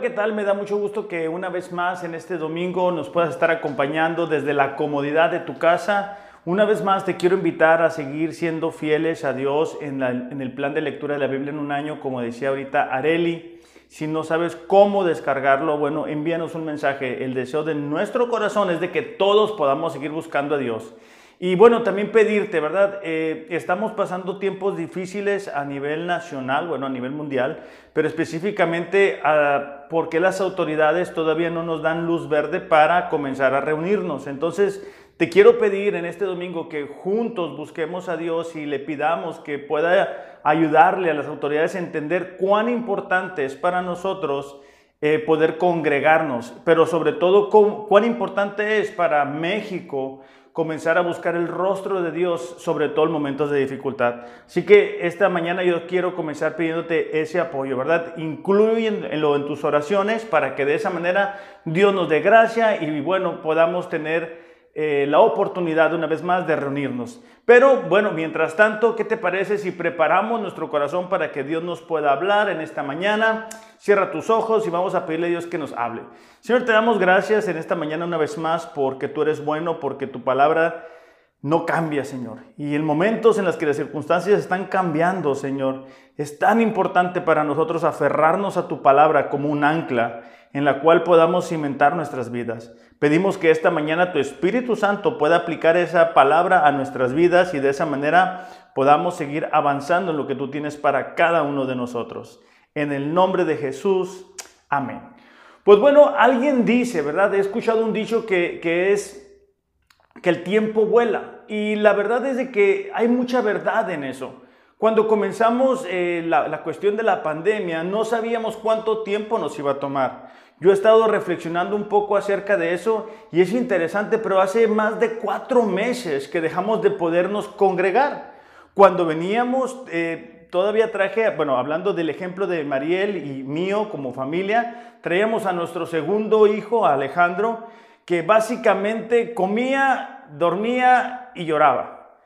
¿qué 0.00 0.10
tal? 0.10 0.34
Me 0.34 0.44
da 0.44 0.52
mucho 0.52 0.76
gusto 0.76 1.08
que 1.08 1.28
una 1.28 1.48
vez 1.48 1.72
más 1.72 2.04
en 2.04 2.14
este 2.14 2.36
domingo 2.36 2.92
nos 2.92 3.08
puedas 3.08 3.30
estar 3.30 3.50
acompañando 3.50 4.26
desde 4.26 4.52
la 4.52 4.76
comodidad 4.76 5.30
de 5.30 5.40
tu 5.40 5.58
casa. 5.58 6.18
Una 6.44 6.66
vez 6.66 6.84
más 6.84 7.06
te 7.06 7.16
quiero 7.16 7.36
invitar 7.36 7.80
a 7.80 7.90
seguir 7.90 8.34
siendo 8.34 8.72
fieles 8.72 9.24
a 9.24 9.32
Dios 9.32 9.78
en, 9.80 10.02
en 10.02 10.42
el 10.42 10.52
plan 10.52 10.74
de 10.74 10.82
lectura 10.82 11.14
de 11.14 11.20
la 11.20 11.28
Biblia 11.28 11.50
en 11.50 11.58
un 11.58 11.72
año, 11.72 12.00
como 12.00 12.20
decía 12.20 12.50
ahorita 12.50 12.94
Areli. 12.94 13.60
Si 13.88 14.06
no 14.06 14.22
sabes 14.22 14.54
cómo 14.54 15.02
descargarlo, 15.04 15.78
bueno, 15.78 16.06
envíanos 16.06 16.54
un 16.54 16.66
mensaje. 16.66 17.24
El 17.24 17.32
deseo 17.32 17.64
de 17.64 17.74
nuestro 17.74 18.28
corazón 18.28 18.70
es 18.70 18.80
de 18.80 18.90
que 18.90 19.02
todos 19.02 19.52
podamos 19.52 19.94
seguir 19.94 20.10
buscando 20.10 20.56
a 20.56 20.58
Dios. 20.58 20.94
Y 21.38 21.54
bueno, 21.54 21.82
también 21.82 22.12
pedirte, 22.12 22.60
¿verdad? 22.60 23.00
Eh, 23.02 23.46
estamos 23.50 23.92
pasando 23.92 24.38
tiempos 24.38 24.74
difíciles 24.74 25.48
a 25.48 25.66
nivel 25.66 26.06
nacional, 26.06 26.66
bueno, 26.66 26.86
a 26.86 26.88
nivel 26.88 27.12
mundial, 27.12 27.62
pero 27.92 28.08
específicamente 28.08 29.20
porque 29.90 30.18
las 30.18 30.40
autoridades 30.40 31.12
todavía 31.12 31.50
no 31.50 31.62
nos 31.62 31.82
dan 31.82 32.06
luz 32.06 32.30
verde 32.30 32.60
para 32.60 33.10
comenzar 33.10 33.52
a 33.52 33.60
reunirnos. 33.60 34.26
Entonces, 34.26 34.82
te 35.18 35.28
quiero 35.28 35.58
pedir 35.58 35.94
en 35.94 36.06
este 36.06 36.24
domingo 36.24 36.70
que 36.70 36.86
juntos 36.86 37.54
busquemos 37.54 38.08
a 38.08 38.16
Dios 38.16 38.56
y 38.56 38.64
le 38.64 38.78
pidamos 38.78 39.38
que 39.40 39.58
pueda 39.58 40.40
ayudarle 40.42 41.10
a 41.10 41.14
las 41.14 41.26
autoridades 41.26 41.74
a 41.74 41.80
entender 41.80 42.36
cuán 42.38 42.70
importante 42.70 43.44
es 43.44 43.54
para 43.54 43.82
nosotros 43.82 44.58
eh, 45.02 45.18
poder 45.18 45.58
congregarnos, 45.58 46.54
pero 46.64 46.86
sobre 46.86 47.12
todo 47.12 47.50
cuán 47.50 48.06
importante 48.06 48.78
es 48.78 48.90
para 48.90 49.26
México 49.26 50.22
comenzar 50.56 50.96
a 50.96 51.02
buscar 51.02 51.36
el 51.36 51.48
rostro 51.48 52.00
de 52.00 52.10
Dios, 52.10 52.56
sobre 52.56 52.88
todo 52.88 53.04
en 53.04 53.12
momentos 53.12 53.50
de 53.50 53.58
dificultad. 53.58 54.22
Así 54.46 54.64
que 54.64 55.06
esta 55.06 55.28
mañana 55.28 55.62
yo 55.62 55.86
quiero 55.86 56.16
comenzar 56.16 56.56
pidiéndote 56.56 57.20
ese 57.20 57.40
apoyo, 57.40 57.76
¿verdad? 57.76 58.16
Incluyenlo 58.16 59.36
en 59.36 59.46
tus 59.46 59.64
oraciones 59.64 60.24
para 60.24 60.54
que 60.54 60.64
de 60.64 60.76
esa 60.76 60.88
manera 60.88 61.38
Dios 61.66 61.92
nos 61.92 62.08
dé 62.08 62.22
gracia 62.22 62.82
y 62.82 63.02
bueno, 63.02 63.42
podamos 63.42 63.90
tener 63.90 64.45
eh, 64.78 65.06
la 65.08 65.20
oportunidad 65.20 65.94
una 65.94 66.06
vez 66.06 66.22
más 66.22 66.46
de 66.46 66.54
reunirnos. 66.54 67.22
Pero 67.46 67.80
bueno, 67.88 68.12
mientras 68.12 68.56
tanto, 68.56 68.94
¿qué 68.94 69.04
te 69.04 69.16
parece 69.16 69.56
si 69.56 69.70
preparamos 69.70 70.38
nuestro 70.38 70.68
corazón 70.68 71.08
para 71.08 71.32
que 71.32 71.44
Dios 71.44 71.62
nos 71.62 71.80
pueda 71.80 72.12
hablar 72.12 72.50
en 72.50 72.60
esta 72.60 72.82
mañana? 72.82 73.48
Cierra 73.78 74.10
tus 74.10 74.28
ojos 74.28 74.66
y 74.66 74.70
vamos 74.70 74.94
a 74.94 75.06
pedirle 75.06 75.28
a 75.28 75.30
Dios 75.30 75.46
que 75.46 75.56
nos 75.56 75.72
hable. 75.72 76.02
Señor, 76.40 76.66
te 76.66 76.72
damos 76.72 76.98
gracias 76.98 77.48
en 77.48 77.56
esta 77.56 77.74
mañana 77.74 78.04
una 78.04 78.18
vez 78.18 78.36
más 78.36 78.66
porque 78.66 79.08
tú 79.08 79.22
eres 79.22 79.42
bueno, 79.42 79.80
porque 79.80 80.06
tu 80.06 80.22
palabra 80.24 80.86
no 81.40 81.64
cambia, 81.64 82.04
Señor. 82.04 82.40
Y 82.58 82.74
en 82.74 82.84
momentos 82.84 83.38
en 83.38 83.46
los 83.46 83.56
que 83.56 83.64
las 83.64 83.76
circunstancias 83.76 84.38
están 84.38 84.66
cambiando, 84.66 85.34
Señor, 85.34 85.86
es 86.18 86.38
tan 86.38 86.60
importante 86.60 87.22
para 87.22 87.44
nosotros 87.44 87.82
aferrarnos 87.82 88.58
a 88.58 88.68
tu 88.68 88.82
palabra 88.82 89.30
como 89.30 89.48
un 89.48 89.64
ancla 89.64 90.20
en 90.52 90.64
la 90.64 90.80
cual 90.80 91.02
podamos 91.02 91.48
cimentar 91.48 91.96
nuestras 91.96 92.30
vidas. 92.30 92.74
Pedimos 92.98 93.36
que 93.36 93.50
esta 93.50 93.70
mañana 93.70 94.12
tu 94.12 94.18
Espíritu 94.18 94.74
Santo 94.74 95.18
pueda 95.18 95.36
aplicar 95.36 95.76
esa 95.76 96.14
palabra 96.14 96.66
a 96.66 96.72
nuestras 96.72 97.12
vidas 97.12 97.52
y 97.52 97.60
de 97.60 97.68
esa 97.68 97.84
manera 97.84 98.48
podamos 98.74 99.16
seguir 99.16 99.48
avanzando 99.52 100.12
en 100.12 100.16
lo 100.16 100.26
que 100.26 100.34
tú 100.34 100.50
tienes 100.50 100.76
para 100.76 101.14
cada 101.14 101.42
uno 101.42 101.66
de 101.66 101.76
nosotros. 101.76 102.40
En 102.74 102.92
el 102.92 103.12
nombre 103.12 103.44
de 103.44 103.58
Jesús, 103.58 104.26
amén. 104.70 105.02
Pues 105.62 105.78
bueno, 105.78 106.14
alguien 106.16 106.64
dice, 106.64 107.02
¿verdad? 107.02 107.34
He 107.34 107.40
escuchado 107.40 107.84
un 107.84 107.92
dicho 107.92 108.24
que, 108.24 108.60
es 108.92 109.42
que 110.22 110.30
el 110.30 110.42
tiempo 110.42 110.86
vuela 110.86 111.42
y 111.48 111.76
la 111.76 111.92
verdad 111.92 112.24
es 112.24 112.38
de 112.38 112.50
que 112.50 112.90
hay 112.94 113.08
mucha 113.08 113.42
verdad 113.42 113.90
en 113.90 114.04
eso. 114.04 114.42
Cuando 114.78 115.06
comenzamos 115.06 115.86
eh, 115.88 116.22
la, 116.26 116.48
la, 116.48 116.62
cuestión 116.62 116.96
de 116.96 117.02
la 117.02 117.22
pandemia, 117.22 117.82
no 117.82 118.04
sabíamos 118.04 118.56
cuánto 118.56 119.02
tiempo 119.02 119.38
nos 119.38 119.58
iba 119.58 119.72
a 119.72 119.80
tomar. 119.80 120.30
Yo 120.58 120.70
he 120.70 120.72
estado 120.72 121.06
reflexionando 121.06 121.76
un 121.76 121.84
poco 121.84 122.16
acerca 122.16 122.56
de 122.56 122.72
eso 122.72 123.10
y 123.30 123.42
es 123.42 123.52
interesante, 123.52 124.16
pero 124.16 124.40
hace 124.40 124.66
más 124.66 124.98
de 124.98 125.16
cuatro 125.16 125.64
meses 125.64 126.28
que 126.28 126.40
dejamos 126.40 126.80
de 126.80 126.90
podernos 126.90 127.46
congregar. 127.48 128.32
Cuando 128.72 129.04
veníamos, 129.04 129.82
eh, 129.90 130.48
todavía 130.50 130.92
traje, 130.92 131.28
bueno, 131.30 131.58
hablando 131.58 131.92
del 131.92 132.08
ejemplo 132.08 132.46
de 132.46 132.64
Mariel 132.64 133.18
y 133.18 133.42
mío 133.42 133.90
como 133.90 134.14
familia, 134.14 134.98
traíamos 135.02 135.44
a 135.44 135.52
nuestro 135.52 135.84
segundo 135.84 136.46
hijo, 136.46 136.86
Alejandro, 136.86 137.66
que 138.06 138.22
básicamente 138.22 139.34
comía, 139.34 140.24
dormía 140.38 141.32
y 141.34 141.44
lloraba. 141.44 142.16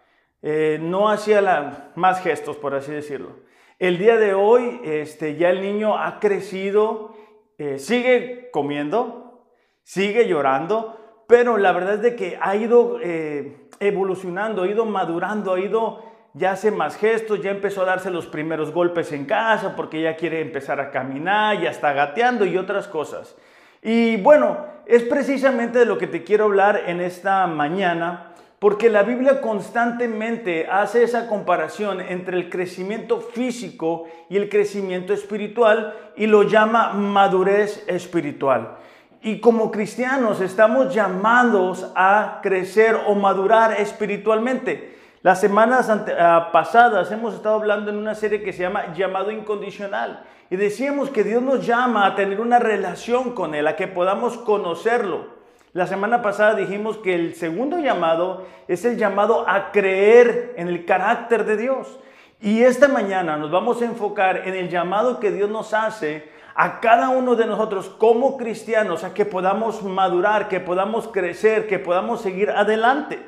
Eh, 0.43 0.79
no 0.81 1.09
hacía 1.09 1.91
más 1.97 2.23
gestos, 2.23 2.57
por 2.57 2.75
así 2.75 2.93
decirlo. 2.93 3.41
El 3.81 3.99
día 3.99 4.17
de 4.19 4.35
hoy, 4.35 4.81
este, 4.85 5.37
ya 5.37 5.51
el 5.51 5.63
niño 5.63 5.99
ha 5.99 6.21
crecido 6.21 7.17
eh, 7.61 7.79
sigue 7.79 8.49
comiendo, 8.53 9.45
sigue 9.83 10.27
llorando, 10.27 11.25
pero 11.29 11.59
la 11.59 11.73
verdad 11.73 11.97
es 11.97 12.01
de 12.01 12.17
que 12.17 12.39
ha 12.41 12.57
ido 12.57 12.99
eh, 13.03 13.69
evolucionando, 13.81 14.63
ha 14.63 14.67
ido 14.67 14.87
madurando, 14.87 15.53
ha 15.53 15.61
ido, 15.61 16.03
ya 16.33 16.53
hace 16.53 16.71
más 16.71 16.97
gestos, 16.97 17.43
ya 17.43 17.51
empezó 17.51 17.83
a 17.83 17.85
darse 17.85 18.11
los 18.11 18.27
primeros 18.27 18.73
golpes 18.73 19.13
en 19.13 19.27
casa 19.27 19.77
porque 19.77 20.01
ya 20.01 20.17
quiere 20.17 20.41
empezar 20.41 20.81
a 20.81 20.91
caminar, 20.91 21.61
ya 21.61 21.69
está 21.69 21.93
gateando 21.93 22.47
y 22.47 22.57
otras 22.57 22.89
cosas. 22.89 23.37
Y 23.83 24.17
bueno, 24.17 24.65
es 24.87 25.03
precisamente 25.03 25.81
de 25.81 25.85
lo 25.85 25.99
que 25.99 26.07
te 26.07 26.25
quiero 26.25 26.47
hablar 26.47 26.85
en 26.87 27.03
esta 27.03 27.47
mañana 27.47 28.33
porque 28.61 28.91
la 28.91 29.03
Biblia 29.03 29.41
constantemente 29.41 30.69
hace 30.71 31.03
esa 31.03 31.27
comparación 31.29 32.03
entre 32.03 32.37
el 32.37 32.51
crecimiento 32.51 33.23
físico 33.23 34.05
y 34.29 34.37
el 34.37 34.51
crecimiento 34.51 35.15
espiritual 35.15 35.95
y 36.15 36.27
lo 36.27 36.43
llama 36.43 36.93
madurez 36.93 37.83
espiritual. 37.89 38.77
Y 39.23 39.41
como 39.41 39.71
cristianos 39.71 40.43
estamos 40.43 40.95
llamados 40.95 41.91
a 41.97 42.41
crecer 42.43 42.99
o 43.07 43.15
madurar 43.15 43.81
espiritualmente. 43.81 44.99
Las 45.23 45.41
semanas 45.41 45.89
ah, 45.91 46.51
pasadas 46.53 47.11
hemos 47.13 47.35
estado 47.35 47.55
hablando 47.55 47.91
en 47.91 47.97
una 47.97 48.15
serie 48.15 48.43
que 48.43 48.53
se 48.53 48.63
llama 48.63 48.93
Llamado 48.95 49.31
Incondicional. 49.31 50.23
Y 50.51 50.57
decíamos 50.57 51.09
que 51.09 51.25
Dios 51.25 51.43
nos 51.43 51.67
llama 51.67 52.05
a 52.05 52.15
tener 52.15 52.41
una 52.43 52.59
relación 52.59 53.35
con 53.35 53.55
Él, 53.55 53.67
a 53.67 53.77
que 53.77 53.89
podamos 53.89 54.37
conocerlo. 54.37 55.40
La 55.73 55.87
semana 55.87 56.21
pasada 56.21 56.55
dijimos 56.55 56.99
que 56.99 57.15
el 57.15 57.37
segundo 57.37 57.79
llamado 57.79 58.45
es 58.67 58.85
el 58.85 58.97
llamado 58.97 59.49
a 59.49 59.71
creer 59.71 60.55
en 60.57 60.67
el 60.67 60.85
carácter 60.85 61.45
de 61.45 61.57
Dios. 61.57 62.01
Y 62.41 62.63
esta 62.63 62.89
mañana 62.89 63.37
nos 63.37 63.53
vamos 63.53 63.81
a 63.81 63.85
enfocar 63.85 64.49
en 64.49 64.55
el 64.55 64.69
llamado 64.69 65.21
que 65.21 65.31
Dios 65.31 65.49
nos 65.49 65.73
hace 65.73 66.29
a 66.57 66.81
cada 66.81 67.11
uno 67.11 67.37
de 67.37 67.47
nosotros 67.47 67.89
como 67.89 68.37
cristianos, 68.37 69.05
a 69.05 69.15
que 69.15 69.25
podamos 69.25 69.85
madurar, 69.85 70.49
que 70.49 70.59
podamos 70.59 71.07
crecer, 71.07 71.69
que 71.69 71.79
podamos 71.79 72.21
seguir 72.21 72.51
adelante. 72.51 73.21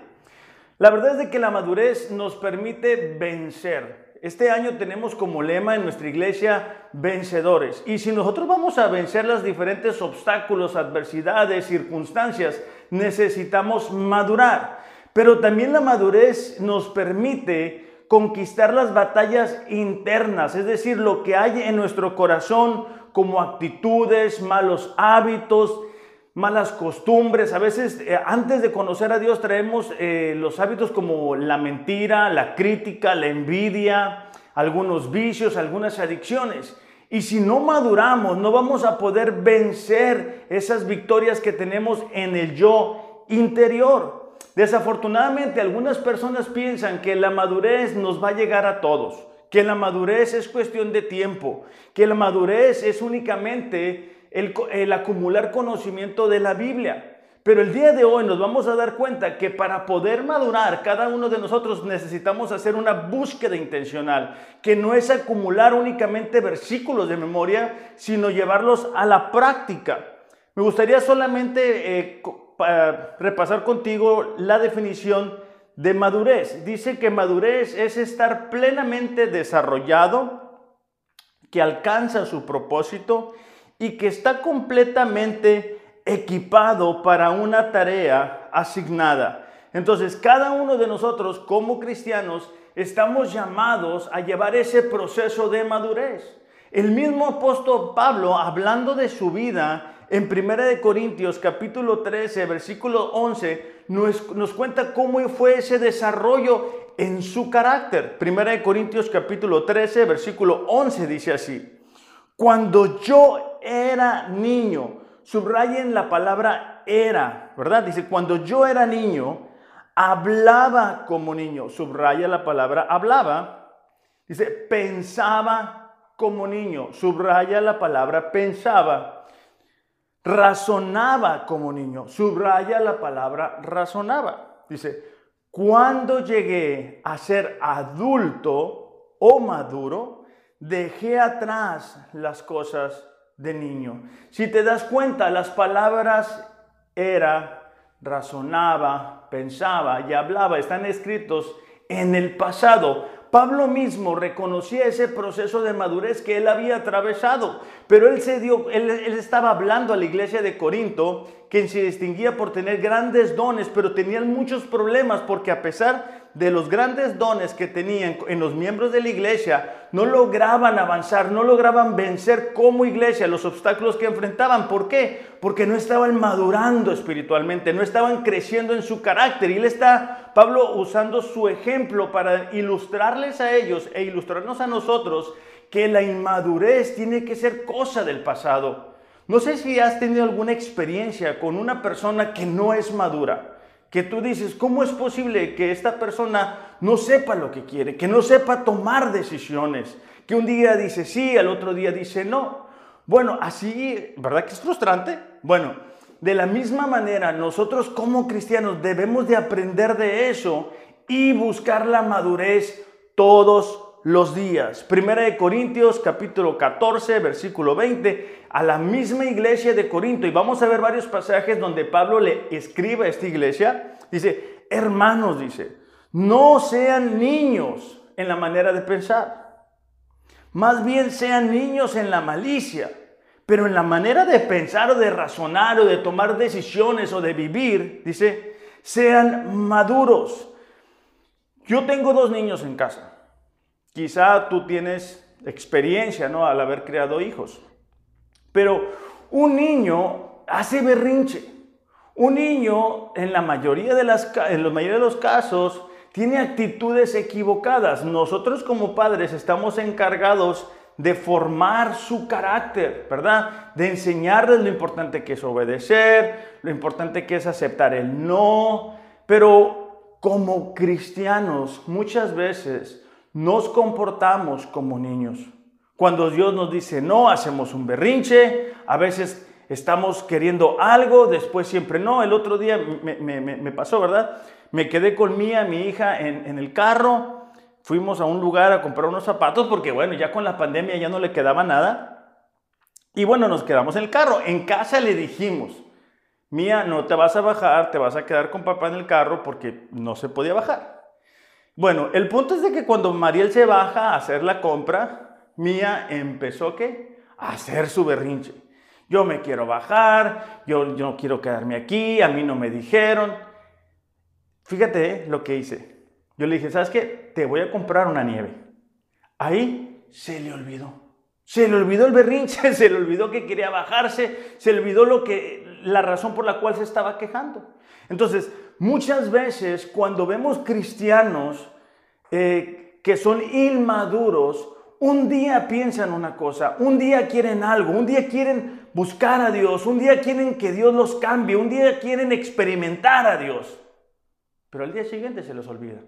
La 0.78 0.90
verdad 0.90 1.12
es 1.12 1.18
de 1.18 1.30
que 1.30 1.38
la 1.38 1.52
madurez 1.52 2.10
nos 2.10 2.34
permite 2.34 3.16
vencer. 3.18 4.11
Este 4.22 4.52
año 4.52 4.78
tenemos 4.78 5.16
como 5.16 5.42
lema 5.42 5.74
en 5.74 5.82
nuestra 5.82 6.08
iglesia 6.08 6.86
vencedores. 6.92 7.82
Y 7.86 7.98
si 7.98 8.12
nosotros 8.12 8.46
vamos 8.46 8.78
a 8.78 8.86
vencer 8.86 9.24
los 9.24 9.42
diferentes 9.42 10.00
obstáculos, 10.00 10.76
adversidades, 10.76 11.66
circunstancias, 11.66 12.62
necesitamos 12.90 13.90
madurar. 13.90 14.78
Pero 15.12 15.40
también 15.40 15.72
la 15.72 15.80
madurez 15.80 16.60
nos 16.60 16.88
permite 16.90 18.04
conquistar 18.06 18.72
las 18.72 18.94
batallas 18.94 19.60
internas, 19.68 20.54
es 20.54 20.66
decir, 20.66 20.98
lo 20.98 21.24
que 21.24 21.34
hay 21.34 21.60
en 21.60 21.74
nuestro 21.74 22.14
corazón 22.14 22.84
como 23.10 23.40
actitudes, 23.40 24.40
malos 24.40 24.94
hábitos, 24.98 25.80
malas 26.34 26.72
costumbres. 26.72 27.52
A 27.52 27.58
veces 27.58 28.00
eh, 28.00 28.18
antes 28.24 28.62
de 28.62 28.72
conocer 28.72 29.12
a 29.12 29.18
Dios 29.18 29.40
traemos 29.40 29.92
eh, 29.98 30.34
los 30.36 30.60
hábitos 30.60 30.90
como 30.90 31.36
la 31.36 31.58
mentira, 31.58 32.28
la 32.30 32.54
crítica, 32.54 33.14
la 33.14 33.26
envidia, 33.26 34.30
algunos 34.54 35.10
vicios, 35.10 35.56
algunas 35.56 35.98
adicciones. 35.98 36.76
Y 37.10 37.22
si 37.22 37.40
no 37.40 37.60
maduramos, 37.60 38.38
no 38.38 38.52
vamos 38.52 38.84
a 38.84 38.96
poder 38.96 39.32
vencer 39.32 40.46
esas 40.48 40.86
victorias 40.86 41.40
que 41.40 41.52
tenemos 41.52 42.02
en 42.12 42.36
el 42.36 42.54
yo 42.54 43.24
interior. 43.28 44.32
Desafortunadamente, 44.54 45.60
algunas 45.60 45.98
personas 45.98 46.46
piensan 46.48 47.02
que 47.02 47.14
la 47.16 47.30
madurez 47.30 47.96
nos 47.96 48.22
va 48.22 48.30
a 48.30 48.36
llegar 48.36 48.64
a 48.64 48.80
todos, 48.80 49.26
que 49.50 49.62
la 49.62 49.74
madurez 49.74 50.32
es 50.32 50.48
cuestión 50.48 50.92
de 50.92 51.02
tiempo, 51.02 51.64
que 51.92 52.06
la 52.06 52.14
madurez 52.14 52.82
es 52.82 53.02
únicamente 53.02 54.21
el, 54.34 54.92
acumular 54.92 55.50
conocimiento 55.50 56.28
de 56.28 56.40
la 56.40 56.54
Biblia. 56.54 57.08
Pero 57.42 57.60
el 57.60 57.72
día 57.72 57.92
de 57.92 58.04
hoy 58.04 58.24
nos 58.24 58.38
vamos 58.38 58.68
a 58.68 58.76
dar 58.76 58.94
cuenta 58.94 59.36
que 59.36 59.50
para 59.50 59.84
poder 59.84 60.22
madurar, 60.22 60.82
cada 60.82 61.08
uno 61.08 61.28
de 61.28 61.38
nosotros 61.38 61.84
necesitamos 61.84 62.52
hacer 62.52 62.76
una 62.76 62.92
búsqueda 62.92 63.56
intencional, 63.56 64.36
que 64.62 64.76
no 64.76 64.94
es 64.94 65.10
acumular 65.10 65.74
únicamente 65.74 66.40
versículos 66.40 67.08
de 67.08 67.16
memoria, 67.16 67.92
sino 67.96 68.30
llevarlos 68.30 68.88
a 68.94 69.04
la 69.06 69.32
práctica. 69.32 70.04
Me 70.54 70.62
gustaría 70.62 71.00
solamente 71.00 71.98
eh, 71.98 72.22
repasar 73.18 73.64
contigo 73.64 74.34
la 74.38 74.60
definición 74.60 75.36
de 75.74 75.94
madurez. 75.94 76.64
Dice 76.64 76.98
que 76.98 77.10
madurez 77.10 77.74
es 77.74 77.96
estar 77.96 78.50
plenamente 78.50 79.26
desarrollado, 79.26 80.60
que 81.50 81.60
alcanza 81.60 82.24
su 82.24 82.46
propósito 82.46 83.34
y 83.82 83.96
que 83.96 84.06
está 84.06 84.42
completamente 84.42 85.80
equipado 86.04 87.02
para 87.02 87.30
una 87.30 87.72
tarea 87.72 88.48
asignada. 88.52 89.50
Entonces, 89.72 90.14
cada 90.14 90.52
uno 90.52 90.76
de 90.76 90.86
nosotros 90.86 91.40
como 91.40 91.80
cristianos 91.80 92.48
estamos 92.76 93.32
llamados 93.32 94.08
a 94.12 94.20
llevar 94.20 94.54
ese 94.54 94.84
proceso 94.84 95.48
de 95.48 95.64
madurez. 95.64 96.22
El 96.70 96.92
mismo 96.92 97.26
apóstol 97.26 97.90
Pablo, 97.92 98.38
hablando 98.38 98.94
de 98.94 99.08
su 99.08 99.32
vida 99.32 99.96
en 100.10 100.28
1 100.30 100.80
Corintios 100.80 101.40
capítulo 101.40 102.04
13, 102.04 102.46
versículo 102.46 103.10
11, 103.14 103.82
nos, 103.88 104.32
nos 104.36 104.52
cuenta 104.52 104.94
cómo 104.94 105.28
fue 105.28 105.58
ese 105.58 105.80
desarrollo 105.80 106.92
en 106.98 107.20
su 107.20 107.50
carácter. 107.50 108.16
1 108.20 108.62
Corintios 108.62 109.10
capítulo 109.10 109.64
13, 109.64 110.04
versículo 110.04 110.66
11 110.68 111.06
dice 111.08 111.32
así, 111.32 111.80
cuando 112.36 113.00
yo 113.00 113.51
era 113.62 114.28
niño, 114.28 115.02
subrayen 115.22 115.94
la 115.94 116.08
palabra 116.08 116.82
era, 116.86 117.52
¿verdad? 117.56 117.84
Dice, 117.84 118.08
cuando 118.08 118.36
yo 118.36 118.66
era 118.66 118.86
niño, 118.86 119.48
hablaba 119.94 121.04
como 121.06 121.34
niño, 121.34 121.68
subraya 121.68 122.28
la 122.28 122.44
palabra 122.44 122.86
hablaba, 122.88 123.72
dice, 124.26 124.46
pensaba 124.46 125.94
como 126.16 126.46
niño, 126.46 126.92
subraya 126.92 127.60
la 127.60 127.78
palabra 127.78 128.30
pensaba, 128.32 129.26
razonaba 130.24 131.46
como 131.46 131.72
niño, 131.72 132.08
subraya 132.08 132.80
la 132.80 133.00
palabra 133.00 133.58
razonaba, 133.62 134.64
dice, 134.68 135.12
cuando 135.50 136.20
llegué 136.20 137.02
a 137.04 137.18
ser 137.18 137.58
adulto 137.60 139.16
o 139.18 139.38
maduro, 139.40 140.24
dejé 140.58 141.20
atrás 141.20 142.08
las 142.14 142.42
cosas 142.42 143.11
de 143.36 143.54
niño. 143.54 144.02
Si 144.30 144.48
te 144.48 144.62
das 144.62 144.84
cuenta, 144.84 145.30
las 145.30 145.50
palabras 145.50 146.48
era, 146.94 147.72
razonaba, 148.00 149.28
pensaba 149.30 150.00
y 150.08 150.12
hablaba 150.12 150.58
están 150.58 150.86
escritos 150.86 151.56
en 151.88 152.14
el 152.14 152.36
pasado. 152.36 153.08
Pablo 153.30 153.66
mismo 153.66 154.14
reconocía 154.14 154.84
ese 154.84 155.08
proceso 155.08 155.62
de 155.62 155.72
madurez 155.72 156.20
que 156.20 156.36
él 156.36 156.48
había 156.48 156.76
atravesado, 156.76 157.62
pero 157.86 158.08
él 158.08 158.20
se 158.20 158.40
dio, 158.40 158.68
él, 158.68 158.90
estaba 158.90 159.50
hablando 159.50 159.94
a 159.94 159.96
la 159.96 160.04
iglesia 160.04 160.42
de 160.42 160.58
Corinto, 160.58 161.46
quien 161.48 161.70
se 161.70 161.82
distinguía 161.82 162.36
por 162.36 162.52
tener 162.52 162.82
grandes 162.82 163.34
dones, 163.34 163.70
pero 163.70 163.94
tenían 163.94 164.30
muchos 164.34 164.64
problemas 164.64 165.22
porque 165.22 165.50
a 165.50 165.62
pesar 165.62 166.21
de 166.34 166.50
los 166.50 166.70
grandes 166.70 167.18
dones 167.18 167.52
que 167.52 167.66
tenían 167.66 168.16
en 168.26 168.40
los 168.40 168.54
miembros 168.54 168.90
de 168.90 169.02
la 169.02 169.10
iglesia, 169.10 169.88
no 169.92 170.06
lograban 170.06 170.78
avanzar, 170.78 171.30
no 171.30 171.42
lograban 171.42 171.94
vencer 171.94 172.54
como 172.54 172.86
iglesia 172.86 173.26
los 173.26 173.44
obstáculos 173.44 173.96
que 173.96 174.06
enfrentaban. 174.06 174.66
¿Por 174.66 174.88
qué? 174.88 175.26
Porque 175.40 175.66
no 175.66 175.76
estaban 175.76 176.18
madurando 176.18 176.90
espiritualmente, 176.90 177.74
no 177.74 177.82
estaban 177.82 178.22
creciendo 178.22 178.74
en 178.74 178.82
su 178.82 179.02
carácter. 179.02 179.50
Y 179.50 179.58
él 179.58 179.66
está, 179.66 180.32
Pablo, 180.34 180.76
usando 180.76 181.20
su 181.20 181.48
ejemplo 181.48 182.10
para 182.10 182.54
ilustrarles 182.54 183.42
a 183.42 183.54
ellos 183.54 183.90
e 183.92 184.04
ilustrarnos 184.04 184.60
a 184.62 184.66
nosotros 184.66 185.34
que 185.70 185.88
la 185.88 186.02
inmadurez 186.02 186.94
tiene 186.94 187.24
que 187.24 187.36
ser 187.36 187.66
cosa 187.66 188.04
del 188.04 188.22
pasado. 188.22 188.94
No 189.28 189.38
sé 189.38 189.58
si 189.58 189.78
has 189.78 190.00
tenido 190.00 190.24
alguna 190.24 190.52
experiencia 190.52 191.38
con 191.38 191.56
una 191.56 191.82
persona 191.82 192.32
que 192.32 192.46
no 192.46 192.72
es 192.72 192.92
madura 192.92 193.52
que 193.92 194.02
tú 194.02 194.22
dices, 194.22 194.54
¿cómo 194.54 194.82
es 194.82 194.88
posible 194.88 195.54
que 195.54 195.70
esta 195.70 195.98
persona 195.98 196.76
no 196.80 196.96
sepa 196.96 197.34
lo 197.34 197.50
que 197.50 197.66
quiere, 197.66 197.94
que 197.94 198.08
no 198.08 198.22
sepa 198.22 198.64
tomar 198.64 199.12
decisiones, 199.12 199.98
que 200.26 200.34
un 200.34 200.46
día 200.46 200.76
dice 200.76 201.04
sí, 201.04 201.36
al 201.36 201.46
otro 201.46 201.74
día 201.74 201.92
dice 201.92 202.24
no? 202.24 202.68
Bueno, 203.04 203.38
así, 203.38 204.14
¿verdad 204.16 204.46
que 204.46 204.54
es 204.54 204.60
frustrante? 204.60 205.18
Bueno, 205.42 205.74
de 206.22 206.34
la 206.34 206.46
misma 206.46 206.86
manera, 206.86 207.32
nosotros 207.32 207.90
como 207.90 208.26
cristianos 208.26 208.80
debemos 208.80 209.28
de 209.28 209.36
aprender 209.36 209.98
de 209.98 210.30
eso 210.30 210.72
y 211.06 211.34
buscar 211.34 211.84
la 211.86 212.00
madurez 212.00 212.86
todos 213.14 213.91
los 214.04 214.34
días. 214.34 214.82
Primera 214.82 215.22
de 215.22 215.36
Corintios 215.36 216.00
capítulo 216.00 216.58
14, 216.58 217.18
versículo 217.20 217.74
20, 217.74 218.46
a 218.50 218.62
la 218.62 218.78
misma 218.78 219.24
iglesia 219.24 219.74
de 219.74 219.88
Corinto. 219.88 220.26
Y 220.26 220.30
vamos 220.30 220.62
a 220.62 220.68
ver 220.68 220.80
varios 220.80 221.06
pasajes 221.06 221.58
donde 221.58 221.84
Pablo 221.84 222.20
le 222.20 222.48
escribe 222.50 223.06
a 223.06 223.08
esta 223.10 223.26
iglesia. 223.26 223.98
Dice, 224.10 224.66
hermanos, 224.70 225.38
dice, 225.38 225.76
no 226.12 226.60
sean 226.60 227.18
niños 227.18 228.00
en 228.16 228.28
la 228.28 228.36
manera 228.36 228.72
de 228.72 228.82
pensar. 228.82 229.66
Más 230.52 230.84
bien 230.84 231.10
sean 231.10 231.50
niños 231.50 231.96
en 231.96 232.10
la 232.10 232.20
malicia. 232.20 232.90
Pero 233.46 233.66
en 233.66 233.74
la 233.74 233.82
manera 233.82 234.24
de 234.24 234.38
pensar 234.40 234.90
o 234.90 234.94
de 234.94 235.10
razonar 235.10 235.78
o 235.80 235.84
de 235.84 235.98
tomar 235.98 236.38
decisiones 236.38 237.12
o 237.12 237.20
de 237.20 237.32
vivir, 237.32 238.02
dice, 238.04 238.56
sean 238.82 239.54
maduros. 239.54 240.48
Yo 241.66 241.84
tengo 241.84 242.12
dos 242.12 242.30
niños 242.30 242.62
en 242.62 242.76
casa. 242.76 243.11
Quizá 243.92 244.48
tú 244.48 244.66
tienes 244.66 245.22
experiencia, 245.44 246.28
¿no? 246.28 246.46
Al 246.46 246.60
haber 246.60 246.84
creado 246.84 247.20
hijos. 247.20 247.60
Pero 248.52 248.90
un 249.30 249.54
niño 249.54 250.44
hace 250.46 250.80
berrinche. 250.80 251.44
Un 252.14 252.34
niño, 252.34 253.12
en 253.16 253.32
la 253.32 253.42
mayoría 253.42 253.94
de, 253.94 254.04
las, 254.04 254.32
en 254.48 254.62
la 254.62 254.70
mayoría 254.70 254.94
de 254.94 255.04
los 255.04 255.16
casos, 255.16 255.82
tiene 256.12 256.38
actitudes 256.38 257.14
equivocadas. 257.14 258.04
Nosotros 258.04 258.62
como 258.62 258.94
padres 258.94 259.32
estamos 259.32 259.78
encargados 259.78 260.70
de 260.98 261.14
formar 261.14 261.94
su 261.94 262.28
carácter, 262.28 263.06
¿verdad? 263.10 263.72
De 263.74 263.88
enseñarles 263.88 264.60
lo 264.60 264.68
importante 264.68 265.24
que 265.24 265.34
es 265.34 265.44
obedecer, 265.44 266.58
lo 266.62 266.70
importante 266.70 267.26
que 267.26 267.36
es 267.36 267.46
aceptar 267.46 267.94
el 267.94 268.26
no. 268.26 268.96
Pero 269.26 270.16
como 270.20 270.74
cristianos, 270.74 271.82
muchas 271.86 272.34
veces 272.34 273.01
nos 273.32 273.68
comportamos 273.68 274.66
como 274.66 274.98
niños. 274.98 275.38
Cuando 275.96 276.30
Dios 276.30 276.52
nos 276.54 276.70
dice 276.70 277.00
no, 277.00 277.30
hacemos 277.30 277.74
un 277.74 277.86
berrinche, 277.86 278.74
a 278.86 278.96
veces 278.96 279.48
estamos 279.68 280.22
queriendo 280.22 280.80
algo, 280.80 281.26
después 281.26 281.66
siempre 281.66 281.98
no. 281.98 282.22
El 282.22 282.32
otro 282.32 282.58
día 282.58 282.78
me, 282.78 283.72
pasó, 283.72 284.00
¿verdad? 284.00 284.42
Me 284.70 284.88
quedé 284.88 285.14
con 285.14 285.38
Mía, 285.38 285.64
mi 285.64 285.82
hija, 285.82 286.20
en, 286.20 286.46
en, 286.46 286.58
el 286.58 286.72
carro, 286.72 287.46
fuimos 287.82 288.20
a 288.20 288.24
un 288.24 288.40
lugar 288.40 288.72
a 288.72 288.82
comprar 288.82 289.06
unos 289.06 289.24
zapatos 289.24 289.66
porque, 289.68 289.92
bueno, 289.92 290.14
ya 290.14 290.32
con 290.32 290.44
la 290.44 290.56
pandemia 290.56 290.96
ya 290.96 291.08
no 291.08 291.18
le 291.18 291.32
quedaba 291.32 291.62
nada. 291.62 292.12
Y 293.14 293.24
bueno, 293.24 293.48
nos 293.48 293.62
quedamos 293.62 293.96
en 293.96 294.04
el 294.04 294.10
carro. 294.10 294.40
En 294.44 294.64
casa 294.64 295.00
le 295.00 295.14
dijimos, 295.14 295.72
Mía, 296.50 296.84
no 296.84 297.06
te 297.06 297.14
vas 297.14 297.36
a 297.36 297.40
bajar, 297.40 297.90
te 297.90 297.98
vas 297.98 298.16
a 298.16 298.26
quedar 298.26 298.50
con 298.50 298.64
papá 298.64 298.88
en 298.88 298.94
el 298.94 299.06
carro 299.06 299.42
porque 299.42 299.88
no 299.90 300.16
se 300.16 300.28
podía 300.28 300.52
bajar. 300.52 300.91
Bueno, 301.82 302.10
el 302.12 302.28
punto 302.28 302.54
es 302.54 302.62
de 302.62 302.70
que 302.70 302.86
cuando 302.86 303.12
Mariel 303.12 303.50
se 303.50 303.66
baja 303.66 304.10
a 304.10 304.14
hacer 304.14 304.44
la 304.44 304.60
compra, 304.60 305.50
Mía 305.56 306.06
empezó 306.10 306.76
¿qué? 306.76 307.18
a 307.36 307.54
hacer 307.54 307.88
su 307.88 308.04
berrinche. 308.04 308.54
Yo 309.08 309.24
me 309.24 309.40
quiero 309.40 309.66
bajar, 309.66 310.62
yo, 310.64 310.84
no 310.84 311.16
quiero 311.16 311.40
quedarme 311.40 311.74
aquí, 311.74 312.22
a 312.22 312.28
mí 312.28 312.44
no 312.44 312.54
me 312.54 312.70
dijeron. 312.70 313.34
Fíjate 314.62 315.26
lo 315.26 315.42
que 315.42 315.56
hice. 315.56 316.06
Yo 316.36 316.46
le 316.46 316.54
dije, 316.54 316.70
¿sabes 316.70 316.88
qué? 316.88 317.32
Te 317.34 317.46
voy 317.46 317.58
a 317.58 317.72
comprar 317.72 318.06
una 318.06 318.22
nieve. 318.22 318.54
Ahí 319.38 320.06
se 320.12 320.38
le 320.38 320.52
olvidó. 320.52 321.16
Se 321.42 321.66
le 321.66 321.74
olvidó 321.74 322.06
el 322.06 322.12
berrinche, 322.12 322.74
se 322.74 322.90
le 322.90 322.96
olvidó 322.96 323.28
que 323.28 323.44
quería 323.44 323.70
bajarse, 323.70 324.54
se 324.56 324.72
le 324.72 324.78
olvidó 324.78 325.04
lo 325.04 325.24
que, 325.24 325.66
la 325.82 326.00
razón 326.00 326.32
por 326.36 326.44
la 326.44 326.60
cual 326.60 326.76
se 326.76 326.84
estaba 326.84 327.18
quejando. 327.18 327.74
Entonces, 328.08 328.52
muchas 328.78 329.32
veces 329.32 329.90
cuando 329.92 330.26
vemos 330.26 330.60
cristianos 330.60 331.71
eh, 332.32 332.98
que 333.04 333.16
son 333.16 333.42
inmaduros, 333.42 334.68
un 335.00 335.28
día 335.28 335.68
piensan 335.68 336.12
una 336.12 336.34
cosa, 336.36 336.76
un 336.78 336.98
día 336.98 337.28
quieren 337.28 337.62
algo, 337.62 337.92
un 337.92 338.06
día 338.06 338.26
quieren 338.26 338.88
buscar 338.94 339.40
a 339.40 339.50
Dios, 339.50 339.84
un 339.84 339.98
día 339.98 340.20
quieren 340.20 340.56
que 340.56 340.72
Dios 340.72 340.94
los 340.94 341.16
cambie, 341.16 341.56
un 341.56 341.68
día 341.68 342.00
quieren 342.00 342.32
experimentar 342.32 343.26
a 343.26 343.36
Dios, 343.36 343.78
pero 344.70 344.84
al 344.84 344.92
día 344.94 345.04
siguiente 345.04 345.42
se 345.42 345.52
los 345.52 345.68
olvida. 345.68 346.00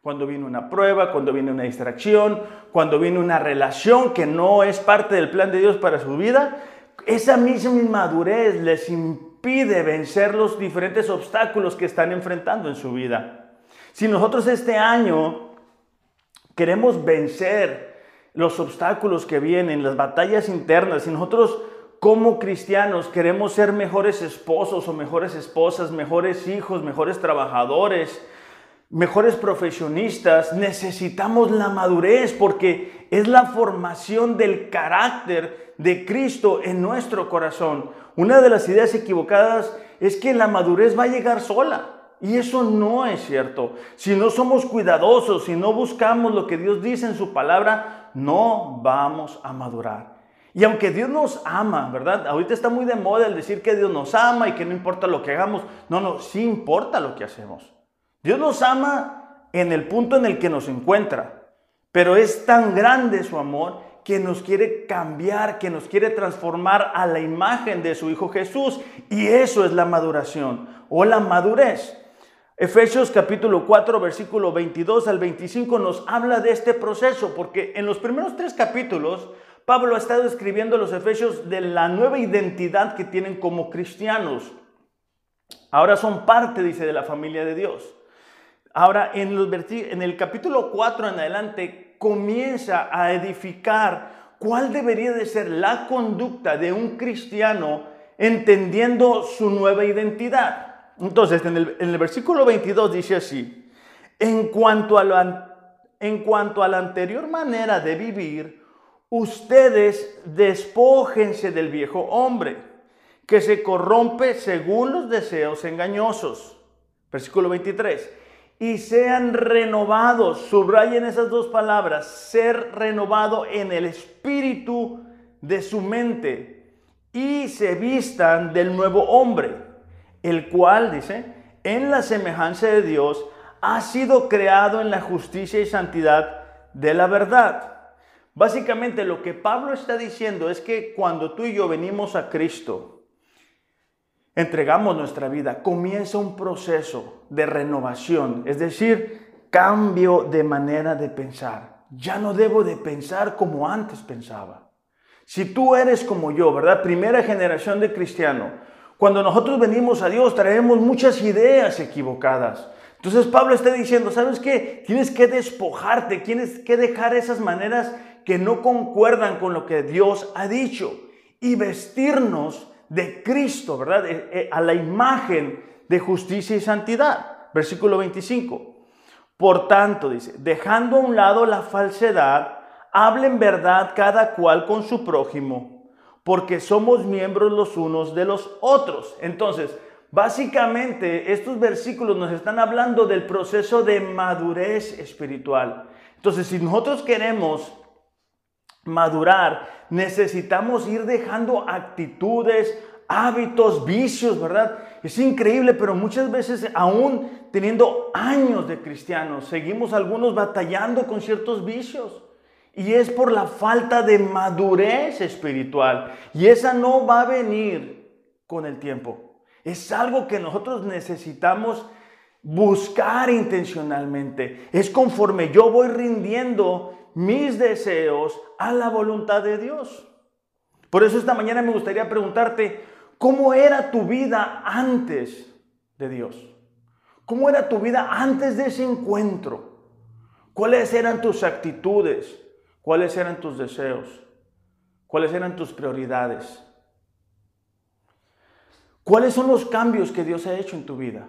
Cuando 0.00 0.26
viene 0.26 0.44
una 0.44 0.68
prueba, 0.68 1.12
cuando 1.12 1.32
viene 1.32 1.52
una 1.52 1.62
distracción, 1.62 2.42
cuando 2.72 2.98
viene 2.98 3.20
una 3.20 3.38
relación 3.38 4.12
que 4.14 4.26
no 4.26 4.64
es 4.64 4.80
parte 4.80 5.14
del 5.14 5.30
plan 5.30 5.52
de 5.52 5.60
Dios 5.60 5.76
para 5.76 6.00
su 6.00 6.16
vida, 6.16 6.64
esa 7.06 7.36
misma 7.36 7.80
inmadurez 7.80 8.60
les 8.60 8.88
impide 8.88 9.84
vencer 9.84 10.34
los 10.34 10.58
diferentes 10.58 11.08
obstáculos 11.08 11.76
que 11.76 11.84
están 11.84 12.10
enfrentando 12.10 12.68
en 12.68 12.74
su 12.74 12.92
vida. 12.92 13.41
Si 13.92 14.08
nosotros 14.08 14.46
este 14.46 14.76
año 14.76 15.50
queremos 16.54 17.04
vencer 17.04 17.92
los 18.34 18.58
obstáculos 18.58 19.26
que 19.26 19.38
vienen, 19.38 19.82
las 19.82 19.96
batallas 19.96 20.48
internas, 20.48 21.02
si 21.02 21.10
nosotros 21.10 21.60
como 22.00 22.38
cristianos 22.38 23.06
queremos 23.08 23.52
ser 23.52 23.72
mejores 23.72 24.22
esposos 24.22 24.88
o 24.88 24.92
mejores 24.92 25.34
esposas, 25.34 25.92
mejores 25.92 26.48
hijos, 26.48 26.82
mejores 26.82 27.20
trabajadores, 27.20 28.20
mejores 28.90 29.36
profesionistas, 29.36 30.52
necesitamos 30.54 31.50
la 31.50 31.68
madurez 31.68 32.32
porque 32.32 33.06
es 33.10 33.28
la 33.28 33.46
formación 33.46 34.36
del 34.36 34.70
carácter 34.70 35.74
de 35.78 36.04
Cristo 36.04 36.60
en 36.64 36.82
nuestro 36.82 37.28
corazón. 37.28 37.90
Una 38.16 38.40
de 38.40 38.50
las 38.50 38.68
ideas 38.68 38.94
equivocadas 38.94 39.76
es 40.00 40.16
que 40.16 40.34
la 40.34 40.48
madurez 40.48 40.98
va 40.98 41.04
a 41.04 41.08
llegar 41.08 41.40
sola. 41.40 42.01
Y 42.22 42.36
eso 42.36 42.62
no 42.62 43.04
es 43.04 43.20
cierto. 43.26 43.74
Si 43.96 44.14
no 44.14 44.30
somos 44.30 44.64
cuidadosos, 44.64 45.44
si 45.44 45.56
no 45.56 45.72
buscamos 45.72 46.32
lo 46.32 46.46
que 46.46 46.56
Dios 46.56 46.80
dice 46.80 47.06
en 47.06 47.16
su 47.16 47.32
palabra, 47.32 48.10
no 48.14 48.78
vamos 48.80 49.40
a 49.42 49.52
madurar. 49.52 50.12
Y 50.54 50.62
aunque 50.62 50.92
Dios 50.92 51.08
nos 51.08 51.42
ama, 51.44 51.90
¿verdad? 51.90 52.28
Ahorita 52.28 52.54
está 52.54 52.68
muy 52.68 52.84
de 52.84 52.94
moda 52.94 53.26
el 53.26 53.34
decir 53.34 53.60
que 53.60 53.74
Dios 53.74 53.90
nos 53.90 54.14
ama 54.14 54.48
y 54.48 54.52
que 54.52 54.64
no 54.64 54.72
importa 54.72 55.08
lo 55.08 55.22
que 55.22 55.32
hagamos. 55.32 55.62
No, 55.88 56.00
no, 56.00 56.20
sí 56.20 56.44
importa 56.44 57.00
lo 57.00 57.16
que 57.16 57.24
hacemos. 57.24 57.72
Dios 58.22 58.38
nos 58.38 58.62
ama 58.62 59.46
en 59.52 59.72
el 59.72 59.88
punto 59.88 60.16
en 60.16 60.26
el 60.26 60.38
que 60.38 60.48
nos 60.48 60.68
encuentra, 60.68 61.42
pero 61.90 62.14
es 62.14 62.46
tan 62.46 62.76
grande 62.76 63.24
su 63.24 63.36
amor 63.36 63.80
que 64.04 64.20
nos 64.20 64.42
quiere 64.42 64.86
cambiar, 64.86 65.58
que 65.58 65.70
nos 65.70 65.84
quiere 65.88 66.10
transformar 66.10 66.92
a 66.94 67.04
la 67.06 67.18
imagen 67.18 67.82
de 67.82 67.96
su 67.96 68.10
Hijo 68.10 68.28
Jesús. 68.28 68.80
Y 69.10 69.26
eso 69.26 69.64
es 69.64 69.72
la 69.72 69.86
maduración 69.86 70.68
o 70.88 71.04
la 71.04 71.18
madurez. 71.18 71.98
Efesios 72.56 73.10
capítulo 73.10 73.66
4, 73.66 73.98
versículo 73.98 74.52
22 74.52 75.08
al 75.08 75.18
25 75.18 75.78
nos 75.78 76.04
habla 76.06 76.40
de 76.40 76.50
este 76.50 76.74
proceso, 76.74 77.34
porque 77.34 77.72
en 77.76 77.86
los 77.86 77.98
primeros 77.98 78.36
tres 78.36 78.52
capítulos 78.52 79.30
Pablo 79.64 79.94
ha 79.94 79.98
estado 79.98 80.24
escribiendo 80.24 80.76
los 80.76 80.92
Efesios 80.92 81.48
de 81.48 81.62
la 81.62 81.88
nueva 81.88 82.18
identidad 82.18 82.94
que 82.94 83.04
tienen 83.04 83.36
como 83.36 83.70
cristianos. 83.70 84.52
Ahora 85.70 85.96
son 85.96 86.26
parte, 86.26 86.62
dice, 86.62 86.84
de 86.84 86.92
la 86.92 87.04
familia 87.04 87.44
de 87.44 87.54
Dios. 87.54 87.94
Ahora, 88.74 89.10
en, 89.14 89.34
los, 89.34 89.48
en 89.70 90.02
el 90.02 90.16
capítulo 90.16 90.70
4 90.72 91.08
en 91.08 91.18
adelante, 91.18 91.96
comienza 91.98 92.88
a 92.92 93.12
edificar 93.12 94.34
cuál 94.38 94.72
debería 94.72 95.12
de 95.12 95.24
ser 95.24 95.48
la 95.48 95.86
conducta 95.86 96.58
de 96.58 96.72
un 96.72 96.96
cristiano 96.96 97.84
entendiendo 98.18 99.22
su 99.22 99.50
nueva 99.50 99.84
identidad. 99.84 100.71
Entonces, 101.02 101.44
en 101.44 101.56
el, 101.56 101.98
versículo 101.98 102.46
22 102.46 102.92
dice 102.92 103.16
así, 103.16 103.70
en 104.18 104.48
cuanto, 104.48 104.96
a 104.96 105.48
en 106.00 106.24
cuanto 106.24 106.62
a 106.62 106.68
la 106.68 106.78
anterior 106.78 107.28
manera 107.28 107.80
de 107.80 107.96
vivir, 107.96 108.64
ustedes 109.10 110.20
despójense 110.24 111.50
del 111.50 111.68
viejo 111.68 112.00
hombre, 112.00 112.56
que 113.26 113.42
se 113.42 113.62
corrompe 113.62 114.34
según 114.34 114.92
los 114.92 115.10
deseos 115.10 115.64
engañosos. 115.64 116.56
Versículo 117.10 117.50
23 117.50 118.22
y 118.62 118.78
sean 118.78 119.34
renovados. 119.34 120.42
Subrayen 120.42 121.04
esas 121.04 121.28
dos 121.30 121.48
palabras, 121.48 122.06
ser 122.06 122.70
renovado 122.76 123.44
en 123.44 123.72
el 123.72 123.86
espíritu 123.86 125.02
de 125.40 125.62
su 125.62 125.80
mente 125.80 126.72
y 127.12 127.48
se 127.48 127.74
vistan 127.74 128.52
del 128.52 128.76
nuevo 128.76 129.02
hombre, 129.02 129.71
el 130.22 130.48
cual, 130.48 130.92
dice, 130.92 131.24
en 131.64 131.90
la 131.90 132.02
semejanza 132.02 132.66
de 132.68 132.82
Dios, 132.82 133.24
ha 133.60 133.80
sido 133.80 134.28
creado 134.28 134.80
en 134.80 134.90
la 134.90 135.00
justicia 135.00 135.60
y 135.60 135.66
santidad 135.66 136.42
de 136.74 136.94
la 136.94 137.06
verdad. 137.06 137.72
Básicamente 138.34 139.04
lo 139.04 139.22
que 139.22 139.34
Pablo 139.34 139.72
está 139.72 139.96
diciendo 139.96 140.50
es 140.50 140.60
que 140.60 140.94
cuando 140.94 141.34
tú 141.34 141.44
y 141.44 141.54
yo 141.54 141.68
venimos 141.68 142.16
a 142.16 142.30
Cristo, 142.30 143.04
entregamos 144.34 144.96
nuestra 144.96 145.28
vida, 145.28 145.62
comienza 145.62 146.18
un 146.18 146.34
proceso 146.34 147.26
de 147.28 147.46
renovación, 147.46 148.42
es 148.46 148.58
decir, 148.58 149.46
cambio 149.50 150.24
de 150.24 150.42
manera 150.42 150.94
de 150.94 151.10
pensar. 151.10 151.84
Ya 151.90 152.18
no 152.18 152.32
debo 152.32 152.64
de 152.64 152.76
pensar 152.76 153.36
como 153.36 153.68
antes 153.68 154.00
pensaba. 154.00 154.70
Si 155.26 155.52
tú 155.52 155.76
eres 155.76 156.02
como 156.02 156.30
yo, 156.30 156.52
¿verdad? 156.54 156.82
Primera 156.82 157.22
generación 157.22 157.80
de 157.80 157.92
cristiano, 157.92 158.50
cuando 159.02 159.24
nosotros 159.24 159.58
venimos 159.58 160.00
a 160.02 160.08
Dios 160.08 160.32
traemos 160.32 160.78
muchas 160.78 161.20
ideas 161.22 161.80
equivocadas. 161.80 162.68
Entonces 162.98 163.26
Pablo 163.26 163.52
está 163.52 163.72
diciendo, 163.72 164.12
¿sabes 164.12 164.38
qué? 164.38 164.84
Tienes 164.86 165.10
que 165.10 165.26
despojarte, 165.26 166.18
tienes 166.18 166.60
que 166.60 166.76
dejar 166.76 167.16
esas 167.16 167.40
maneras 167.40 167.92
que 168.24 168.38
no 168.38 168.62
concuerdan 168.62 169.40
con 169.40 169.54
lo 169.54 169.66
que 169.66 169.82
Dios 169.82 170.30
ha 170.36 170.46
dicho 170.46 171.00
y 171.40 171.56
vestirnos 171.56 172.68
de 172.90 173.24
Cristo, 173.24 173.76
¿verdad? 173.76 174.06
Eh, 174.06 174.30
eh, 174.30 174.48
a 174.52 174.60
la 174.60 174.74
imagen 174.74 175.64
de 175.88 175.98
justicia 175.98 176.54
y 176.54 176.60
santidad. 176.60 177.48
Versículo 177.52 177.98
25. 177.98 178.86
Por 179.36 179.66
tanto, 179.66 180.10
dice, 180.10 180.34
dejando 180.38 180.98
a 180.98 181.00
un 181.00 181.16
lado 181.16 181.44
la 181.44 181.62
falsedad, 181.62 182.60
hablen 182.92 183.40
verdad 183.40 183.94
cada 183.96 184.36
cual 184.36 184.64
con 184.64 184.84
su 184.84 185.04
prójimo, 185.04 185.81
porque 186.24 186.60
somos 186.60 187.04
miembros 187.04 187.52
los 187.52 187.76
unos 187.76 188.14
de 188.14 188.24
los 188.24 188.56
otros. 188.60 189.16
Entonces, 189.20 189.76
básicamente 190.10 191.32
estos 191.32 191.58
versículos 191.58 192.16
nos 192.16 192.32
están 192.32 192.58
hablando 192.58 193.06
del 193.06 193.26
proceso 193.26 193.82
de 193.82 194.00
madurez 194.00 194.98
espiritual. 194.98 195.88
Entonces, 196.16 196.46
si 196.46 196.58
nosotros 196.58 197.02
queremos 197.02 197.72
madurar, 198.84 199.86
necesitamos 199.90 200.88
ir 200.88 201.04
dejando 201.04 201.68
actitudes, 201.68 202.78
hábitos, 203.08 203.84
vicios, 203.84 204.40
¿verdad? 204.40 204.78
Es 205.02 205.18
increíble, 205.18 205.74
pero 205.74 205.94
muchas 205.94 206.30
veces 206.30 206.68
aún 206.74 207.42
teniendo 207.52 208.10
años 208.14 208.66
de 208.66 208.80
cristianos, 208.80 209.44
seguimos 209.46 209.92
algunos 209.92 210.34
batallando 210.34 211.06
con 211.06 211.20
ciertos 211.20 211.64
vicios. 211.64 212.22
Y 212.74 212.94
es 212.94 213.10
por 213.10 213.30
la 213.30 213.46
falta 213.46 214.02
de 214.02 214.18
madurez 214.18 215.20
espiritual. 215.20 216.14
Y 216.32 216.46
esa 216.46 216.72
no 216.72 217.06
va 217.06 217.22
a 217.22 217.26
venir 217.26 218.02
con 218.46 218.64
el 218.64 218.78
tiempo. 218.78 219.42
Es 219.64 219.92
algo 219.92 220.26
que 220.26 220.40
nosotros 220.40 220.84
necesitamos 220.84 221.86
buscar 222.42 223.30
intencionalmente. 223.30 224.68
Es 224.72 224.90
conforme 224.90 225.52
yo 225.52 225.70
voy 225.70 225.88
rindiendo 225.88 227.10
mis 227.14 227.58
deseos 227.58 228.40
a 228.58 228.72
la 228.72 228.88
voluntad 228.88 229.42
de 229.42 229.58
Dios. 229.58 230.08
Por 230.90 231.04
eso 231.04 231.18
esta 231.18 231.34
mañana 231.34 231.62
me 231.62 231.72
gustaría 231.72 232.08
preguntarte, 232.08 232.84
¿cómo 233.18 233.54
era 233.54 233.90
tu 233.90 234.02
vida 234.02 234.62
antes 234.64 235.54
de 235.98 236.08
Dios? 236.08 236.48
¿Cómo 237.24 237.48
era 237.48 237.68
tu 237.68 237.78
vida 237.78 238.08
antes 238.10 238.56
de 238.56 238.66
ese 238.66 238.84
encuentro? 238.84 239.72
¿Cuáles 240.52 240.92
eran 240.92 241.20
tus 241.20 241.42
actitudes? 241.42 242.38
¿Cuáles 242.82 243.16
eran 243.16 243.40
tus 243.40 243.56
deseos? 243.58 244.08
¿Cuáles 245.06 245.32
eran 245.32 245.56
tus 245.56 245.72
prioridades? 245.72 246.62
¿Cuáles 249.04 249.34
son 249.34 249.48
los 249.48 249.66
cambios 249.66 250.10
que 250.10 250.24
Dios 250.24 250.46
ha 250.46 250.58
hecho 250.58 250.76
en 250.76 250.84
tu 250.84 250.96
vida? 250.96 251.28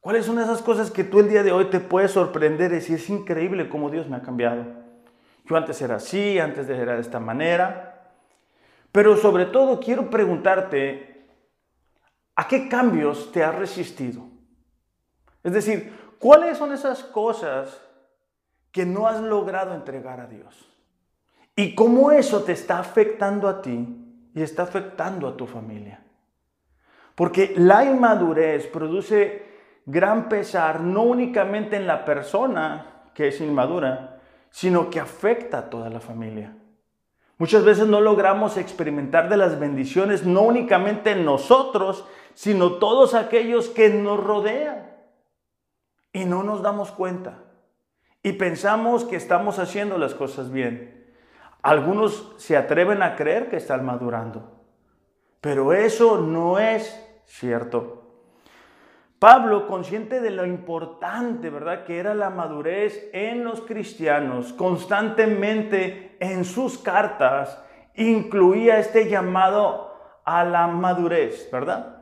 ¿Cuáles 0.00 0.24
son 0.24 0.38
esas 0.38 0.62
cosas 0.62 0.90
que 0.90 1.02
tú 1.02 1.18
el 1.18 1.28
día 1.28 1.42
de 1.42 1.50
hoy 1.50 1.64
te 1.66 1.80
puedes 1.80 2.12
sorprender 2.12 2.70
y 2.70 2.76
decir, 2.76 2.96
es 2.96 3.10
increíble 3.10 3.68
cómo 3.68 3.90
Dios 3.90 4.08
me 4.08 4.16
ha 4.16 4.22
cambiado? 4.22 4.64
Yo 5.44 5.56
antes 5.56 5.80
era 5.82 5.96
así, 5.96 6.38
antes 6.38 6.68
era 6.68 6.94
de 6.94 7.00
esta 7.00 7.18
manera. 7.18 8.12
Pero 8.92 9.16
sobre 9.16 9.46
todo 9.46 9.80
quiero 9.80 10.08
preguntarte, 10.08 11.28
¿a 12.36 12.46
qué 12.46 12.68
cambios 12.68 13.32
te 13.32 13.42
has 13.42 13.54
resistido? 13.54 14.28
Es 15.42 15.52
decir, 15.52 15.92
¿cuáles 16.18 16.58
son 16.58 16.72
esas 16.72 17.02
cosas 17.02 17.85
que 18.76 18.84
no 18.84 19.08
has 19.08 19.22
logrado 19.22 19.74
entregar 19.74 20.20
a 20.20 20.26
Dios? 20.26 20.68
Y 21.56 21.74
cómo 21.74 22.12
eso 22.12 22.42
te 22.42 22.52
está 22.52 22.78
afectando 22.78 23.48
a 23.48 23.62
ti 23.62 23.88
y 24.34 24.42
está 24.42 24.64
afectando 24.64 25.26
a 25.26 25.34
tu 25.34 25.46
familia. 25.46 26.02
Porque 27.14 27.54
la 27.56 27.86
inmadurez 27.86 28.66
produce 28.66 29.46
gran 29.86 30.28
pesar 30.28 30.82
no 30.82 31.04
únicamente 31.04 31.76
en 31.76 31.86
la 31.86 32.04
persona 32.04 33.04
que 33.14 33.28
es 33.28 33.40
inmadura, 33.40 34.20
sino 34.50 34.90
que 34.90 35.00
afecta 35.00 35.56
a 35.56 35.70
toda 35.70 35.88
la 35.88 36.00
familia. 36.00 36.54
Muchas 37.38 37.64
veces 37.64 37.86
no 37.86 38.02
logramos 38.02 38.58
experimentar 38.58 39.30
de 39.30 39.38
las 39.38 39.58
bendiciones 39.58 40.26
no 40.26 40.42
únicamente 40.42 41.12
en 41.12 41.24
nosotros, 41.24 42.04
sino 42.34 42.72
todos 42.72 43.14
aquellos 43.14 43.70
que 43.70 43.88
nos 43.88 44.22
rodean. 44.22 44.90
Y 46.12 46.26
no 46.26 46.42
nos 46.42 46.60
damos 46.60 46.92
cuenta. 46.92 47.45
Y 48.26 48.32
pensamos 48.32 49.04
que 49.04 49.14
estamos 49.14 49.60
haciendo 49.60 49.98
las 49.98 50.12
cosas 50.12 50.50
bien. 50.50 51.06
Algunos 51.62 52.34
se 52.38 52.56
atreven 52.56 53.00
a 53.00 53.14
creer 53.14 53.48
que 53.48 53.56
están 53.56 53.86
madurando. 53.86 54.64
Pero 55.40 55.72
eso 55.72 56.18
no 56.18 56.58
es 56.58 57.00
cierto. 57.24 58.02
Pablo, 59.20 59.68
consciente 59.68 60.20
de 60.20 60.32
lo 60.32 60.44
importante, 60.44 61.50
¿verdad?, 61.50 61.84
que 61.84 62.00
era 62.00 62.14
la 62.14 62.30
madurez 62.30 63.10
en 63.12 63.44
los 63.44 63.60
cristianos, 63.60 64.52
constantemente 64.54 66.16
en 66.18 66.44
sus 66.44 66.78
cartas 66.78 67.62
incluía 67.94 68.80
este 68.80 69.08
llamado 69.08 69.94
a 70.24 70.42
la 70.42 70.66
madurez, 70.66 71.48
¿verdad? 71.52 71.95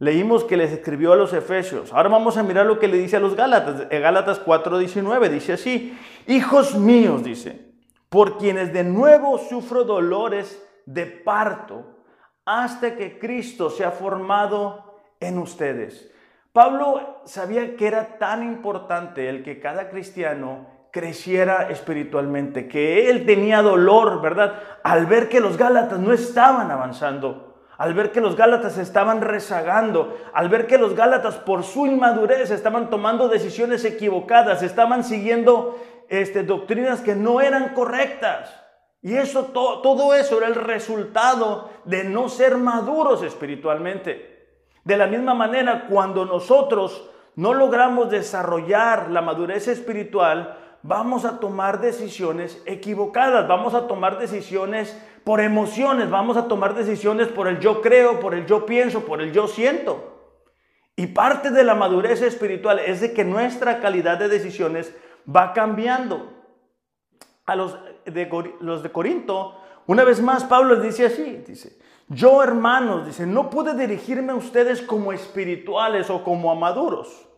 Leímos 0.00 0.44
que 0.44 0.56
les 0.56 0.70
escribió 0.70 1.12
a 1.12 1.16
los 1.16 1.32
Efesios. 1.32 1.92
Ahora 1.92 2.08
vamos 2.08 2.36
a 2.36 2.42
mirar 2.44 2.66
lo 2.66 2.78
que 2.78 2.86
le 2.86 2.98
dice 2.98 3.16
a 3.16 3.20
los 3.20 3.34
Gálatas. 3.34 3.86
En 3.90 4.02
Gálatas 4.02 4.40
4:19 4.44 5.28
dice 5.28 5.54
así, 5.54 5.98
hijos 6.26 6.76
míos, 6.76 7.24
dice, 7.24 7.72
por 8.08 8.38
quienes 8.38 8.72
de 8.72 8.84
nuevo 8.84 9.38
sufro 9.38 9.84
dolores 9.84 10.62
de 10.86 11.06
parto 11.06 12.04
hasta 12.44 12.96
que 12.96 13.18
Cristo 13.18 13.70
se 13.70 13.84
ha 13.84 13.90
formado 13.90 15.00
en 15.20 15.38
ustedes. 15.38 16.10
Pablo 16.52 17.20
sabía 17.24 17.76
que 17.76 17.86
era 17.86 18.18
tan 18.18 18.42
importante 18.42 19.28
el 19.28 19.42
que 19.42 19.60
cada 19.60 19.90
cristiano 19.90 20.66
creciera 20.90 21.68
espiritualmente, 21.70 22.66
que 22.68 23.10
él 23.10 23.26
tenía 23.26 23.62
dolor, 23.62 24.22
¿verdad? 24.22 24.54
Al 24.82 25.06
ver 25.06 25.28
que 25.28 25.40
los 25.40 25.58
Gálatas 25.58 25.98
no 25.98 26.12
estaban 26.12 26.70
avanzando 26.70 27.47
al 27.78 27.94
ver 27.94 28.10
que 28.10 28.20
los 28.20 28.36
Gálatas 28.36 28.76
estaban 28.76 29.20
rezagando, 29.20 30.18
al 30.34 30.48
ver 30.48 30.66
que 30.66 30.78
los 30.78 30.94
Gálatas 30.94 31.36
por 31.36 31.62
su 31.62 31.86
inmadurez 31.86 32.50
estaban 32.50 32.90
tomando 32.90 33.28
decisiones 33.28 33.84
equivocadas, 33.84 34.64
estaban 34.64 35.04
siguiendo 35.04 35.78
este, 36.08 36.42
doctrinas 36.42 37.00
que 37.00 37.14
no 37.14 37.40
eran 37.40 37.74
correctas. 37.74 38.52
Y 39.00 39.14
eso, 39.14 39.44
todo 39.44 40.12
eso 40.12 40.38
era 40.38 40.48
el 40.48 40.56
resultado 40.56 41.70
de 41.84 42.02
no 42.02 42.28
ser 42.28 42.56
maduros 42.56 43.22
espiritualmente. 43.22 44.58
De 44.82 44.96
la 44.96 45.06
misma 45.06 45.34
manera, 45.34 45.86
cuando 45.88 46.24
nosotros 46.24 47.08
no 47.36 47.54
logramos 47.54 48.10
desarrollar 48.10 49.08
la 49.10 49.22
madurez 49.22 49.68
espiritual, 49.68 50.58
vamos 50.82 51.24
a 51.24 51.38
tomar 51.38 51.80
decisiones 51.80 52.60
equivocadas, 52.66 53.46
vamos 53.46 53.74
a 53.74 53.86
tomar 53.86 54.18
decisiones 54.18 55.00
por 55.28 55.42
emociones, 55.42 56.08
vamos 56.08 56.38
a 56.38 56.48
tomar 56.48 56.74
decisiones 56.74 57.28
por 57.28 57.48
el 57.48 57.60
yo 57.60 57.82
creo, 57.82 58.18
por 58.18 58.32
el 58.32 58.46
yo 58.46 58.64
pienso, 58.64 59.04
por 59.04 59.20
el 59.20 59.30
yo 59.30 59.46
siento. 59.46 60.32
Y 60.96 61.08
parte 61.08 61.50
de 61.50 61.64
la 61.64 61.74
madurez 61.74 62.22
espiritual 62.22 62.78
es 62.78 63.02
de 63.02 63.12
que 63.12 63.26
nuestra 63.26 63.78
calidad 63.78 64.16
de 64.16 64.28
decisiones 64.28 64.96
va 65.28 65.52
cambiando. 65.52 66.32
A 67.44 67.56
los 67.56 67.78
de, 68.06 68.54
los 68.60 68.82
de 68.82 68.90
Corinto, 68.90 69.54
una 69.86 70.02
vez 70.02 70.22
más 70.22 70.44
Pablo 70.44 70.76
les 70.76 70.84
dice 70.84 71.04
así, 71.04 71.44
dice, 71.46 71.78
yo 72.08 72.42
hermanos, 72.42 73.04
dice, 73.04 73.26
no 73.26 73.50
pude 73.50 73.74
dirigirme 73.74 74.32
a 74.32 74.36
ustedes 74.36 74.80
como 74.80 75.12
espirituales 75.12 76.08
o 76.08 76.24
como 76.24 76.50
a 76.50 76.54
maduros, 76.54 77.28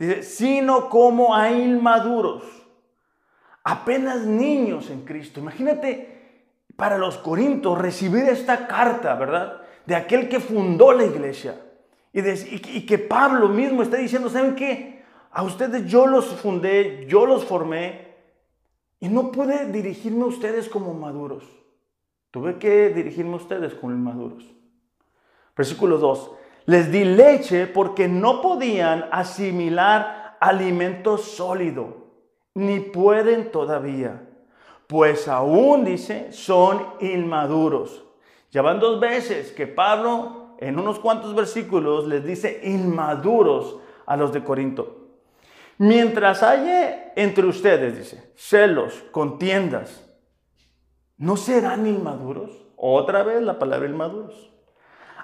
dice, 0.00 0.24
sino 0.24 0.88
como 0.88 1.36
a 1.36 1.52
inmaduros, 1.52 2.42
apenas 3.62 4.22
niños 4.22 4.90
en 4.90 5.04
Cristo. 5.04 5.38
Imagínate 5.38 6.09
para 6.80 6.96
los 6.96 7.18
corintios 7.18 7.76
recibir 7.76 8.24
esta 8.24 8.66
carta, 8.66 9.14
¿verdad? 9.14 9.60
De 9.84 9.94
aquel 9.94 10.30
que 10.30 10.40
fundó 10.40 10.92
la 10.92 11.04
iglesia. 11.04 11.60
Y, 12.10 12.86
que 12.86 12.98
Pablo 12.98 13.50
mismo 13.50 13.82
está 13.82 13.98
diciendo, 13.98 14.30
¿saben 14.30 14.54
qué? 14.56 15.02
A 15.30 15.42
ustedes 15.42 15.84
yo 15.84 16.06
los 16.06 16.28
fundé, 16.28 17.04
yo 17.06 17.26
los 17.26 17.44
formé 17.44 18.14
y 18.98 19.10
no 19.10 19.30
pude 19.30 19.66
dirigirme 19.70 20.22
a 20.22 20.28
ustedes 20.28 20.70
como 20.70 20.94
maduros. 20.94 21.44
Tuve 22.30 22.58
que 22.58 22.88
dirigirme 22.88 23.34
a 23.34 23.36
ustedes 23.36 23.74
como 23.74 23.92
inmaduros. 23.92 24.50
Versículo 25.54 25.98
2. 25.98 26.30
Les 26.64 26.90
di 26.90 27.04
leche 27.04 27.66
porque 27.66 28.08
no 28.08 28.40
podían 28.40 29.04
asimilar 29.12 30.38
alimento 30.40 31.18
sólido, 31.18 32.06
ni 32.54 32.80
pueden 32.80 33.50
todavía 33.50 34.29
pues 34.90 35.28
aún 35.28 35.84
dice, 35.84 36.32
son 36.32 36.84
inmaduros. 36.98 38.02
Ya 38.50 38.60
van 38.60 38.80
dos 38.80 38.98
veces 38.98 39.52
que 39.52 39.68
Pablo 39.68 40.56
en 40.58 40.80
unos 40.80 40.98
cuantos 40.98 41.32
versículos 41.32 42.08
les 42.08 42.24
dice 42.24 42.60
inmaduros 42.64 43.78
a 44.04 44.16
los 44.16 44.32
de 44.32 44.42
Corinto. 44.42 45.12
Mientras 45.78 46.42
haya 46.42 47.12
entre 47.14 47.46
ustedes, 47.46 47.96
dice, 47.98 48.32
celos, 48.34 49.04
contiendas, 49.12 50.12
¿no 51.16 51.36
serán 51.36 51.86
inmaduros? 51.86 52.50
Otra 52.76 53.22
vez 53.22 53.40
la 53.42 53.60
palabra 53.60 53.88
inmaduros. 53.88 54.50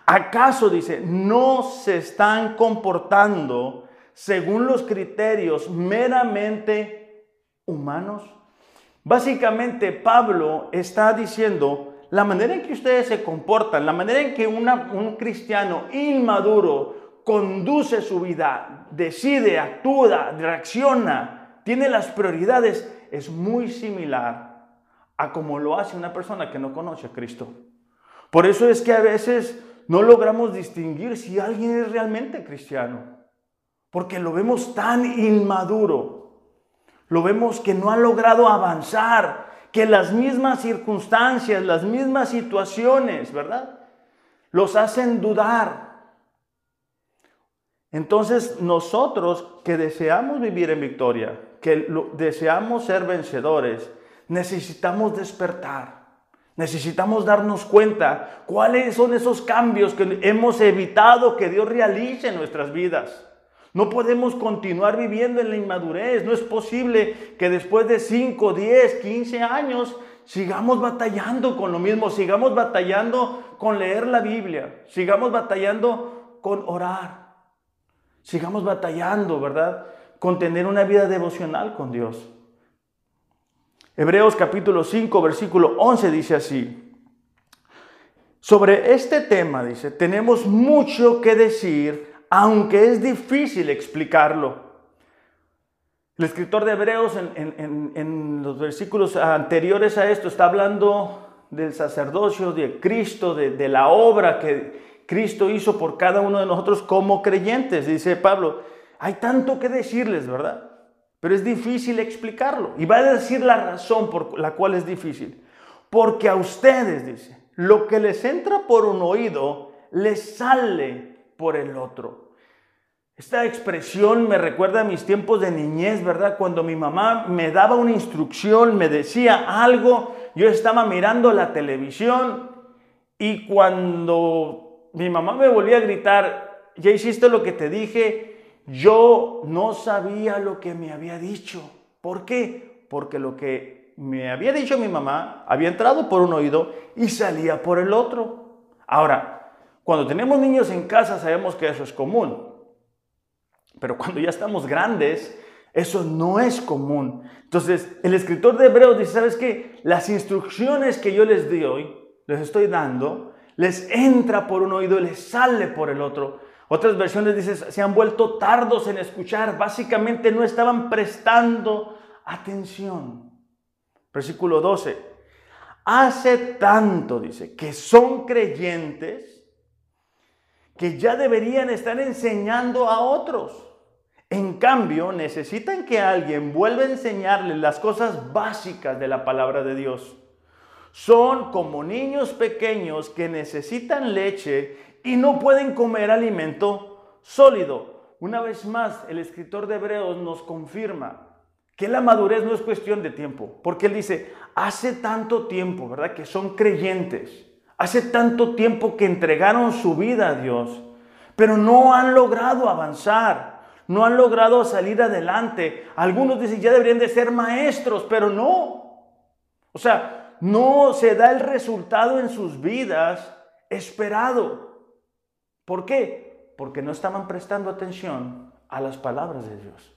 ¿Acaso, 0.07 0.71
dice, 0.71 1.01
no 1.01 1.65
se 1.65 1.97
están 1.97 2.55
comportando 2.55 3.89
según 4.15 4.69
los 4.69 4.85
criterios 4.85 5.69
meramente 5.69 7.27
humanos? 7.65 8.23
Básicamente 9.07 9.93
Pablo 9.93 10.69
está 10.73 11.13
diciendo, 11.13 11.95
la 12.11 12.25
manera 12.25 12.55
en 12.55 12.63
que 12.63 12.73
ustedes 12.73 13.07
se 13.07 13.23
comportan, 13.23 13.87
la 13.87 13.93
manera 13.93 14.19
en 14.19 14.35
que 14.35 14.49
un 14.49 15.15
cristiano 15.15 15.85
inmaduro 15.93 17.21
conduce 17.23 18.03
su 18.03 18.19
vida, 18.19 18.89
decide, 18.91 19.61
actúa, 19.61 20.33
reacciona, 20.33 21.61
tiene 21.63 21.89
las 21.89 22.09
prioridades, 22.09 22.93
es 23.13 23.31
muy 23.31 23.71
similar 23.71 24.67
a 25.17 25.33
como 25.33 25.61
lo 25.61 25.79
hace 25.79 25.97
una 25.97 26.13
persona 26.13 26.51
que 26.51 26.59
no 26.59 26.73
conoce 26.73 27.07
a 27.07 27.11
Cristo. 27.11 27.47
Por 28.33 28.45
eso 28.45 28.69
es 28.69 28.83
que 28.83 28.93
a 28.93 29.03
veces 29.03 29.65
no 29.87 30.03
logramos 30.03 30.53
distinguir 30.53 31.17
si 31.17 31.39
alguien 31.39 31.79
es 31.79 31.93
realmente 31.93 32.43
cristiano, 32.43 33.05
porque 33.89 34.19
lo 34.19 34.33
vemos 34.33 34.75
tan 34.75 35.05
inmaduro 35.05 36.16
lo 37.09 37.23
vemos 37.23 37.61
que 37.61 37.75
no 37.75 37.91
ha 37.91 37.97
logrado 37.97 38.49
avanzar, 38.49 39.47
que 39.73 39.87
las 39.87 40.13
mismas 40.13 40.63
circunstancias, 40.63 41.63
las 41.63 41.83
mismas 41.83 42.31
situaciones, 42.31 43.33
¿verdad? 43.33 43.81
Los 44.51 44.75
hacen 44.75 45.21
dudar. 45.21 45.87
Entonces 47.93 48.61
nosotros 48.61 49.47
que 49.65 49.77
deseamos 49.77 50.41
vivir 50.41 50.71
en 50.71 50.81
victoria, 50.81 51.39
que 51.61 51.87
deseamos 52.15 52.85
ser 52.85 53.05
vencedores, 53.05 53.91
necesitamos 54.29 55.17
despertar. 55.17 56.07
Necesitamos 56.57 57.27
darnos 57.27 57.67
cuenta 57.67 58.45
cuáles 58.47 58.95
son 58.95 59.13
esos 59.13 59.43
cambios 59.43 59.93
que 59.93 60.21
hemos 60.23 60.61
evitado 60.61 61.37
que 61.37 61.51
Dios 61.51 61.69
realice 61.69 62.29
en 62.29 62.37
nuestras 62.37 62.73
vidas. 62.73 63.27
No 63.77 63.91
podemos 63.91 64.35
continuar 64.35 64.97
viviendo 64.97 65.43
en 65.43 65.51
la 65.51 65.57
inmadurez. 65.57 66.25
No 66.25 66.33
es 66.33 66.41
posible 66.41 67.35
que 67.39 67.51
después 67.51 67.87
de 67.87 68.01
5, 68.01 68.55
10, 68.55 68.95
15 69.03 69.43
años 69.43 69.95
sigamos 70.25 70.81
batallando 70.81 71.59
con 71.59 71.73
lo 71.73 71.79
mismo, 71.79 72.09
sigamos 72.09 72.55
batallando 72.55 73.55
con 73.59 73.79
leer 73.79 74.07
la 74.07 74.21
Biblia, 74.21 74.83
sigamos 74.89 75.31
batallando 75.31 76.39
con 76.41 76.65
orar, 76.67 77.35
sigamos 78.23 78.65
batallando, 78.65 79.39
¿verdad? 79.41 79.85
Con 80.19 80.39
tener 80.39 80.67
una 80.67 80.85
vida 80.85 81.07
devocional 81.07 81.75
con 81.75 81.93
Dios. 81.93 82.33
Hebreos 83.95 84.37
capítulo 84.37 84.85
5, 84.85 85.21
versículo 85.21 85.77
11 85.77 86.11
dice 86.13 86.35
así. 86.35 86.95
Sobre 88.41 88.95
este 88.95 89.21
tema, 89.21 89.63
dice, 89.63 89.91
tenemos 89.91 90.47
mucho 90.47 91.21
que 91.21 91.35
decir 91.35 92.16
aunque 92.31 92.93
es 92.93 93.03
difícil 93.03 93.71
explicarlo. 93.71 94.67
El 96.19 96.25
escritor 96.25 96.65
de 96.65 96.73
Hebreos 96.73 97.13
en, 97.17 98.41
los 98.43 98.59
versículos 98.59 99.17
anteriores 99.17 99.99
a 99.99 100.11
esto 100.11 100.29
está 100.29 100.47
hablando 100.47 101.47
del 101.51 101.75
sacerdocio 101.75 102.53
de 102.53 102.81
Cristo, 102.81 103.35
de, 103.35 103.51
de 103.51 103.69
la 103.69 103.89
obra 103.89 104.39
que 104.39 105.03
Cristo 105.07 105.51
hizo 105.51 105.79
por 105.79 105.99
cada 105.99 106.21
uno 106.21 106.41
de 106.41 106.47
nosotros 106.47 106.83
como 106.83 107.23
creyentes. 107.23 107.87
Dice 107.87 108.17
Pablo, 108.17 108.63
hay 108.99 109.15
tanto 109.15 109.59
que 109.59 109.69
decirles, 109.69 110.27
¿verdad? 110.27 110.71
Pero 111.21 111.35
es 111.35 111.45
difícil 111.45 111.99
explicarlo. 111.99 112.73
Y 112.79 112.87
va 112.87 112.97
a 112.97 113.15
decir 113.15 113.41
la 113.41 113.57
razón 113.57 114.11
por 114.11 114.39
la 114.39 114.53
cual 114.53 114.75
es 114.75 114.87
difícil. 114.87 115.43
Porque 115.91 116.29
a 116.29 116.35
ustedes, 116.35 117.07
dice, 117.07 117.39
lo 117.55 117.87
que 117.87 118.01
les 118.01 118.25
entra 118.25 118.67
por 118.67 118.85
un 118.85 119.03
oído, 119.03 119.73
les 119.93 120.37
sale 120.37 121.16
por 121.37 121.57
el 121.57 121.77
otro. 121.77 122.27
Esta 123.17 123.47
expresión 123.47 124.29
me 124.29 124.37
recuerda 124.37 124.83
a 124.83 124.85
mis 124.85 125.07
tiempos 125.07 125.41
de 125.41 125.51
niñez, 125.51 126.05
¿verdad? 126.05 126.37
Cuando 126.37 126.63
mi 126.63 126.77
mamá 126.77 127.27
me 127.29 127.51
daba 127.51 127.75
una 127.75 127.93
instrucción, 127.93 128.77
me 128.77 128.91
decía 128.91 129.63
algo, 129.63 130.15
yo 130.35 130.49
estaba 130.49 130.85
mirando 130.85 131.33
la 131.33 131.55
televisión 131.55 132.51
y 133.19 133.47
cuando 133.47 134.91
mi 134.93 135.09
mamá 135.09 135.33
me 135.35 135.49
volvía 135.49 135.79
a 135.79 135.81
gritar, 135.81 136.73
ya 136.77 136.91
hiciste 136.91 137.31
lo 137.31 137.43
que 137.43 137.53
te 137.53 137.71
dije, 137.71 138.61
yo 138.67 139.43
no 139.47 139.73
sabía 139.73 140.39
lo 140.39 140.61
que 140.61 140.75
me 140.75 140.93
había 140.93 141.19
dicho. 141.19 141.63
¿Por 142.03 142.27
qué? 142.27 142.87
Porque 142.91 143.19
lo 143.19 143.35
que 143.35 143.95
me 143.97 144.31
había 144.31 144.53
dicho 144.53 144.77
mi 144.77 144.89
mamá 144.89 145.45
había 145.49 145.69
entrado 145.69 146.09
por 146.09 146.21
un 146.21 146.35
oído 146.35 146.73
y 146.97 147.09
salía 147.09 147.63
por 147.63 147.79
el 147.79 147.95
otro. 147.95 148.59
Ahora, 148.87 149.36
cuando 149.87 150.09
tenemos 150.09 150.41
niños 150.41 150.69
en 150.71 150.89
casa 150.89 151.21
sabemos 151.21 151.55
que 151.55 151.69
eso 151.69 151.85
es 151.85 151.93
común, 151.93 152.53
pero 153.79 153.97
cuando 153.97 154.19
ya 154.19 154.31
estamos 154.31 154.67
grandes, 154.67 155.41
eso 155.73 156.03
no 156.03 156.41
es 156.41 156.61
común. 156.61 157.23
Entonces, 157.45 157.97
el 158.03 158.13
escritor 158.13 158.59
de 158.59 158.67
Hebreos 158.67 158.99
dice, 158.99 159.13
¿sabes 159.13 159.37
qué? 159.37 159.79
Las 159.85 160.09
instrucciones 160.09 160.99
que 160.99 161.15
yo 161.15 161.25
les 161.25 161.49
doy, 161.49 161.95
les 162.27 162.41
estoy 162.41 162.67
dando, 162.67 163.35
les 163.55 163.89
entra 163.93 164.49
por 164.49 164.63
un 164.63 164.73
oído 164.73 164.99
y 164.99 165.05
les 165.05 165.21
sale 165.21 165.69
por 165.69 165.89
el 165.89 166.01
otro. 166.01 166.41
Otras 166.67 166.99
versiones 166.99 167.37
dicen, 167.37 167.55
se 167.55 167.81
han 167.81 167.95
vuelto 167.95 168.39
tardos 168.39 168.89
en 168.89 168.99
escuchar. 168.99 169.57
Básicamente 169.57 170.33
no 170.33 170.43
estaban 170.43 170.91
prestando 170.91 171.97
atención. 172.25 173.31
Versículo 174.13 174.61
12. 174.61 174.99
Hace 175.85 176.39
tanto, 176.55 177.21
dice, 177.21 177.55
que 177.55 177.73
son 177.73 178.27
creyentes 178.27 179.36
que 180.77 180.99
ya 180.99 181.17
deberían 181.17 181.71
estar 181.71 181.99
enseñando 182.01 182.89
a 182.89 183.01
otros. 183.01 183.65
En 184.29 184.55
cambio, 184.55 185.13
necesitan 185.13 185.87
que 185.87 186.01
alguien 186.01 186.53
vuelva 186.53 186.83
a 186.83 186.91
enseñarles 186.91 187.59
las 187.59 187.79
cosas 187.79 188.33
básicas 188.33 188.99
de 188.99 189.09
la 189.09 189.25
palabra 189.25 189.63
de 189.63 189.75
Dios. 189.75 190.17
Son 190.93 191.53
como 191.53 191.85
niños 191.85 192.33
pequeños 192.33 193.11
que 193.11 193.29
necesitan 193.29 194.15
leche 194.15 194.79
y 195.05 195.17
no 195.17 195.39
pueden 195.39 195.75
comer 195.75 196.11
alimento 196.11 197.19
sólido. 197.23 198.17
Una 198.19 198.41
vez 198.41 198.65
más, 198.65 199.05
el 199.09 199.19
escritor 199.19 199.67
de 199.67 199.77
Hebreos 199.77 200.17
nos 200.17 200.43
confirma 200.43 201.37
que 201.77 201.87
la 201.87 202.01
madurez 202.01 202.43
no 202.45 202.55
es 202.55 202.63
cuestión 202.63 203.03
de 203.03 203.11
tiempo, 203.11 203.61
porque 203.63 203.87
él 203.87 203.95
dice, 203.95 204.33
hace 204.55 204.95
tanto 204.95 205.47
tiempo, 205.47 205.89
¿verdad? 205.89 206.15
Que 206.15 206.25
son 206.25 206.57
creyentes, 206.57 207.47
hace 207.79 208.03
tanto 208.03 208.55
tiempo 208.55 208.97
que 208.97 209.05
entregaron 209.05 209.73
su 209.73 209.97
vida 209.97 210.29
a 210.29 210.35
Dios, 210.35 210.83
pero 211.35 211.57
no 211.57 211.95
han 211.95 212.15
logrado 212.15 212.69
avanzar, 212.69 213.61
no 213.87 214.05
han 214.05 214.17
logrado 214.17 214.65
salir 214.65 215.01
adelante. 215.03 215.87
Algunos 215.97 216.41
dicen, 216.41 216.61
ya 216.61 216.73
deberían 216.73 216.99
de 216.99 217.09
ser 217.09 217.31
maestros, 217.31 218.07
pero 218.09 218.31
no. 218.31 218.87
O 219.73 219.79
sea, 219.79 220.35
no 220.41 220.93
se 220.93 221.15
da 221.15 221.31
el 221.33 221.41
resultado 221.41 222.19
en 222.19 222.31
sus 222.31 222.61
vidas 222.61 223.35
esperado. 223.71 224.91
¿Por 225.65 225.85
qué? 225.85 226.55
Porque 226.57 226.83
no 226.83 226.93
estaban 226.93 227.29
prestando 227.29 227.71
atención 227.71 228.53
a 228.69 228.81
las 228.81 228.97
palabras 228.97 229.49
de 229.49 229.57
Dios. 229.59 229.93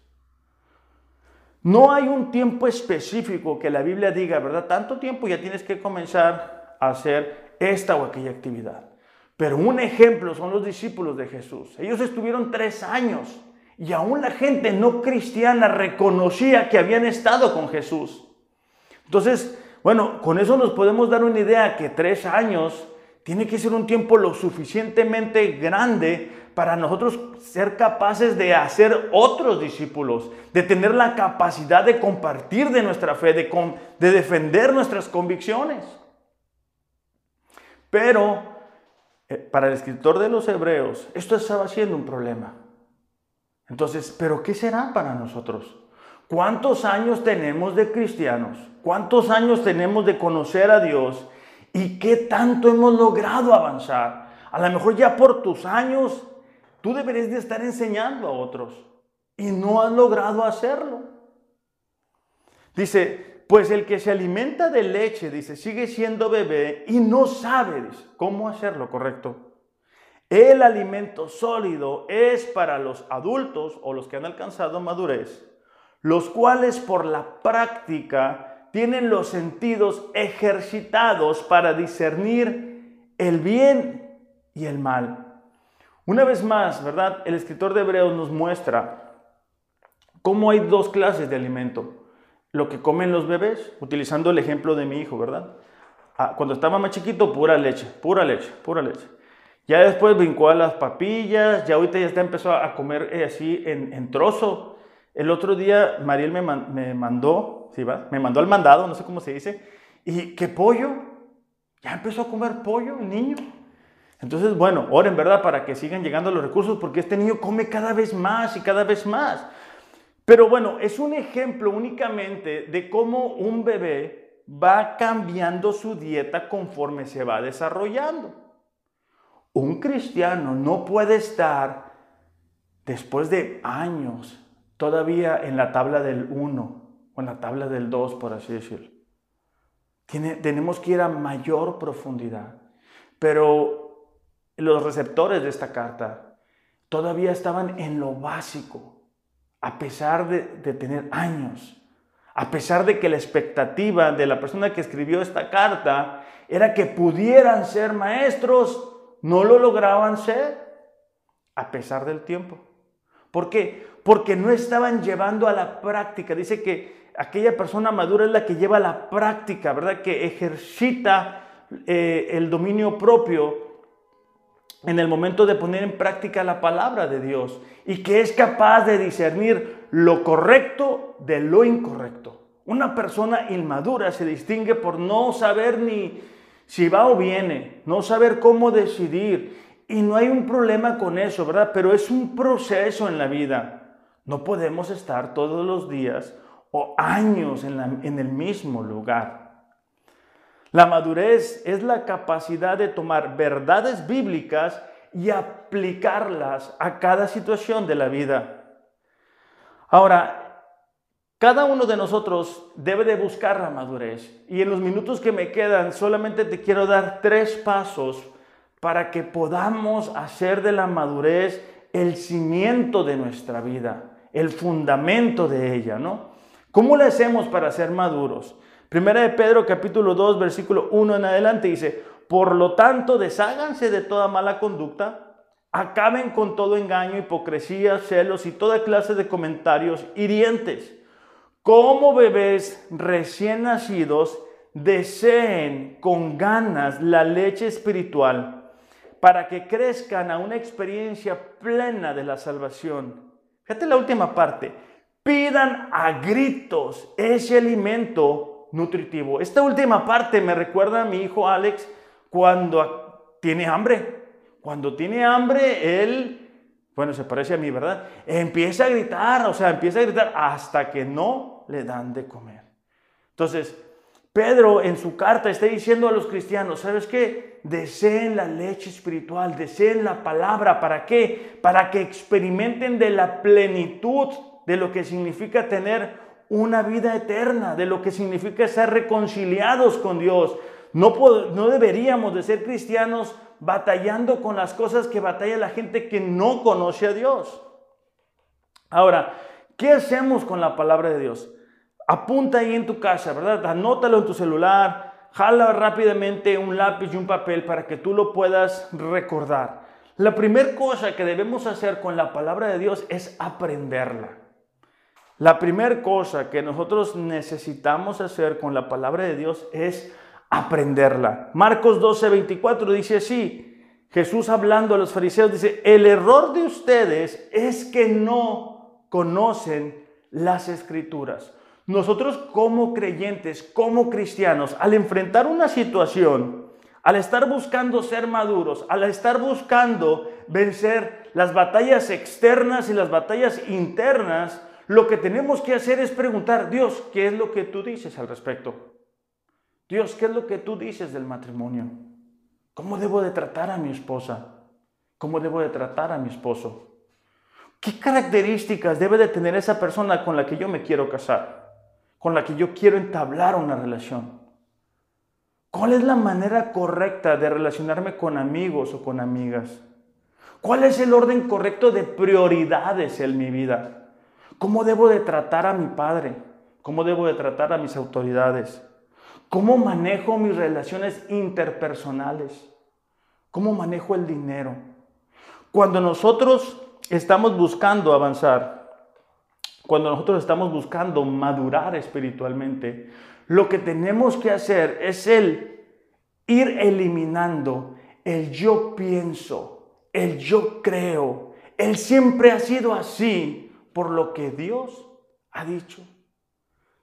No 1.62 1.92
hay 1.92 2.08
un 2.08 2.32
tiempo 2.32 2.68
específico 2.68 3.60
que 3.60 3.70
la 3.70 3.82
Biblia 3.82 4.12
diga, 4.12 4.39
¿verdad? 4.39 4.65
Tanto 4.65 5.00
tiempo 5.00 5.28
ya 5.28 5.42
tienes 5.42 5.63
que 5.63 5.82
comenzar 5.82 6.78
a 6.80 6.89
hacer 6.89 7.49
esta 7.60 7.95
o 7.95 8.06
aquella 8.06 8.32
actividad. 8.32 8.89
Pero 9.38 9.58
un 9.58 9.80
ejemplo 9.80 10.36
son 10.36 10.52
los 10.52 10.65
discípulos 10.65 11.15
de 11.15 11.28
Jesús. 11.28 11.69
Ellos 11.80 12.02
estuvieron 12.02 12.52
tres 12.52 12.84
años 12.84 13.39
y 13.78 13.93
aún 13.93 14.22
la 14.22 14.32
gente 14.32 14.74
no 14.74 15.02
cristiana 15.02 15.69
reconocía 15.69 16.67
que 16.69 16.78
habían 16.78 17.06
estado 17.06 17.54
con 17.54 17.69
Jesús. 17.69 18.28
Entonces, 19.06 19.58
bueno, 19.82 20.22
con 20.22 20.39
eso 20.39 20.58
nos 20.58 20.72
podemos 20.72 21.10
dar 21.10 21.24
una 21.24 21.39
idea 21.39 21.78
que 21.78 21.88
tres 21.88 22.26
años 22.26 22.86
tiene 23.24 23.48
que 23.48 23.58
ser 23.58 23.74
un 23.74 23.88
tiempo 23.88 24.17
lo 24.17 24.34
suficientemente 24.34 25.54
grande 25.54 26.32
para 26.54 26.76
nosotros 26.76 27.17
ser 27.39 27.78
capaces 27.78 28.38
de 28.38 28.54
hacer 28.54 29.10
otros 29.13 29.62
discípulos, 29.62 30.30
de 30.52 30.63
tener 30.63 30.93
la 30.93 31.15
capacidad 31.15 31.86
de 31.86 32.00
compartir 32.00 32.72
de 32.72 32.84
nuestra 32.84 33.15
fe, 33.15 33.32
de, 33.32 33.50
de 34.00 34.12
defender 34.12 34.74
nuestras 34.74 35.08
convicciones. 35.08 35.86
Pero 37.89 38.43
eh, 39.28 39.38
para 39.38 39.67
el 39.67 39.73
escritor 39.73 40.19
de 40.19 40.30
los 40.30 40.47
hebreos, 40.47 41.08
esto 41.13 41.36
estaba 41.36 41.67
siendo 41.67 41.95
un 41.95 42.06
problema. 42.06 42.54
Entonces, 43.67 44.15
¿pero 44.17 44.41
qué 44.41 44.54
será 44.54 44.91
para 44.93 45.13
nosotros? 45.13 45.78
¿Cuántos 46.28 46.86
años 46.86 47.23
tenemos 47.23 47.75
de 47.75 47.91
cristianos? 47.91 48.58
¿Cuántos 48.84 49.30
años 49.30 49.63
tenemos 49.63 50.06
de 50.06 50.17
conocer 50.17 50.71
a 50.71 50.80
Dios? 50.80 51.28
¿Y 51.73 51.99
qué 51.99 52.15
tanto 52.15 52.69
hemos 52.69 52.93
logrado 52.93 53.54
avanzar? 53.54 54.30
A 54.52 54.60
lo 54.60 54.69
mejor 54.71 54.95
ya 54.95 55.15
por 55.15 55.41
tus 55.41 55.65
años 55.65 56.25
tú 56.82 56.93
deberías 56.93 57.30
de 57.30 57.38
estar 57.38 57.62
enseñando 57.62 58.28
a 58.28 58.32
otros 58.32 58.73
y 59.38 59.52
no 59.52 59.82
has 59.82 59.91
logrado 59.91 60.43
hacerlo. 60.43 61.02
Dice, 62.75 63.29
pues 63.50 63.72
el 63.72 63.88
que 63.88 63.98
se 63.98 64.12
alimenta 64.12 64.70
de 64.70 64.84
leche, 64.84 65.32
dice, 65.32 65.56
sigue 65.56 65.88
siendo 65.88 66.30
bebé 66.30 66.86
y 66.88 67.00
no 67.00 67.26
sabe 67.26 67.82
cómo 68.16 68.48
hacerlo 68.48 68.92
correcto. 68.92 69.54
El 70.30 70.62
alimento 70.62 71.28
sólido 71.30 72.06
es 72.10 72.46
para 72.46 72.78
los 72.78 73.08
adultos 73.10 73.80
o 73.82 73.94
los 73.94 74.08
que 74.08 74.18
han 74.18 74.26
alcanzado 74.26 74.80
madurez, 74.82 75.50
los 76.04 76.30
cuales 76.30 76.78
por 76.78 77.06
la 77.06 77.42
práctica 77.42 78.70
tienen 78.72 79.10
los 79.10 79.30
sentidos 79.30 80.06
ejercitados 80.14 81.42
para 81.42 81.74
discernir 81.74 83.10
el 83.18 83.40
bien 83.40 84.16
y 84.54 84.68
el 84.68 84.78
mal. 84.78 85.42
Una 86.06 86.24
vez 86.24 86.44
más, 86.44 86.84
¿verdad? 86.84 87.24
El 87.26 87.34
escritor 87.34 87.74
de 87.74 87.82
Hebreos 87.82 88.16
nos 88.16 88.30
muestra 88.30 89.24
cómo 90.22 90.52
hay 90.52 90.60
dos 90.60 90.90
clases 90.90 91.32
de 91.32 91.36
alimento. 91.36 91.99
Lo 92.52 92.70
que 92.70 92.82
comen 92.82 93.12
los 93.12 93.28
bebés, 93.28 93.74
utilizando 93.80 94.32
el 94.32 94.38
ejemplo 94.40 94.76
de 94.76 94.86
mi 94.86 95.00
hijo, 95.00 95.18
¿verdad? 95.18 95.56
Ah, 96.18 96.34
cuando 96.36 96.54
estaba 96.54 96.80
más 96.80 96.92
chiquito, 96.92 97.32
pura 97.32 97.58
leche, 97.58 97.86
pura 98.02 98.26
leche, 98.26 98.52
pura 98.64 98.82
leche. 98.82 99.08
Ya 99.68 99.80
después 99.82 100.18
brincó 100.18 100.50
a 100.50 100.56
las 100.56 100.74
papillas, 100.74 101.68
ya 101.68 101.76
ahorita 101.76 102.00
ya 102.00 102.08
está 102.08 102.22
empezó 102.22 102.52
a 102.54 102.74
comer 102.76 103.10
eh, 103.14 103.24
así 103.26 103.64
en, 103.66 104.10
trozo. 104.10 104.78
El 105.14 105.30
otro 105.30 105.56
día 105.56 105.98
Mariel 106.04 106.32
me, 106.32 106.42
me 106.42 106.94
mandó 106.94 107.60
me 108.12 108.20
mandó 108.20 108.40
al 108.40 108.48
mandado, 108.48 108.88
no 108.88 108.96
sé 108.96 109.04
cómo 109.04 109.20
se 109.20 109.34
dice, 109.34 109.62
y 110.06 110.36
qué 110.36 110.48
pollo, 110.48 110.90
ya 111.82 111.94
empezó 111.94 112.24
a 112.24 112.28
comer 112.28 112.62
pollo 112.64 112.98
el 113.00 113.10
niño. 113.10 113.36
Entonces, 114.22 114.58
bueno, 114.58 114.88
oren, 114.92 115.16
¿verdad? 115.16 115.42
Para 115.42 115.64
que 115.64 115.76
sigan 115.76 116.04
llegando 116.04 116.30
los 116.30 116.44
recursos, 116.44 116.78
porque 116.80 117.00
este 117.00 117.16
niño 117.16 117.40
come 117.40 117.70
cada 117.70 117.94
vez 117.94 118.14
más 118.14 118.58
y 118.58 118.62
cada 118.62 118.84
vez 118.84 119.06
más. 119.06 119.48
Pero 120.30 120.48
bueno, 120.48 120.78
es 120.80 121.00
un 121.00 121.15
ejemplo 121.15 121.72
únicamente 121.72 122.68
de 122.68 122.88
cómo 122.88 123.34
un 123.34 123.63
bebé 123.63 124.44
va 124.48 124.96
cambiando 124.96 125.74
su 125.74 125.96
dieta 125.96 126.48
conforme 126.48 127.08
se 127.08 127.24
va 127.24 127.42
desarrollando. 127.42 128.36
Un 129.54 129.80
cristiano 129.80 130.54
no 130.54 130.86
puede 130.86 131.15
estar 131.15 131.94
después 132.86 133.32
de 133.32 133.60
años 133.63 134.39
todavía 134.78 135.36
en 135.36 135.58
la 135.58 135.72
tabla 135.72 136.04
del 136.04 136.28
1 136.30 136.80
en 137.18 137.26
la 137.26 137.39
tabla 137.39 137.68
del 137.68 137.89
2, 137.89 138.13
por 138.13 138.34
así 138.34 138.54
decirlo. 138.54 138.92
tenemos 140.06 140.80
que 140.80 140.92
ir 140.92 141.02
a 141.02 141.10
mayor 141.10 141.80
profundidad. 141.80 142.62
Pero 143.18 144.12
los 144.58 144.84
receptores 144.84 145.42
de 145.42 145.50
esta 145.50 145.72
carta 145.72 146.38
todavía 146.88 147.32
estaban 147.32 147.80
en 147.80 148.00
lo 148.00 148.13
básico, 148.13 148.99
a 149.62 149.80
pesar 149.80 150.28
de, 150.28 150.74
tener 150.74 151.08
años. 151.12 151.76
A 152.34 152.52
pesar 152.52 152.86
de 152.86 153.00
que 153.00 153.10
la 153.10 153.17
expectativa 153.17 154.12
de 154.12 154.26
la 154.26 154.39
persona 154.39 154.74
que 154.74 154.82
escribió 154.82 155.22
esta 155.22 155.50
carta 155.50 156.24
era 156.48 156.74
que 156.74 156.86
pudieran 156.86 157.65
ser 157.65 157.93
maestros, 157.93 159.17
no 159.22 159.43
lo 159.43 159.60
lograban 159.60 160.17
ser, 160.17 160.58
a 161.56 161.72
pesar 161.72 162.06
del 162.06 162.24
tiempo. 162.24 162.58
¿Por 163.32 163.50
qué? 163.50 163.86
Porque 164.04 164.36
no 164.36 164.50
estaban 164.50 165.04
llevando 165.04 165.48
a 165.48 165.54
la 165.54 165.82
práctica. 165.82 166.34
Dice 166.34 166.63
que 166.63 167.12
aquella 167.17 167.58
persona 167.58 167.91
madura 167.91 168.26
es 168.26 168.32
la 168.32 168.45
que 168.45 168.56
lleva 168.56 168.80
la 168.80 169.10
práctica, 169.10 169.74
¿verdad? 169.74 170.02
Que 170.02 170.26
ejercita 170.26 171.43
eh, 171.86 172.30
el 172.32 172.50
dominio 172.50 172.98
propio 172.98 173.69
en 174.84 175.00
el 175.00 175.08
momento 175.08 175.46
de 175.46 175.56
poner 175.56 175.84
en 175.84 175.98
práctica 175.98 176.44
la 176.44 176.62
palabra 176.62 177.08
de 177.08 177.20
Dios 177.20 177.62
y 177.86 178.04
que 178.04 178.22
es 178.22 178.32
capaz 178.32 178.86
de 178.86 178.98
discernir 178.98 179.88
lo 179.92 180.24
correcto 180.24 181.18
de 181.20 181.39
lo 181.39 181.63
incorrecto. 181.63 182.39
Una 182.65 182.94
persona 182.96 183.48
inmadura 183.50 184.12
se 184.12 184.26
distingue 184.26 184.76
por 184.76 185.00
no 185.00 185.34
saber 185.34 185.80
ni 185.80 186.22
si 186.70 186.88
va 186.88 187.08
o 187.08 187.15
viene, 187.15 187.82
no 187.88 188.04
saber 188.04 188.39
cómo 188.39 188.70
decidir. 188.70 189.58
Y 189.88 190.04
no 190.04 190.15
hay 190.15 190.28
un 190.28 190.46
problema 190.46 191.00
con 191.00 191.18
eso, 191.18 191.48
¿verdad? 191.48 191.72
Pero 191.74 191.96
es 191.96 192.12
un 192.12 192.36
proceso 192.36 193.08
en 193.08 193.18
la 193.18 193.26
vida. 193.26 193.98
No 194.24 194.44
podemos 194.44 194.92
estar 194.92 195.34
todos 195.34 195.65
los 195.65 195.89
días 195.89 196.36
o 196.70 196.94
años 197.00 197.63
en, 197.63 198.20
el 198.20 198.30
mismo 198.30 198.84
lugar. 198.84 199.38
La 200.72 200.86
madurez 200.86 201.64
es 201.66 201.82
la 201.84 202.06
capacidad 202.06 202.78
de 202.78 202.88
tomar 202.88 203.36
verdades 203.36 204.06
bíblicas 204.08 204.82
y 205.14 205.32
aplicarlas 205.32 206.76
a 206.80 207.00
cada 207.00 207.28
situación 207.28 207.88
de 207.88 207.96
la 207.96 208.08
vida. 208.08 208.64
Ahora, 209.88 210.64
cada 211.40 211.66
uno 211.66 211.86
de 211.86 211.98
nosotros 211.98 212.68
debe 212.76 213.06
de 213.06 213.16
buscar 213.16 213.60
la 213.60 213.70
madurez. 213.70 214.44
Y 214.48 214.62
en 214.62 214.70
los 214.70 214.82
minutos 214.82 215.20
que 215.20 215.32
me 215.32 215.52
quedan, 215.52 215.94
solamente 215.94 216.46
te 216.46 216.62
quiero 216.62 216.86
dar 216.86 217.20
tres 217.22 217.54
pasos 217.56 218.22
para 218.80 219.10
que 219.10 219.24
podamos 219.24 220.12
hacer 220.16 220.62
de 220.62 220.74
la 220.74 220.86
madurez 220.86 221.66
el 221.94 222.18
cimiento 222.18 223.04
de 223.04 223.18
nuestra 223.18 223.62
vida, 223.62 224.18
el 224.32 224.50
fundamento 224.50 225.48
de 225.48 225.76
ella, 225.76 225.98
¿no? 225.98 226.30
¿Cómo 226.72 226.96
le 226.96 227.06
hacemos 227.06 227.48
para 227.48 227.72
ser 227.72 227.90
maduros? 227.90 228.56
Primera 228.89 229.21
de 229.21 229.30
Pedro 229.30 229.65
capítulo 229.65 230.15
2 230.15 230.39
versículo 230.39 230.89
1 230.91 231.15
en 231.15 231.25
adelante 231.25 231.67
dice, 231.67 232.04
por 232.28 232.56
lo 232.56 232.73
tanto 232.73 233.17
desháganse 233.17 233.89
de 233.91 234.02
toda 234.02 234.28
mala 234.28 234.60
conducta 234.60 235.30
Acaben 235.71 236.32
con 236.32 236.56
todo 236.56 236.78
engaño, 236.78 237.17
hipocresía, 237.17 237.99
celos 237.99 238.47
y 238.47 238.52
toda 238.52 238.84
clase 238.84 239.13
de 239.13 239.28
comentarios 239.28 240.04
hirientes. 240.15 240.95
Como 241.62 242.15
bebés 242.15 242.88
recién 242.89 243.63
nacidos, 243.63 244.39
deseen 244.73 245.97
con 245.99 246.39
ganas 246.39 247.02
la 247.02 247.23
leche 247.23 247.67
espiritual 247.67 248.71
para 249.19 249.47
que 249.47 249.67
crezcan 249.67 250.32
a 250.32 250.39
una 250.39 250.56
experiencia 250.56 251.58
plena 251.60 252.15
de 252.15 252.23
la 252.23 252.38
salvación. 252.38 253.32
Fíjate 253.63 253.86
la 253.86 253.97
última 253.97 254.34
parte. 254.34 254.73
Pidan 255.21 255.89
a 255.91 256.13
gritos 256.13 257.13
ese 257.17 257.60
alimento 257.60 258.59
nutritivo. 258.72 259.42
Esta 259.42 259.62
última 259.62 260.06
parte 260.06 260.42
me 260.42 260.56
recuerda 260.56 261.02
a 261.02 261.06
mi 261.06 261.18
hijo 261.18 261.48
Alex 261.48 261.88
cuando 262.30 263.38
tiene 263.42 263.66
hambre. 263.66 264.20
Cuando 264.62 264.96
tiene 264.96 265.24
hambre, 265.24 266.04
él, 266.04 266.50
bueno, 266.96 267.14
se 267.14 267.24
parece 267.24 267.54
a 267.54 267.58
mí, 267.58 267.72
¿verdad? 267.72 268.08
Empieza 268.28 268.86
a 268.86 268.90
gritar, 268.90 269.46
o 269.48 269.54
sea, 269.54 269.70
empieza 269.70 270.00
a 270.00 270.04
gritar 270.04 270.34
hasta 270.36 270.92
que 270.92 271.06
no 271.06 271.66
le 271.70 271.84
dan 271.84 272.14
de 272.14 272.28
comer. 272.28 272.62
Entonces, 273.32 273.76
Pedro 274.34 274.82
en 274.82 274.98
su 274.98 275.16
carta 275.16 275.50
está 275.50 275.66
diciendo 275.66 276.08
a 276.08 276.12
los 276.12 276.28
cristianos, 276.28 276.82
¿sabes 276.82 277.08
qué? 277.08 277.60
Deseen 277.64 278.36
la 278.36 278.46
leche 278.46 278.90
espiritual, 278.90 279.58
deseen 279.58 280.04
la 280.04 280.24
palabra. 280.24 280.80
¿Para 280.80 281.06
qué? 281.06 281.58
Para 281.62 281.90
que 281.90 282.02
experimenten 282.02 283.00
de 283.00 283.10
la 283.10 283.42
plenitud 283.42 284.30
de 284.66 284.78
lo 284.78 284.92
que 284.92 285.04
significa 285.04 285.68
tener 285.68 286.29
una 286.50 286.82
vida 286.82 287.16
eterna, 287.16 287.76
de 287.76 287.86
lo 287.86 288.02
que 288.02 288.12
significa 288.12 288.68
ser 288.68 288.90
reconciliados 288.90 289.98
con 289.98 290.20
Dios. 290.20 290.58
No, 290.94 291.14
no 291.54 291.70
deberíamos 291.70 292.34
de 292.34 292.44
ser 292.44 292.64
cristianos 292.64 293.36
batallando 293.60 294.42
con 294.42 294.56
las 294.56 294.74
cosas 294.74 295.08
que 295.08 295.20
batalla 295.20 295.58
la 295.58 295.70
gente 295.70 296.10
que 296.10 296.20
no 296.20 296.64
conoce 296.64 297.08
a 297.08 297.14
Dios. 297.14 297.62
Ahora, 298.90 299.34
¿qué 299.78 299.92
hacemos 299.92 300.44
con 300.46 300.60
la 300.60 300.76
palabra 300.76 301.10
de 301.10 301.20
Dios? 301.20 301.52
Apunta 302.08 302.60
ahí 302.60 302.74
en 302.74 302.88
tu 302.88 303.00
casa, 303.00 303.34
¿verdad? 303.34 303.64
Anótalo 303.68 304.20
en 304.20 304.26
tu 304.26 304.34
celular, 304.34 305.14
jala 305.32 305.74
rápidamente 305.74 306.58
un 306.58 306.76
lápiz 306.76 307.14
y 307.14 307.18
un 307.18 307.28
papel 307.28 307.66
para 307.66 307.86
que 307.86 307.98
tú 307.98 308.16
lo 308.16 308.34
puedas 308.34 308.90
recordar. 308.92 309.88
La 310.18 310.34
primera 310.34 310.76
cosa 310.76 311.16
que 311.16 311.24
debemos 311.24 311.68
hacer 311.68 312.02
con 312.02 312.18
la 312.18 312.34
palabra 312.34 312.68
de 312.68 312.80
Dios 312.80 313.06
es 313.10 313.36
aprenderla. 313.40 314.49
La 315.39 315.58
primera 315.58 316.02
cosa 316.02 316.49
que 316.49 316.62
nosotros 316.62 317.15
necesitamos 317.15 318.19
hacer 318.19 318.60
con 318.60 318.73
la 318.73 318.89
palabra 318.89 319.23
de 319.23 319.38
Dios 319.38 319.65
es 319.71 320.13
aprenderla. 320.49 321.49
Marcos 321.54 322.02
12, 322.02 322.28
24 322.28 322.91
dice 322.91 323.17
así, 323.17 323.82
Jesús 324.12 324.49
hablando 324.49 324.95
a 324.95 324.97
los 324.97 325.13
fariseos 325.13 325.54
dice, 325.54 325.82
el 325.86 326.06
error 326.06 326.52
de 326.52 326.63
ustedes 326.63 327.47
es 327.54 327.86
que 327.86 328.10
no 328.10 329.06
conocen 329.08 330.04
las 330.30 330.67
escrituras. 330.67 331.54
Nosotros 331.86 332.38
como 332.52 332.93
creyentes, 332.93 333.63
como 333.63 334.10
cristianos, 334.10 334.75
al 334.78 334.93
enfrentar 334.93 335.47
una 335.47 335.69
situación, 335.69 336.65
al 337.02 337.15
estar 337.15 337.47
buscando 337.47 338.04
ser 338.04 338.28
maduros, 338.28 338.86
al 338.89 339.04
estar 339.06 339.39
buscando 339.39 340.30
vencer 340.47 341.32
las 341.34 341.54
batallas 341.54 342.10
externas 342.10 342.89
y 342.89 342.93
las 342.93 343.10
batallas 343.10 343.62
internas, 343.69 344.62
lo 344.89 345.06
que 345.06 345.17
tenemos 345.17 345.62
que 345.62 345.75
hacer 345.75 345.99
es 345.99 346.10
preguntar, 346.10 346.71
Dios, 346.71 347.04
¿qué 347.13 347.28
es 347.28 347.34
lo 347.34 347.52
que 347.52 347.63
tú 347.63 347.84
dices 347.84 348.17
al 348.17 348.28
respecto? 348.28 348.95
Dios, 349.88 350.15
¿qué 350.15 350.25
es 350.25 350.32
lo 350.32 350.47
que 350.47 350.58
tú 350.58 350.80
dices 350.80 351.13
del 351.13 351.25
matrimonio? 351.25 351.86
¿Cómo 352.73 352.97
debo 352.97 353.21
de 353.21 353.30
tratar 353.30 353.69
a 353.69 353.78
mi 353.78 353.91
esposa? 353.91 354.63
¿Cómo 355.19 355.39
debo 355.39 355.60
de 355.60 355.69
tratar 355.69 356.12
a 356.12 356.17
mi 356.17 356.30
esposo? 356.30 356.88
¿Qué 357.80 357.99
características 357.99 358.97
debe 358.97 359.19
de 359.19 359.28
tener 359.28 359.56
esa 359.56 359.80
persona 359.80 360.25
con 360.25 360.36
la 360.36 360.47
que 360.47 360.58
yo 360.58 360.67
me 360.67 360.82
quiero 360.82 361.08
casar? 361.08 361.71
Con 362.17 362.34
la 362.34 362.43
que 362.43 362.56
yo 362.56 362.73
quiero 362.73 362.97
entablar 362.97 363.56
una 363.58 363.75
relación. 363.75 364.41
¿Cuál 365.69 365.93
es 365.93 366.04
la 366.04 366.15
manera 366.15 366.71
correcta 366.71 367.38
de 367.38 367.47
relacionarme 367.47 368.17
con 368.17 368.39
amigos 368.39 368.95
o 368.95 369.04
con 369.04 369.19
amigas? 369.19 369.84
¿Cuál 370.62 370.84
es 370.84 370.99
el 370.99 371.13
orden 371.13 371.47
correcto 371.47 371.91
de 371.91 372.02
prioridades 372.02 373.19
en 373.19 373.38
mi 373.38 373.52
vida? 373.52 373.99
¿Cómo 374.60 374.84
debo 374.84 375.08
de 375.10 375.22
tratar 375.22 375.65
a 375.65 375.74
mi 375.74 375.88
padre? 375.88 376.36
¿Cómo 376.84 377.04
debo 377.04 377.26
de 377.26 377.34
tratar 377.34 377.74
a 377.74 377.78
mis 377.78 377.95
autoridades? 377.95 378.86
¿Cómo 379.48 379.78
manejo 379.78 380.38
mis 380.38 380.56
relaciones 380.56 381.26
interpersonales? 381.30 382.69
¿Cómo 383.52 383.74
manejo 383.74 384.13
el 384.13 384.28
dinero? 384.28 384.76
Cuando 385.72 386.02
nosotros 386.02 386.82
estamos 387.10 387.58
buscando 387.58 388.13
avanzar, 388.13 388.88
cuando 389.88 390.12
nosotros 390.12 390.39
estamos 390.39 390.72
buscando 390.72 391.24
madurar 391.26 391.95
espiritualmente, 391.95 393.10
lo 393.48 393.67
que 393.67 393.80
tenemos 393.80 394.38
que 394.38 394.52
hacer 394.52 395.00
es 395.02 395.26
el 395.26 395.86
ir 396.45 396.78
eliminando 396.80 397.95
el 398.26 398.52
yo 398.52 398.95
pienso, 398.95 400.04
el 400.13 400.38
yo 400.38 400.82
creo. 400.82 401.54
Él 401.78 401.98
siempre 401.98 402.52
ha 402.52 402.60
sido 402.60 402.93
así 402.93 403.69
por 404.00 404.12
lo 404.12 404.34
que 404.34 404.50
Dios 404.50 405.10
ha 405.52 405.66
dicho. 405.66 406.02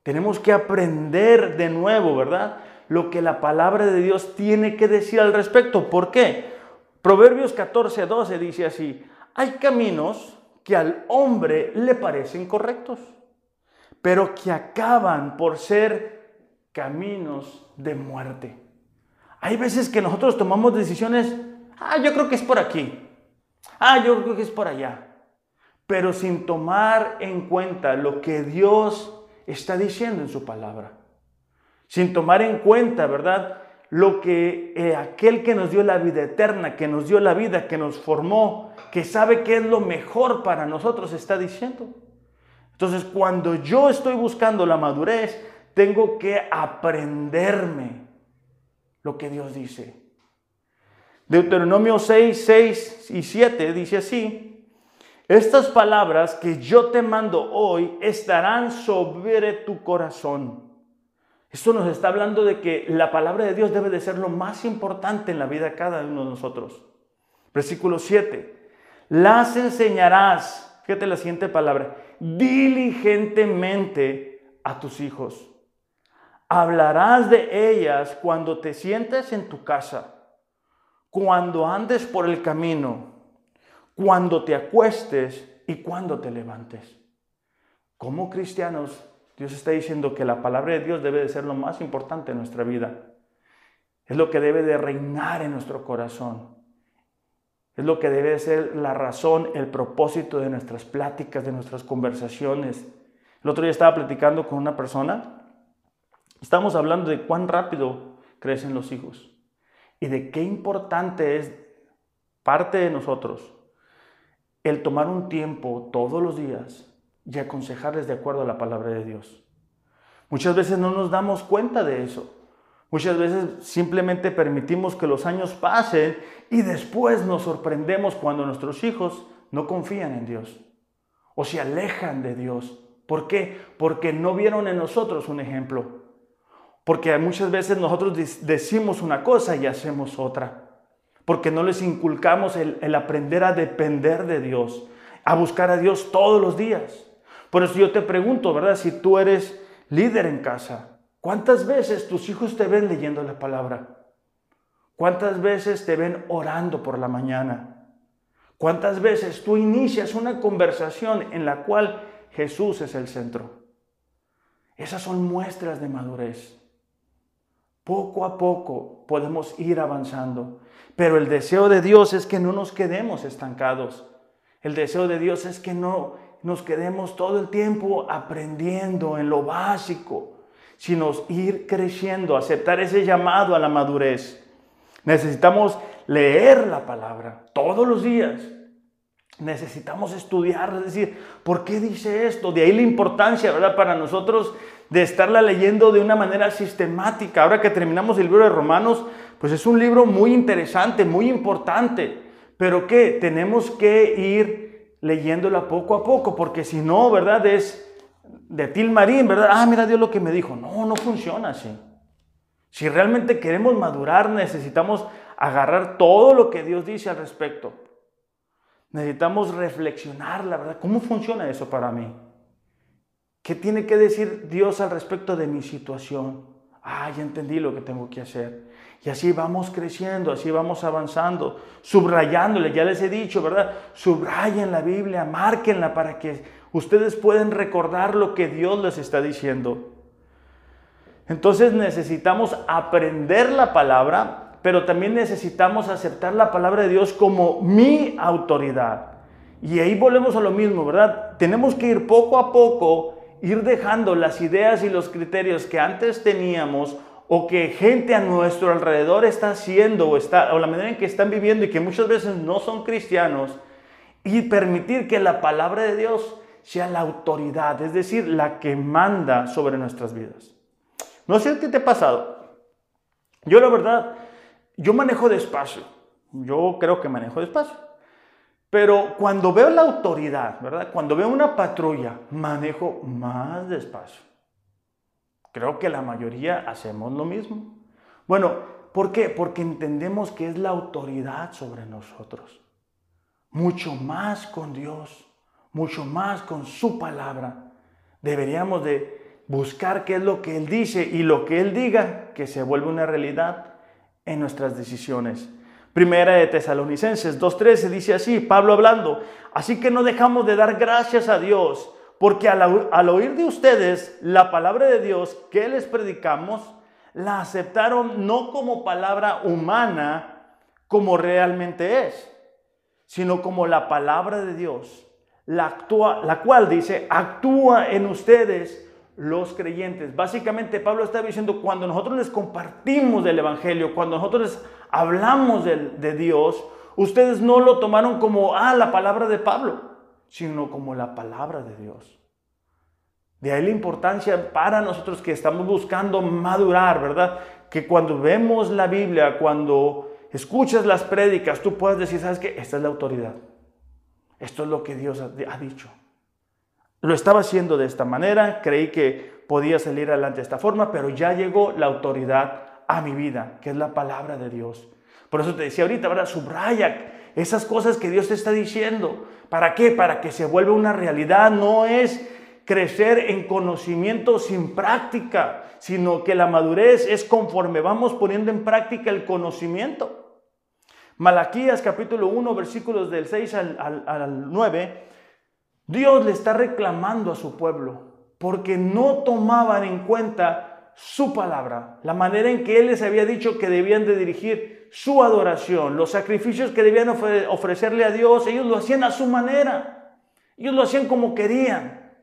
Tenemos 0.03 0.39
que 0.39 0.51
aprender 0.51 1.59
de 1.59 1.69
nuevo, 1.69 2.17
¿verdad? 2.17 2.57
Lo 2.89 3.11
que 3.11 3.21
la 3.21 3.39
palabra 3.39 3.85
de 3.85 4.01
Dios 4.01 4.35
tiene 4.35 4.77
que 4.77 4.89
decir 4.89 5.21
al 5.21 5.35
respecto. 5.35 5.91
¿Por 5.91 6.11
qué? 6.11 6.55
Proverbios 7.03 7.53
14, 7.53 8.07
12 8.07 8.39
dice 8.39 8.65
así, 8.65 9.05
hay 9.35 9.59
caminos 9.61 10.39
que 10.65 10.75
al 10.75 11.05
hombre 11.09 11.71
le 11.75 11.95
parecen 11.97 12.47
correctos, 12.49 12.99
pero 14.01 14.35
que 14.35 14.51
acaban 14.51 15.37
por 15.37 15.59
ser 15.59 16.49
caminos 16.73 17.71
de 17.77 17.95
muerte. 17.95 18.59
Hay 19.43 19.59
veces 19.59 19.91
que 19.91 20.01
nosotros 20.01 20.39
tomamos 20.39 20.75
decisiones, 20.75 21.31
ah, 21.79 21.99
yo 21.99 22.15
creo 22.15 22.27
que 22.27 22.37
es 22.37 22.43
por 22.43 22.59
aquí, 22.59 23.07
ah, 23.79 24.03
yo 24.03 24.23
creo 24.23 24.35
que 24.35 24.41
es 24.41 24.51
por 24.51 24.67
allá, 24.67 25.06
pero 25.87 26.13
sin 26.13 26.47
tomar 26.47 27.17
en 27.21 27.49
cuenta 27.49 27.95
lo 27.95 28.21
que 28.21 28.43
Dios 28.43 29.25
está 29.47 29.77
diciendo 29.77 30.23
en 30.23 30.29
su 30.29 30.45
palabra. 30.45 30.93
Sin 31.87 32.13
tomar 32.13 32.43
en 32.43 32.59
cuenta, 32.59 33.07
¿verdad? 33.07 33.63
Lo 33.91 34.21
que 34.21 34.73
eh, 34.77 34.97
aquel 34.97 35.45
que 35.45 35.55
nos 35.55 35.71
dio 35.71 35.85
la 35.85 35.99
vida 35.99 36.23
eterna, 36.23 36.75
que 36.75 36.89
nos 36.89 37.07
dio 37.07 37.21
la 37.21 37.35
vida, 37.35 37.69
que 37.69 37.79
nos 37.79 37.99
formó, 37.99 38.73
que 38.91 39.05
sabe 39.05 39.45
qué 39.45 39.59
es 39.59 39.65
lo 39.65 39.81
mejor 39.81 40.43
para 40.43 40.67
nosotros, 40.67 41.13
está 41.13 41.39
diciendo. 41.39 41.89
Entonces, 42.73 43.05
cuando 43.05 43.55
yo 43.55 43.89
estoy 43.89 44.15
buscando 44.15 44.67
la 44.67 44.77
madurez, 44.77 45.41
tengo 45.75 46.19
que 46.19 46.43
aprenderme 46.51 48.07
lo 49.03 49.17
que 49.17 49.31
Dios 49.31 49.55
dice. 49.55 50.03
Deuteronomio 51.29 51.99
6, 51.99 52.45
6 52.45 53.11
y 53.11 53.23
7 53.23 53.73
dice 53.73 53.99
así, 53.99 54.56
estas 55.29 55.67
palabras 55.67 56.37
que 56.37 56.61
yo 56.61 56.91
te 56.91 57.03
mando 57.03 57.53
hoy 57.53 57.99
estarán 58.01 58.71
sobre 58.71 59.53
tu 59.53 59.83
corazón. 59.83 60.73
Esto 61.51 61.73
nos 61.73 61.89
está 61.89 62.07
hablando 62.09 62.45
de 62.45 62.61
que 62.61 62.87
la 62.89 63.11
palabra 63.11 63.45
de 63.45 63.55
Dios 63.55 63.73
debe 63.73 63.91
de 63.91 64.01
ser 64.01 64.19
lo 64.19 64.29
más 64.29 64.65
importante 64.65 65.33
en 65.33 65.41
la 65.41 65.47
vida 65.47 65.65
de 65.65 65.75
cada 65.75 66.03
uno 66.03 66.23
de 66.25 66.31
nosotros. 66.31 66.81
Versículo 67.53 67.99
7. 67.99 68.71
Las 69.09 69.57
enseñarás, 69.57 70.81
fíjate 70.85 71.07
la 71.07 71.17
siguiente 71.17 71.49
palabra, 71.49 71.97
diligentemente 72.21 74.61
a 74.63 74.79
tus 74.79 75.01
hijos. 75.01 75.51
Hablarás 76.49 77.31
de 77.31 77.71
ellas 77.71 78.17
cuando 78.23 78.61
te 78.61 78.75
sientes 78.75 79.33
en 79.33 79.49
tu 79.49 79.65
casa, 79.65 80.15
cuando 81.11 81.67
andes 81.67 82.07
por 82.07 82.29
el 82.29 82.43
camino 82.43 83.16
cuando 83.97 84.45
te 84.45 84.55
acuestes 84.55 85.63
y 85.67 85.77
cuando 85.77 86.21
te 86.21 86.31
levantes. 86.31 87.01
Como 87.97 88.29
cristianos, 88.29 89.05
Dios 89.39 89.53
está 89.53 89.71
diciendo 89.71 90.15
que 90.15 90.27
la 90.27 90.43
palabra 90.43 90.75
de 90.75 90.85
Dios 90.85 91.03
debe 91.03 91.21
de 91.21 91.31
ser 91.31 91.45
lo 91.45 91.55
más 91.55 91.81
importante 91.81 92.33
en 92.33 92.39
nuestra 92.39 92.63
vida. 92.63 93.15
Es 94.05 94.17
lo 94.17 94.31
que 94.31 94.39
debe 94.39 94.63
de 94.63 94.77
reinar 94.77 95.41
en 95.43 95.53
nuestro 95.53 95.83
corazón. 95.83 96.57
Es 97.75 97.85
lo 97.85 97.99
que 97.99 98.11
debe 98.11 98.31
de 98.31 98.39
ser 98.39 98.77
la 98.77 98.93
razón, 98.93 99.51
el 99.55 99.67
propósito 99.67 100.41
de 100.41 100.51
nuestras 100.51 100.85
pláticas, 100.85 101.45
de 101.45 101.53
nuestras 101.53 101.83
conversaciones. 101.83 102.87
El 103.43 103.51
otro 103.51 103.63
día 103.63 103.71
estaba 103.71 103.95
platicando 103.95 104.47
con 104.47 104.59
una 104.59 104.77
persona. 104.77 105.43
Estamos 106.43 106.75
hablando 106.75 107.11
de 107.11 107.27
cuán 107.27 107.49
rápido 107.49 108.19
crecen 108.41 108.75
los 108.75 108.93
hijos 108.93 109.35
y 110.01 110.09
de 110.09 110.31
qué 110.31 110.43
importante 110.43 111.39
es 111.39 111.53
parte 112.43 112.77
de 112.77 112.91
nosotros 112.91 113.56
el 114.69 114.83
tomar 114.83 115.09
un 115.09 115.29
tiempo 115.29 115.91
todos 115.93 116.23
los 116.23 116.37
días 116.37 116.87
y 117.25 117.39
aconsejarles 117.39 118.07
de 118.07 118.15
acuerdo 118.15 118.43
a 118.43 118.47
la 118.47 118.59
palabra 118.59 118.91
de 118.91 119.05
Dios. 119.05 119.45
Muchas 120.29 120.57
veces 120.57 120.79
no 120.79 120.91
nos 120.91 121.11
damos 121.11 121.43
cuenta 121.43 121.85
de 121.85 122.03
eso, 122.03 122.37
Muchas 122.91 123.19
veces 123.19 123.67
simplemente 123.67 124.31
permitimos 124.31 124.95
que 124.95 125.07
los 125.07 125.27
años 125.27 125.55
pasen 125.55 126.17
y 126.51 126.63
después 126.63 127.25
nos 127.25 127.43
sorprendemos 127.43 128.15
cuando 128.15 128.47
nuestros 128.47 128.85
hijos 128.85 129.27
no 129.51 129.67
confían 129.67 130.13
en 130.15 130.27
Dios 130.27 130.61
o 131.35 131.45
se 131.45 131.61
alejan 131.61 132.23
de 132.23 132.35
Dios. 132.35 132.79
¿Por 133.07 133.27
qué? 133.27 133.61
Porque 133.77 134.13
no 134.13 134.35
vieron 134.35 134.69
en 134.69 134.79
nosotros 134.79 135.29
un 135.29 135.41
ejemplo. 135.41 136.07
Porque 136.85 137.17
muchas 137.19 137.51
veces 137.51 137.79
nosotros 137.79 138.17
decimos 138.47 139.03
una 139.03 139.25
cosa 139.25 139.57
y 139.57 139.67
hacemos 139.67 140.19
otra. 140.19 140.66
Porque 141.27 141.51
no 141.51 141.63
les 141.63 141.83
inculcamos 141.83 142.57
el, 142.57 142.95
aprender 142.95 143.45
a 143.45 143.53
depender 143.53 144.25
de 144.25 144.41
Dios, 144.41 144.89
a 145.25 145.35
buscar 145.35 145.71
a 145.71 145.77
Dios 145.77 146.11
todos 146.11 146.41
los 146.41 146.57
días. 146.57 147.11
Por 147.51 147.63
eso 147.63 147.75
yo 147.75 147.91
te 147.91 148.01
pregunto, 148.01 148.55
¿verdad? 148.55 148.77
Si 148.77 148.91
tú 149.03 149.19
eres 149.19 149.61
líder 149.91 150.25
en 150.25 150.39
casa, 150.39 151.01
¿cuántas 151.21 151.67
veces 151.67 152.09
tus 152.09 152.31
hijos 152.31 152.57
te 152.57 152.67
ven 152.67 152.89
leyendo 152.89 153.23
la 153.23 153.39
palabra? 153.39 153.99
¿Cuántas 154.95 155.43
veces 155.43 155.85
te 155.85 155.97
ven 155.97 156.25
orando 156.29 156.83
por 156.83 156.99
la 156.99 157.09
mañana? 157.09 157.91
¿Cuántas 158.57 159.03
veces 159.03 159.45
tú 159.45 159.59
inicias 159.59 160.15
una 160.15 160.41
conversación 160.41 161.35
en 161.35 161.45
la 161.45 161.65
cual 161.65 162.03
Jesús 162.31 162.81
es 162.81 162.95
el 162.95 163.09
centro? 163.09 163.67
Esas 164.77 165.03
son 165.03 165.25
muestras 165.25 165.81
de 165.81 165.89
madurez. 165.89 166.57
Poco 167.87 168.25
a 168.25 168.37
poco 168.37 169.05
podemos 169.07 169.55
ir 169.61 169.79
avanzando, 169.79 170.59
pero 170.97 171.19
el 171.19 171.29
deseo 171.29 171.69
de 171.69 171.81
Dios 171.81 172.15
es 172.15 172.27
que 172.27 172.41
no 172.41 172.51
nos 172.51 172.73
quedemos 172.73 173.23
estancados. 173.23 174.05
El 174.61 174.75
deseo 174.75 175.07
de 175.07 175.21
Dios 175.21 175.47
es 175.47 175.61
que 175.61 175.73
no 175.73 176.15
nos 176.43 176.63
quedemos 176.63 177.15
todo 177.15 177.39
el 177.39 177.49
tiempo 177.49 178.11
aprendiendo 178.11 179.19
en 179.19 179.31
lo 179.31 179.45
básico, 179.45 180.33
sino 180.77 181.13
ir 181.29 181.69
creciendo, 181.69 182.37
aceptar 182.37 182.81
ese 182.81 183.05
llamado 183.05 183.55
a 183.55 183.61
la 183.61 183.69
madurez. 183.69 184.45
Necesitamos 185.05 185.79
leer 186.09 186.67
la 186.67 186.87
palabra 186.87 187.47
todos 187.53 187.87
los 187.87 188.03
días. 188.03 188.41
Necesitamos 189.39 190.13
estudiar, 190.13 190.75
es 190.79 190.87
decir, 190.87 191.19
¿por 191.45 191.63
qué 191.63 191.79
dice 191.79 192.27
esto? 192.27 192.51
De 192.51 192.63
ahí 192.63 192.73
la 192.73 192.83
importancia, 192.83 193.53
¿verdad? 193.53 193.77
Para 193.77 193.95
nosotros 193.95 194.55
de 194.91 195.03
estarla 195.03 195.43
leyendo 195.43 195.93
de 195.93 196.01
una 196.01 196.17
manera 196.17 196.51
sistemática. 196.51 197.43
Ahora 197.43 197.61
que 197.61 197.71
terminamos 197.71 198.19
el 198.19 198.25
libro 198.25 198.45
de 198.45 198.51
Romanos, 198.51 199.05
pues 199.39 199.53
es 199.53 199.67
un 199.67 199.79
libro 199.79 200.07
muy 200.07 200.33
interesante, 200.33 201.05
muy 201.05 201.29
importante. 201.29 202.23
Pero 202.57 202.87
¿qué? 202.87 203.19
Tenemos 203.21 203.71
que 203.73 204.15
ir 204.19 204.97
leyéndola 205.01 205.69
poco 205.69 205.95
a 205.95 206.05
poco, 206.05 206.35
porque 206.35 206.65
si 206.65 206.79
no, 206.79 207.11
¿verdad? 207.11 207.45
Es 207.47 207.83
de 208.25 208.69
Tilmarín, 208.69 209.29
¿verdad? 209.29 209.49
Ah, 209.51 209.67
mira 209.67 209.87
Dios 209.87 210.01
lo 210.01 210.11
que 210.11 210.21
me 210.21 210.33
dijo. 210.33 210.57
No, 210.57 210.87
no 210.87 210.97
funciona 210.97 211.51
así. 211.51 211.69
Si 212.71 212.89
realmente 212.89 213.39
queremos 213.39 213.75
madurar, 213.75 214.31
necesitamos 214.31 215.07
agarrar 215.37 215.99
todo 215.99 216.35
lo 216.35 216.51
que 216.51 216.63
Dios 216.63 216.87
dice 216.87 217.11
al 217.11 217.17
respecto. 217.17 217.73
Necesitamos 218.91 219.55
reflexionar, 219.55 220.45
la 220.45 220.57
verdad, 220.57 220.79
¿cómo 220.81 221.01
funciona 221.01 221.49
eso 221.49 221.69
para 221.69 221.91
mí? 221.91 222.15
¿Qué 223.47 223.55
tiene 223.55 223.87
que 223.87 223.97
decir 223.97 224.49
Dios 224.51 224.81
al 224.81 224.91
respecto 224.91 225.37
de 225.37 225.47
mi 225.47 225.63
situación? 225.63 226.41
Ah, 226.83 227.13
ya 227.17 227.23
entendí 227.23 227.61
lo 227.61 227.73
que 227.73 227.81
tengo 227.81 228.11
que 228.11 228.21
hacer. 228.21 228.65
Y 229.05 229.09
así 229.09 229.31
vamos 229.31 229.71
creciendo, 229.71 230.33
así 230.33 230.51
vamos 230.51 230.83
avanzando, 230.83 231.61
subrayándole, 231.81 232.73
ya 232.73 232.83
les 232.83 233.01
he 233.03 233.09
dicho, 233.09 233.41
¿verdad? 233.43 233.71
Subrayen 233.95 234.73
la 234.73 234.81
Biblia, 234.81 235.25
márquenla 235.25 235.95
para 235.95 236.19
que 236.19 236.43
ustedes 236.73 237.15
puedan 237.15 237.53
recordar 237.53 238.17
lo 238.17 238.35
que 238.35 238.49
Dios 238.49 238.83
les 238.83 238.99
está 238.99 239.23
diciendo. 239.23 239.93
Entonces 241.29 241.73
necesitamos 241.73 242.59
aprender 242.67 243.53
la 243.53 243.73
palabra, 243.73 244.55
pero 244.61 244.87
también 244.87 245.15
necesitamos 245.15 245.89
aceptar 245.89 246.35
la 246.35 246.51
palabra 246.51 246.83
de 246.83 246.89
Dios 246.89 247.13
como 247.13 247.63
mi 247.63 248.17
autoridad. 248.19 249.13
Y 249.63 249.79
ahí 249.79 249.97
volvemos 249.97 250.35
a 250.35 250.41
lo 250.41 250.51
mismo, 250.51 250.85
¿verdad? 250.85 251.37
Tenemos 251.39 251.77
que 251.77 251.87
ir 251.87 252.09
poco 252.09 252.39
a 252.39 252.53
poco, 252.53 253.16
ir 253.43 253.63
dejando 253.63 254.15
las 254.15 254.41
ideas 254.41 254.83
y 254.83 254.91
los 254.91 255.09
criterios 255.09 255.67
que 255.67 255.81
antes 255.81 256.23
teníamos 256.23 256.97
o 257.29 257.47
que 257.47 257.69
gente 257.69 258.15
a 258.15 258.21
nuestro 258.21 258.71
alrededor 258.71 259.25
está 259.25 259.51
haciendo 259.51 260.09
o, 260.09 260.17
está, 260.17 260.55
o 260.55 260.59
la 260.59 260.67
manera 260.67 260.89
en 260.89 260.97
que 260.97 261.07
están 261.07 261.31
viviendo 261.31 261.65
y 261.65 261.71
que 261.71 261.81
muchas 261.81 262.09
veces 262.09 262.37
no 262.37 262.61
son 262.61 262.85
cristianos 262.85 263.59
y 264.23 264.43
permitir 264.43 265.09
que 265.09 265.19
la 265.19 265.41
palabra 265.41 265.83
de 265.83 265.97
Dios 265.97 266.37
sea 266.63 266.89
la 266.89 267.01
autoridad, 267.01 267.81
es 267.81 267.93
decir, 267.93 268.27
la 268.27 268.59
que 268.59 268.75
manda 268.75 269.47
sobre 269.47 269.79
nuestras 269.79 270.13
vidas. 270.15 270.55
No 271.27 271.39
sé 271.39 271.59
qué 271.61 271.69
te 271.69 271.77
ha 271.79 271.85
pasado. 271.85 272.59
Yo 273.45 273.61
la 273.61 273.69
verdad, 273.69 274.15
yo 274.77 274.93
manejo 274.93 275.29
despacio. 275.29 275.83
Yo 276.33 276.77
creo 276.81 277.01
que 277.01 277.09
manejo 277.09 277.41
despacio. 277.41 277.86
Pero 278.77 279.15
cuando 279.17 279.55
veo 279.55 279.71
la 279.71 279.81
autoridad, 279.81 280.61
¿verdad? 280.61 280.93
Cuando 280.93 281.17
veo 281.17 281.29
una 281.29 281.57
patrulla, 281.57 282.21
manejo 282.31 283.01
más 283.05 283.71
despacio. 283.71 284.21
Creo 285.51 285.79
que 285.79 285.89
la 285.89 286.03
mayoría 286.03 286.69
hacemos 286.69 287.11
lo 287.11 287.25
mismo. 287.25 287.75
Bueno, 288.27 288.53
¿por 288.93 289.13
qué? 289.13 289.31
Porque 289.31 289.63
entendemos 289.63 290.31
que 290.31 290.51
es 290.51 290.59
la 290.59 290.69
autoridad 290.69 291.55
sobre 291.55 291.87
nosotros. 291.87 292.61
Mucho 293.49 293.95
más 293.95 294.47
con 294.47 294.75
Dios, 294.75 295.27
mucho 295.73 296.05
más 296.05 296.43
con 296.43 296.67
su 296.67 296.99
palabra. 296.99 297.73
Deberíamos 298.21 298.85
de 298.85 299.41
buscar 299.49 300.05
qué 300.05 300.17
es 300.17 300.23
lo 300.23 300.43
que 300.43 300.59
Él 300.59 300.67
dice 300.67 301.03
y 301.03 301.23
lo 301.23 301.47
que 301.47 301.63
Él 301.63 301.73
diga, 301.73 302.35
que 302.35 302.47
se 302.47 302.63
vuelve 302.63 302.89
una 302.89 303.07
realidad 303.07 303.77
en 304.27 304.39
nuestras 304.39 304.77
decisiones. 304.77 305.49
Primera 305.97 306.35
de 306.35 306.47
Tesalonicenses 306.49 307.41
2.13 307.41 307.89
dice 307.89 308.13
así, 308.13 308.39
Pablo 308.39 308.75
hablando, 308.75 309.23
así 309.55 309.81
que 309.81 309.91
no 309.91 310.03
dejamos 310.03 310.45
de 310.45 310.55
dar 310.55 310.75
gracias 310.75 311.31
a 311.31 311.39
Dios, 311.39 311.91
porque 312.19 312.51
al, 312.51 312.91
al 312.93 313.09
oír 313.09 313.35
de 313.35 313.45
ustedes 313.45 314.19
la 314.21 314.51
palabra 314.51 314.89
de 314.89 315.01
Dios 315.01 315.39
que 315.51 315.71
les 315.71 315.87
predicamos, 315.87 316.61
la 317.15 317.41
aceptaron 317.41 318.27
no 318.27 318.51
como 318.51 318.85
palabra 318.85 319.41
humana, 319.45 320.59
como 320.87 321.17
realmente 321.17 322.09
es, 322.09 322.31
sino 323.07 323.41
como 323.41 323.67
la 323.67 323.89
palabra 323.89 324.45
de 324.45 324.53
Dios, 324.53 325.07
la, 325.47 325.65
actúa, 325.65 326.21
la 326.27 326.43
cual 326.43 326.69
dice, 326.69 327.07
actúa 327.09 327.89
en 327.89 328.05
ustedes 328.05 328.87
los 329.17 329.55
creyentes. 329.55 330.15
Básicamente 330.15 330.79
Pablo 330.79 331.05
está 331.05 331.23
diciendo, 331.23 331.63
cuando 331.63 331.87
nosotros 331.87 332.19
les 332.19 332.29
compartimos 332.29 333.25
del 333.25 333.39
Evangelio, 333.39 333.95
cuando 333.95 334.17
nosotros 334.17 334.43
les 334.43 334.76
hablamos 334.91 335.65
de, 335.65 336.15
Dios, 336.15 336.65
ustedes 336.97 337.41
no 337.41 337.61
lo 337.61 337.79
tomaron 337.79 338.19
como, 338.19 338.57
ah, 338.57 338.75
la 338.75 338.93
palabra 338.93 339.29
de 339.29 339.39
Pablo, 339.39 339.81
sino 340.29 340.71
como 340.71 340.95
la 340.95 341.15
palabra 341.15 341.63
de 341.63 341.77
Dios. 341.77 342.19
De 343.41 343.53
ahí 343.53 343.63
la 343.63 343.71
importancia 343.71 344.53
para 344.53 344.81
nosotros 344.81 345.21
que 345.21 345.33
estamos 345.33 345.67
buscando 345.67 346.23
madurar, 346.23 347.01
¿verdad? 347.01 347.39
Que 347.71 347.87
cuando 347.87 348.19
vemos 348.19 348.71
la 348.71 348.87
Biblia, 348.87 349.39
cuando 349.39 350.17
escuchas 350.33 350.87
las 350.87 351.03
prédicas, 351.03 351.61
tú 351.61 351.77
puedes 351.77 351.99
decir, 351.99 352.19
¿sabes 352.19 352.39
qué? 352.39 352.57
Esta 352.59 352.79
es 352.79 352.83
la 352.83 352.89
autoridad. 352.89 353.35
Esto 354.39 354.63
es 354.63 354.69
lo 354.69 354.83
que 354.83 354.95
Dios 354.95 355.21
ha 355.21 355.59
dicho. 355.59 355.89
Lo 357.03 357.15
estaba 357.15 357.41
haciendo 357.41 357.77
de 357.77 357.87
esta 357.87 358.05
manera, 358.05 358.61
creí 358.63 358.91
que 358.91 359.45
podía 359.47 359.79
salir 359.79 360.11
adelante 360.11 360.37
de 360.37 360.43
esta 360.43 360.59
forma, 360.59 360.91
pero 360.91 361.09
ya 361.11 361.33
llegó 361.33 361.73
la 361.73 361.87
autoridad 361.87 362.63
a 362.89 363.01
mi 363.01 363.13
vida, 363.13 363.59
que 363.61 363.71
es 363.71 363.77
la 363.77 363.95
palabra 363.95 364.37
de 364.37 364.51
Dios. 364.51 364.89
Por 365.31 365.41
eso 365.41 365.55
te 365.55 365.65
decía 365.65 365.85
ahorita, 365.85 366.09
¿verdad? 366.09 366.27
Subraya 366.27 367.13
esas 367.35 367.65
cosas 367.65 367.97
que 367.97 368.11
Dios 368.11 368.29
te 368.29 368.35
está 368.35 368.53
diciendo. 368.53 369.27
¿Para 369.49 369.75
qué? 369.75 369.91
Para 369.91 370.21
que 370.21 370.33
se 370.33 370.47
vuelva 370.47 370.73
una 370.73 370.93
realidad. 370.93 371.51
No 371.51 371.87
es 371.87 372.29
crecer 372.65 373.19
en 373.31 373.47
conocimiento 373.47 374.39
sin 374.39 374.75
práctica, 374.75 375.65
sino 375.79 376.25
que 376.25 376.35
la 376.35 376.47
madurez 376.47 377.07
es 377.09 377.25
conforme 377.25 377.81
vamos 377.81 378.15
poniendo 378.15 378.51
en 378.51 378.65
práctica 378.65 379.11
el 379.11 379.25
conocimiento. 379.25 380.43
Malaquías 381.19 381.83
capítulo 381.83 382.29
1, 382.29 382.55
versículos 382.55 383.11
del 383.11 383.27
6 383.27 383.55
al, 383.55 383.77
al, 383.81 384.05
al 384.07 384.53
9 384.53 385.07
Dios 385.87 386.25
le 386.25 386.33
está 386.33 386.53
reclamando 386.53 387.33
a 387.33 387.37
su 387.37 387.57
pueblo 387.57 388.17
porque 388.39 388.77
no 388.77 389.19
tomaban 389.19 389.85
en 389.85 390.01
cuenta 390.01 390.66
su 390.97 391.35
palabra, 391.35 392.01
la 392.03 392.15
manera 392.15 392.51
en 392.51 392.65
que 392.65 392.81
Él 392.81 392.87
les 392.87 393.03
había 393.03 393.27
dicho 393.27 393.59
que 393.59 393.69
debían 393.69 394.07
de 394.07 394.17
dirigir 394.17 394.89
su 394.91 395.23
adoración, 395.23 395.95
los 395.95 396.11
sacrificios 396.11 396.71
que 396.71 396.83
debían 396.83 397.11
ofrecerle 397.11 398.03
a 398.03 398.11
Dios, 398.11 398.47
ellos 398.47 398.65
lo 398.65 398.77
hacían 398.77 399.05
a 399.05 399.11
su 399.11 399.27
manera, 399.27 400.17
ellos 400.57 400.75
lo 400.75 400.83
hacían 400.83 401.07
como 401.07 401.35
querían. 401.35 402.15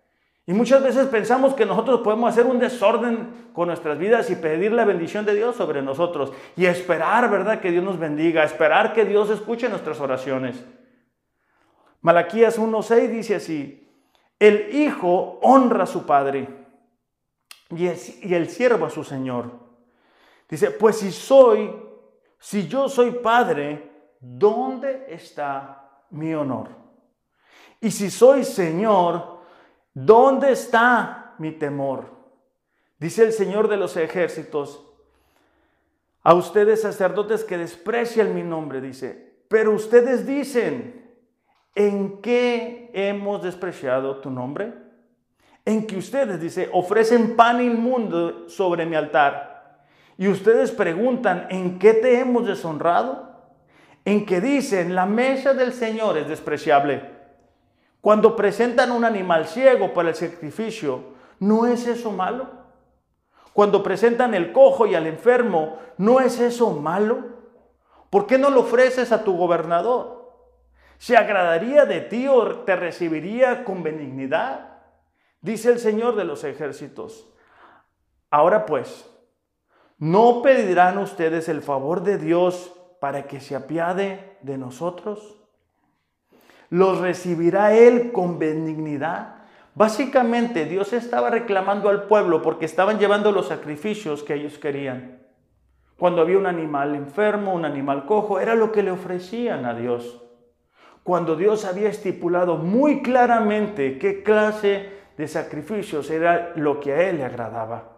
Y 0.48 0.54
muchas 0.54 0.82
veces 0.82 1.06
pensamos 1.06 1.54
que 1.54 1.68
nosotros 1.68 2.02
podemos 2.02 2.32
hacer 2.32 2.48
un 2.48 2.58
desorden 2.58 3.52
con 3.54 3.68
nuestras 3.68 4.00
vidas 4.00 4.32
y 4.32 4.36
pedir 4.36 4.72
la 4.74 4.86
bendición 4.86 5.24
de 5.24 5.36
Dios 5.36 5.56
sobre 5.56 5.84
nosotros 5.84 6.34
y 6.58 6.66
esperar, 6.66 7.30
¿verdad?, 7.30 7.62
que 7.62 7.70
Dios 7.70 7.84
nos 7.84 8.00
bendiga, 8.00 8.44
esperar 8.44 8.94
que 8.94 9.06
Dios 9.06 9.30
escuche 9.30 9.70
nuestras 9.70 10.02
oraciones. 10.02 10.66
Malaquías 12.02 12.60
1.6 12.60 13.08
dice 13.08 13.36
así, 13.36 13.88
el 14.40 14.76
hijo 14.76 15.40
honra 15.44 15.84
a 15.84 15.88
su 15.88 16.08
padre 16.08 16.63
y 17.78 18.34
el, 18.34 18.50
siervo 18.50 18.86
a 18.86 18.90
su 18.90 19.04
señor. 19.04 19.52
Dice, 20.50 20.72
pues 20.72 20.98
si 20.98 21.12
soy, 21.12 21.74
si 22.40 22.68
yo 22.68 22.90
soy 22.90 23.12
padre, 23.12 23.92
¿dónde 24.20 25.06
está 25.10 26.06
mi 26.12 26.34
honor? 26.34 26.70
Y 27.82 27.92
si 27.92 28.10
soy 28.10 28.44
Señor, 28.44 29.40
¿dónde 29.94 30.52
está 30.52 31.36
mi 31.38 31.52
temor? 31.52 32.06
Dice 32.98 33.24
el 33.24 33.34
Señor 33.34 33.68
de 33.68 33.78
los 33.78 33.98
ejércitos, 33.98 34.86
a 36.22 36.34
ustedes 36.34 36.82
sacerdotes 36.82 37.44
que 37.44 37.58
desprecian 37.58 38.34
mi 38.34 38.44
nombre, 38.44 38.80
dice, 38.80 39.44
pero 39.50 39.72
ustedes 39.72 40.26
dicen, 40.26 41.14
¿en 41.76 42.22
qué 42.22 42.90
hemos 42.94 43.44
despreciado 43.44 44.22
tu 44.22 44.30
nombre? 44.30 44.83
En 45.66 45.88
que 45.88 45.98
ustedes, 45.98 46.42
dice, 46.42 46.70
ofrecen 46.74 47.36
pan 47.36 47.62
inmundo 47.62 48.50
sobre 48.50 48.86
mi 48.86 48.96
altar. 48.96 49.86
Y 50.18 50.28
ustedes 50.28 50.72
preguntan, 50.72 51.48
¿en 51.50 51.80
qué 51.80 51.94
te 51.94 52.20
hemos 52.20 52.46
deshonrado? 52.46 53.32
En 54.06 54.26
que 54.26 54.42
dicen, 54.42 54.94
la 54.94 55.06
mesa 55.06 55.54
del 55.54 55.74
Señor 55.74 56.18
es 56.18 56.28
despreciable. 56.28 57.10
Cuando 58.02 58.36
presentan 58.36 58.92
un 58.92 59.06
animal 59.06 59.48
ciego 59.48 59.94
para 59.94 60.10
el 60.10 60.16
sacrificio, 60.16 61.14
¿no 61.40 61.66
es 61.66 61.88
eso 61.88 62.12
malo? 62.12 62.48
Cuando 63.54 63.82
presentan 63.82 64.34
el 64.34 64.52
cojo 64.52 64.86
y 64.86 64.96
al 64.96 65.08
enfermo, 65.08 65.78
¿no 65.98 66.20
es 66.20 66.40
eso 66.40 66.72
malo? 66.72 67.24
¿Por 68.10 68.28
qué 68.28 68.38
no 68.38 68.50
lo 68.50 68.62
ofreces 68.62 69.14
a 69.14 69.24
tu 69.24 69.38
gobernador? 69.38 70.34
¿Se 70.98 71.16
agradaría 71.16 71.86
de 71.86 72.02
ti 72.02 72.28
o 72.28 72.60
te 72.60 72.76
recibiría 72.76 73.64
con 73.64 73.84
benignidad? 73.84 74.73
Dice 75.44 75.74
el 75.74 75.80
Señor 75.80 76.16
de 76.16 76.24
los 76.24 76.46
ejércitos. 76.46 77.28
Ahora 78.32 78.66
pues, 78.66 79.10
¿no 80.00 80.42
pedirán 80.42 80.98
ustedes 80.98 81.50
el 81.50 81.62
favor 81.62 82.02
de 82.02 82.18
Dios 82.18 82.74
para 83.02 83.28
que 83.28 83.42
se 83.42 83.54
apiade 83.54 84.38
de 84.42 84.58
nosotros? 84.58 85.36
¿Los 86.70 87.00
recibirá 87.00 87.74
Él 87.76 88.14
con 88.14 88.40
benignidad? 88.40 89.44
Básicamente 89.76 90.64
Dios 90.64 90.94
estaba 90.94 91.30
reclamando 91.30 91.90
al 91.90 92.04
pueblo 92.04 92.42
porque 92.42 92.64
estaban 92.64 92.98
llevando 92.98 93.34
los 93.34 93.50
sacrificios 93.50 94.24
que 94.24 94.36
ellos 94.36 94.58
querían. 94.58 95.28
Cuando 95.98 96.22
había 96.22 96.38
un 96.38 96.46
animal 96.46 96.96
enfermo, 96.96 97.54
un 97.54 97.66
animal 97.66 98.06
cojo, 98.06 98.40
era 98.40 98.56
lo 98.56 98.72
que 98.72 98.82
le 98.82 98.92
ofrecían 98.92 99.66
a 99.66 99.74
Dios. 99.74 100.24
Cuando 101.04 101.36
Dios 101.36 101.66
había 101.66 101.90
estipulado 101.90 102.56
muy 102.56 103.02
claramente 103.02 104.00
qué 104.00 104.24
clase 104.24 105.03
de 105.18 105.28
sacrificios 105.28 106.10
era 106.10 106.54
lo 106.56 106.80
que 106.80 106.94
a 106.94 107.10
Él 107.10 107.18
le 107.18 107.26
agradaba. 107.26 107.90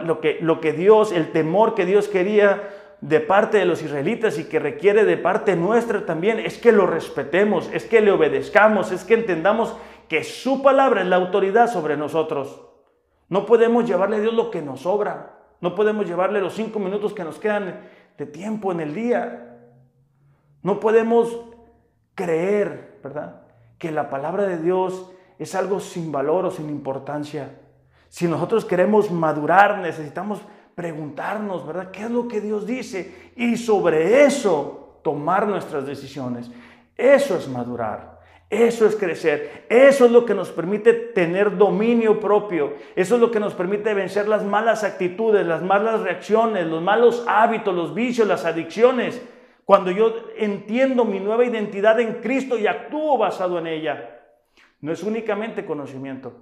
Lo 0.00 0.20
que, 0.20 0.38
lo 0.40 0.60
que 0.60 0.72
Dios, 0.72 1.10
el 1.12 1.32
temor 1.32 1.74
que 1.74 1.84
Dios 1.84 2.08
quería 2.08 2.70
de 3.00 3.18
parte 3.18 3.58
de 3.58 3.64
los 3.64 3.82
israelitas 3.82 4.38
y 4.38 4.44
que 4.44 4.60
requiere 4.60 5.04
de 5.04 5.16
parte 5.16 5.56
nuestra 5.56 6.06
también 6.06 6.38
es 6.38 6.56
que 6.56 6.70
lo 6.70 6.86
respetemos, 6.86 7.68
es 7.72 7.84
que 7.84 8.00
le 8.00 8.12
obedezcamos, 8.12 8.92
es 8.92 9.02
que 9.02 9.14
entendamos 9.14 9.76
que 10.08 10.22
su 10.22 10.62
palabra 10.62 11.02
es 11.02 11.08
la 11.08 11.16
autoridad 11.16 11.68
sobre 11.68 11.96
nosotros. 11.96 12.64
No 13.28 13.44
podemos 13.44 13.86
llevarle 13.86 14.16
a 14.16 14.20
Dios 14.20 14.34
lo 14.34 14.50
que 14.50 14.62
nos 14.62 14.82
sobra. 14.82 15.38
No 15.60 15.74
podemos 15.74 16.06
llevarle 16.06 16.40
los 16.40 16.54
cinco 16.54 16.78
minutos 16.78 17.12
que 17.12 17.24
nos 17.24 17.38
quedan 17.38 17.80
de 18.18 18.26
tiempo 18.26 18.70
en 18.72 18.80
el 18.80 18.94
día. 18.94 19.58
No 20.62 20.78
podemos 20.78 21.40
creer, 22.14 23.00
¿verdad? 23.02 23.42
Que 23.78 23.90
la 23.90 24.10
palabra 24.10 24.44
de 24.44 24.58
Dios 24.58 25.10
es 25.42 25.54
algo 25.54 25.80
sin 25.80 26.10
valor 26.10 26.46
o 26.46 26.50
sin 26.50 26.68
importancia. 26.70 27.58
Si 28.08 28.26
nosotros 28.28 28.64
queremos 28.64 29.10
madurar, 29.10 29.78
necesitamos 29.78 30.40
preguntarnos, 30.74 31.66
¿verdad? 31.66 31.90
¿Qué 31.90 32.02
es 32.02 32.10
lo 32.10 32.28
que 32.28 32.40
Dios 32.40 32.66
dice? 32.66 33.32
Y 33.36 33.56
sobre 33.56 34.24
eso 34.24 35.00
tomar 35.02 35.46
nuestras 35.46 35.86
decisiones. 35.86 36.50
Eso 36.96 37.36
es 37.36 37.48
madurar. 37.48 38.20
Eso 38.48 38.86
es 38.86 38.96
crecer. 38.96 39.64
Eso 39.70 40.04
es 40.04 40.10
lo 40.10 40.26
que 40.26 40.34
nos 40.34 40.50
permite 40.50 40.92
tener 40.92 41.56
dominio 41.56 42.20
propio. 42.20 42.74
Eso 42.94 43.14
es 43.14 43.20
lo 43.20 43.30
que 43.30 43.40
nos 43.40 43.54
permite 43.54 43.94
vencer 43.94 44.28
las 44.28 44.44
malas 44.44 44.84
actitudes, 44.84 45.46
las 45.46 45.62
malas 45.62 46.02
reacciones, 46.02 46.66
los 46.66 46.82
malos 46.82 47.24
hábitos, 47.26 47.74
los 47.74 47.94
vicios, 47.94 48.28
las 48.28 48.44
adicciones. 48.44 49.22
Cuando 49.64 49.90
yo 49.90 50.14
entiendo 50.36 51.06
mi 51.06 51.18
nueva 51.18 51.46
identidad 51.46 51.98
en 51.98 52.20
Cristo 52.20 52.58
y 52.58 52.66
actúo 52.66 53.16
basado 53.16 53.58
en 53.58 53.68
ella. 53.68 54.21
No 54.82 54.92
es 54.92 55.02
únicamente 55.02 55.64
conocimiento. 55.64 56.34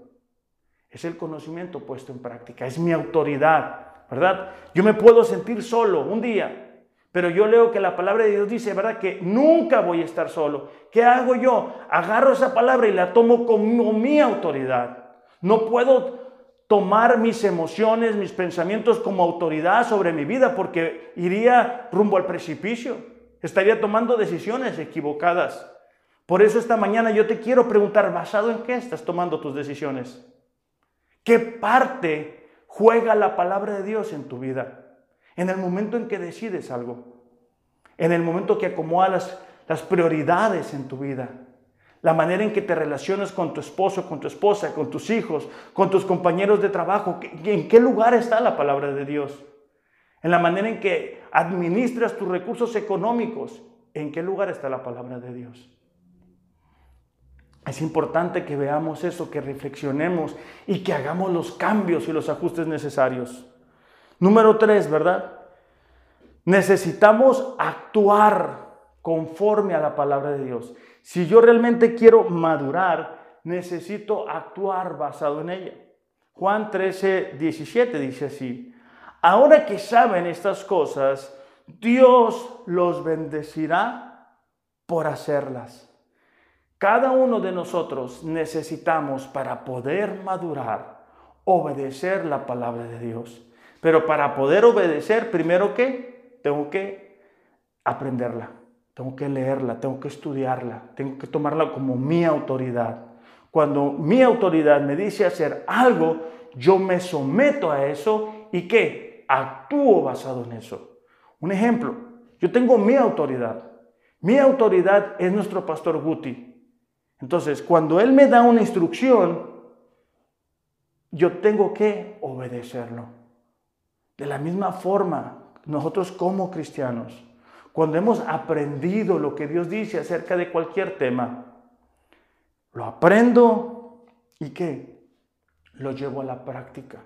Es 0.91 1.05
el 1.05 1.16
conocimiento 1.16 1.80
puesto 1.80 2.11
en 2.11 2.18
práctica. 2.18 2.66
Es 2.66 2.78
mi 2.78 2.93
autoridad. 2.93 3.86
¿Verdad? 4.11 4.51
Yo 4.74 4.82
me 4.82 4.95
puedo 4.95 5.22
sentir 5.22 5.62
solo 5.62 6.01
un 6.01 6.20
día, 6.20 6.82
pero 7.12 7.30
yo 7.30 7.47
leo 7.47 7.70
que 7.70 7.78
la 7.78 7.95
palabra 7.95 8.24
de 8.24 8.30
Dios 8.30 8.49
dice, 8.49 8.74
¿verdad? 8.74 8.99
Que 8.99 9.20
nunca 9.22 9.80
voy 9.82 10.03
a 10.03 10.05
estar 10.05 10.28
solo. 10.28 10.68
¿Qué 10.91 11.05
hago 11.05 11.36
yo? 11.36 11.72
Agarro 11.88 12.32
esa 12.32 12.53
palabra 12.53 12.88
y 12.88 12.93
la 12.93 13.12
tomo 13.12 13.47
como 13.47 13.93
mi 13.93 14.18
autoridad. 14.18 15.11
No 15.41 15.66
puedo 15.66 16.18
tomar 16.66 17.18
mis 17.18 17.45
emociones, 17.45 18.16
mis 18.16 18.32
pensamientos 18.32 18.99
como 18.99 19.22
autoridad 19.22 19.88
sobre 19.88 20.12
mi 20.12 20.24
vida 20.24 20.57
porque 20.57 21.12
iría 21.14 21.88
rumbo 21.93 22.16
al 22.16 22.26
precipicio. 22.26 22.97
Estaría 23.43 23.80
tomando 23.80 24.16
decisiones 24.16 24.78
equivocadas. 24.78 25.70
Por 26.31 26.43
eso 26.43 26.61
esta 26.61 26.76
mañana 26.76 27.11
yo 27.11 27.26
te 27.26 27.41
quiero 27.41 27.66
preguntar, 27.66 28.14
¿basado 28.14 28.53
en 28.53 28.59
qué 28.59 28.76
estás 28.76 29.05
tomando 29.05 29.41
tus 29.41 29.53
decisiones? 29.53 30.24
¿Qué 31.24 31.41
parte 31.41 32.49
juega 32.68 33.16
la 33.16 33.35
palabra 33.35 33.72
de 33.72 33.83
Dios 33.83 34.12
en 34.12 34.28
tu 34.28 34.39
vida? 34.39 35.01
En 35.35 35.51
el 35.51 35.57
momento 35.57 35.97
en 35.97 36.07
que 36.07 36.20
decides 36.20 36.70
algo, 36.70 37.24
en 37.99 38.12
el 38.12 38.22
momento 38.22 38.59
que 38.59 38.66
acomodas 38.66 39.41
las, 39.66 39.83
prioridades 39.83 40.72
en 40.72 40.87
tu 40.87 40.99
vida, 40.99 41.31
la 42.01 42.14
manera 42.14 42.45
en 42.45 42.53
que 42.53 42.62
te 42.62 42.76
relacionas 42.76 43.33
con 43.33 43.53
tu 43.53 43.59
esposo, 43.59 44.09
con 44.09 44.20
tu 44.20 44.28
esposa, 44.28 44.72
con 44.72 44.89
tus 44.89 45.11
hijos, 45.11 45.49
con 45.72 45.91
tus 45.91 46.05
compañeros 46.05 46.62
de 46.62 46.68
trabajo, 46.68 47.18
¿en 47.43 47.66
qué 47.66 47.81
lugar 47.81 48.14
está 48.14 48.41
la 48.41 48.57
palabra 48.57 48.93
de 48.93 49.05
Dios? 49.05 49.37
En 50.22 50.31
la 50.31 50.39
manera 50.39 50.68
en 50.68 50.78
que 50.78 51.22
administras 51.33 52.16
tus 52.16 52.28
recursos 52.28 52.76
económicos, 52.76 53.64
¿en 53.95 54.12
qué 54.12 54.22
lugar 54.22 54.49
está 54.49 54.68
la 54.68 54.85
palabra 54.85 55.18
de 55.18 55.35
Dios? 55.35 55.80
Es 57.71 57.81
importante 57.81 58.45
que 58.45 58.57
veamos 58.57 59.05
eso, 59.05 59.31
que 59.31 59.41
reflexionemos 59.41 60.35
y 60.66 60.83
que 60.83 60.93
hagamos 60.93 61.31
los 61.31 61.53
cambios 61.53 62.09
y 62.09 62.12
los 62.12 62.29
ajustes 62.29 62.66
necesarios. 62.66 63.47
Número 64.18 64.59
tres, 64.59 64.91
¿verdad? 64.91 65.39
Necesitamos 66.45 67.55
actuar 67.59 68.71
conforme 69.03 69.75
a 69.75 69.81
la 69.81 69.95
palabra 69.95 70.33
de 70.33 70.47
Dios. 70.47 70.75
Si 71.03 71.29
yo 71.29 71.41
realmente 71.41 71.95
quiero 71.95 72.25
madurar, 72.25 73.39
necesito 73.45 74.29
actuar 74.29 74.99
basado 74.99 75.41
en 75.41 75.51
ella. 75.51 75.75
Juan 76.33 76.73
13, 76.73 77.37
17 77.39 78.01
dice 78.01 78.27
así, 78.27 78.75
ahora 79.23 79.64
que 79.64 79.79
saben 79.79 80.27
estas 80.27 80.64
cosas, 80.64 81.39
Dios 81.68 82.62
los 82.66 83.05
bendecirá 83.05 84.35
por 84.87 85.07
hacerlas. 85.07 85.89
Cada 86.81 87.11
uno 87.11 87.41
de 87.41 87.53
nosotros 87.53 88.24
necesitamos 88.24 89.26
para 89.26 89.66
poder 89.66 90.22
madurar, 90.24 91.05
obedecer 91.45 92.24
la 92.24 92.47
palabra 92.47 92.85
de 92.85 92.99
Dios. 92.99 93.47
Pero 93.83 94.07
para 94.07 94.35
poder 94.35 94.64
obedecer, 94.64 95.31
primero 95.31 95.74
que 95.74 96.39
tengo 96.43 96.70
que 96.70 97.20
aprenderla, 97.85 98.53
tengo 98.95 99.14
que 99.14 99.28
leerla, 99.28 99.78
tengo 99.78 100.01
que 100.01 100.09
estudiarla, 100.09 100.85
tengo 100.95 101.18
que 101.18 101.26
tomarla 101.26 101.70
como 101.74 101.97
mi 101.97 102.24
autoridad. 102.24 103.09
Cuando 103.51 103.93
mi 103.93 104.22
autoridad 104.22 104.81
me 104.81 104.97
dice 104.97 105.26
hacer 105.26 105.64
algo, 105.66 106.28
yo 106.55 106.78
me 106.78 106.99
someto 106.99 107.70
a 107.70 107.85
eso 107.85 108.49
y 108.53 108.66
que 108.66 109.26
actúo 109.28 110.05
basado 110.05 110.45
en 110.45 110.53
eso. 110.53 110.97
Un 111.41 111.53
ejemplo, 111.53 111.95
yo 112.39 112.51
tengo 112.51 112.78
mi 112.78 112.95
autoridad. 112.95 113.64
Mi 114.22 114.39
autoridad 114.39 115.16
es 115.18 115.31
nuestro 115.31 115.66
pastor 115.66 116.01
Guti. 116.01 116.49
Entonces, 117.21 117.62
cuando 117.62 118.01
él 118.01 118.12
me 118.12 118.27
da 118.27 118.43
una 118.43 118.61
instrucción, 118.61 119.51
yo 121.11 121.39
tengo 121.39 121.75
que 121.75 122.18
obedecerlo. 122.21 123.07
De 124.16 124.27
la 124.27 124.39
misma 124.39 124.73
forma, 124.73 125.39
nosotros 125.66 126.12
como 126.12 126.51
cristianos, 126.51 127.25
cuando 127.73 127.99
hemos 127.99 128.21
aprendido 128.21 129.18
lo 129.18 129.35
que 129.35 129.47
Dios 129.47 129.68
dice 129.68 129.99
acerca 129.99 130.37
de 130.37 130.51
cualquier 130.51 130.99
tema, 130.99 131.47
lo 132.73 132.85
aprendo 132.85 134.05
y 134.39 134.51
qué? 134.51 135.01
Lo 135.75 135.93
llevo 135.93 136.21
a 136.21 136.25
la 136.25 136.45
práctica. 136.45 136.99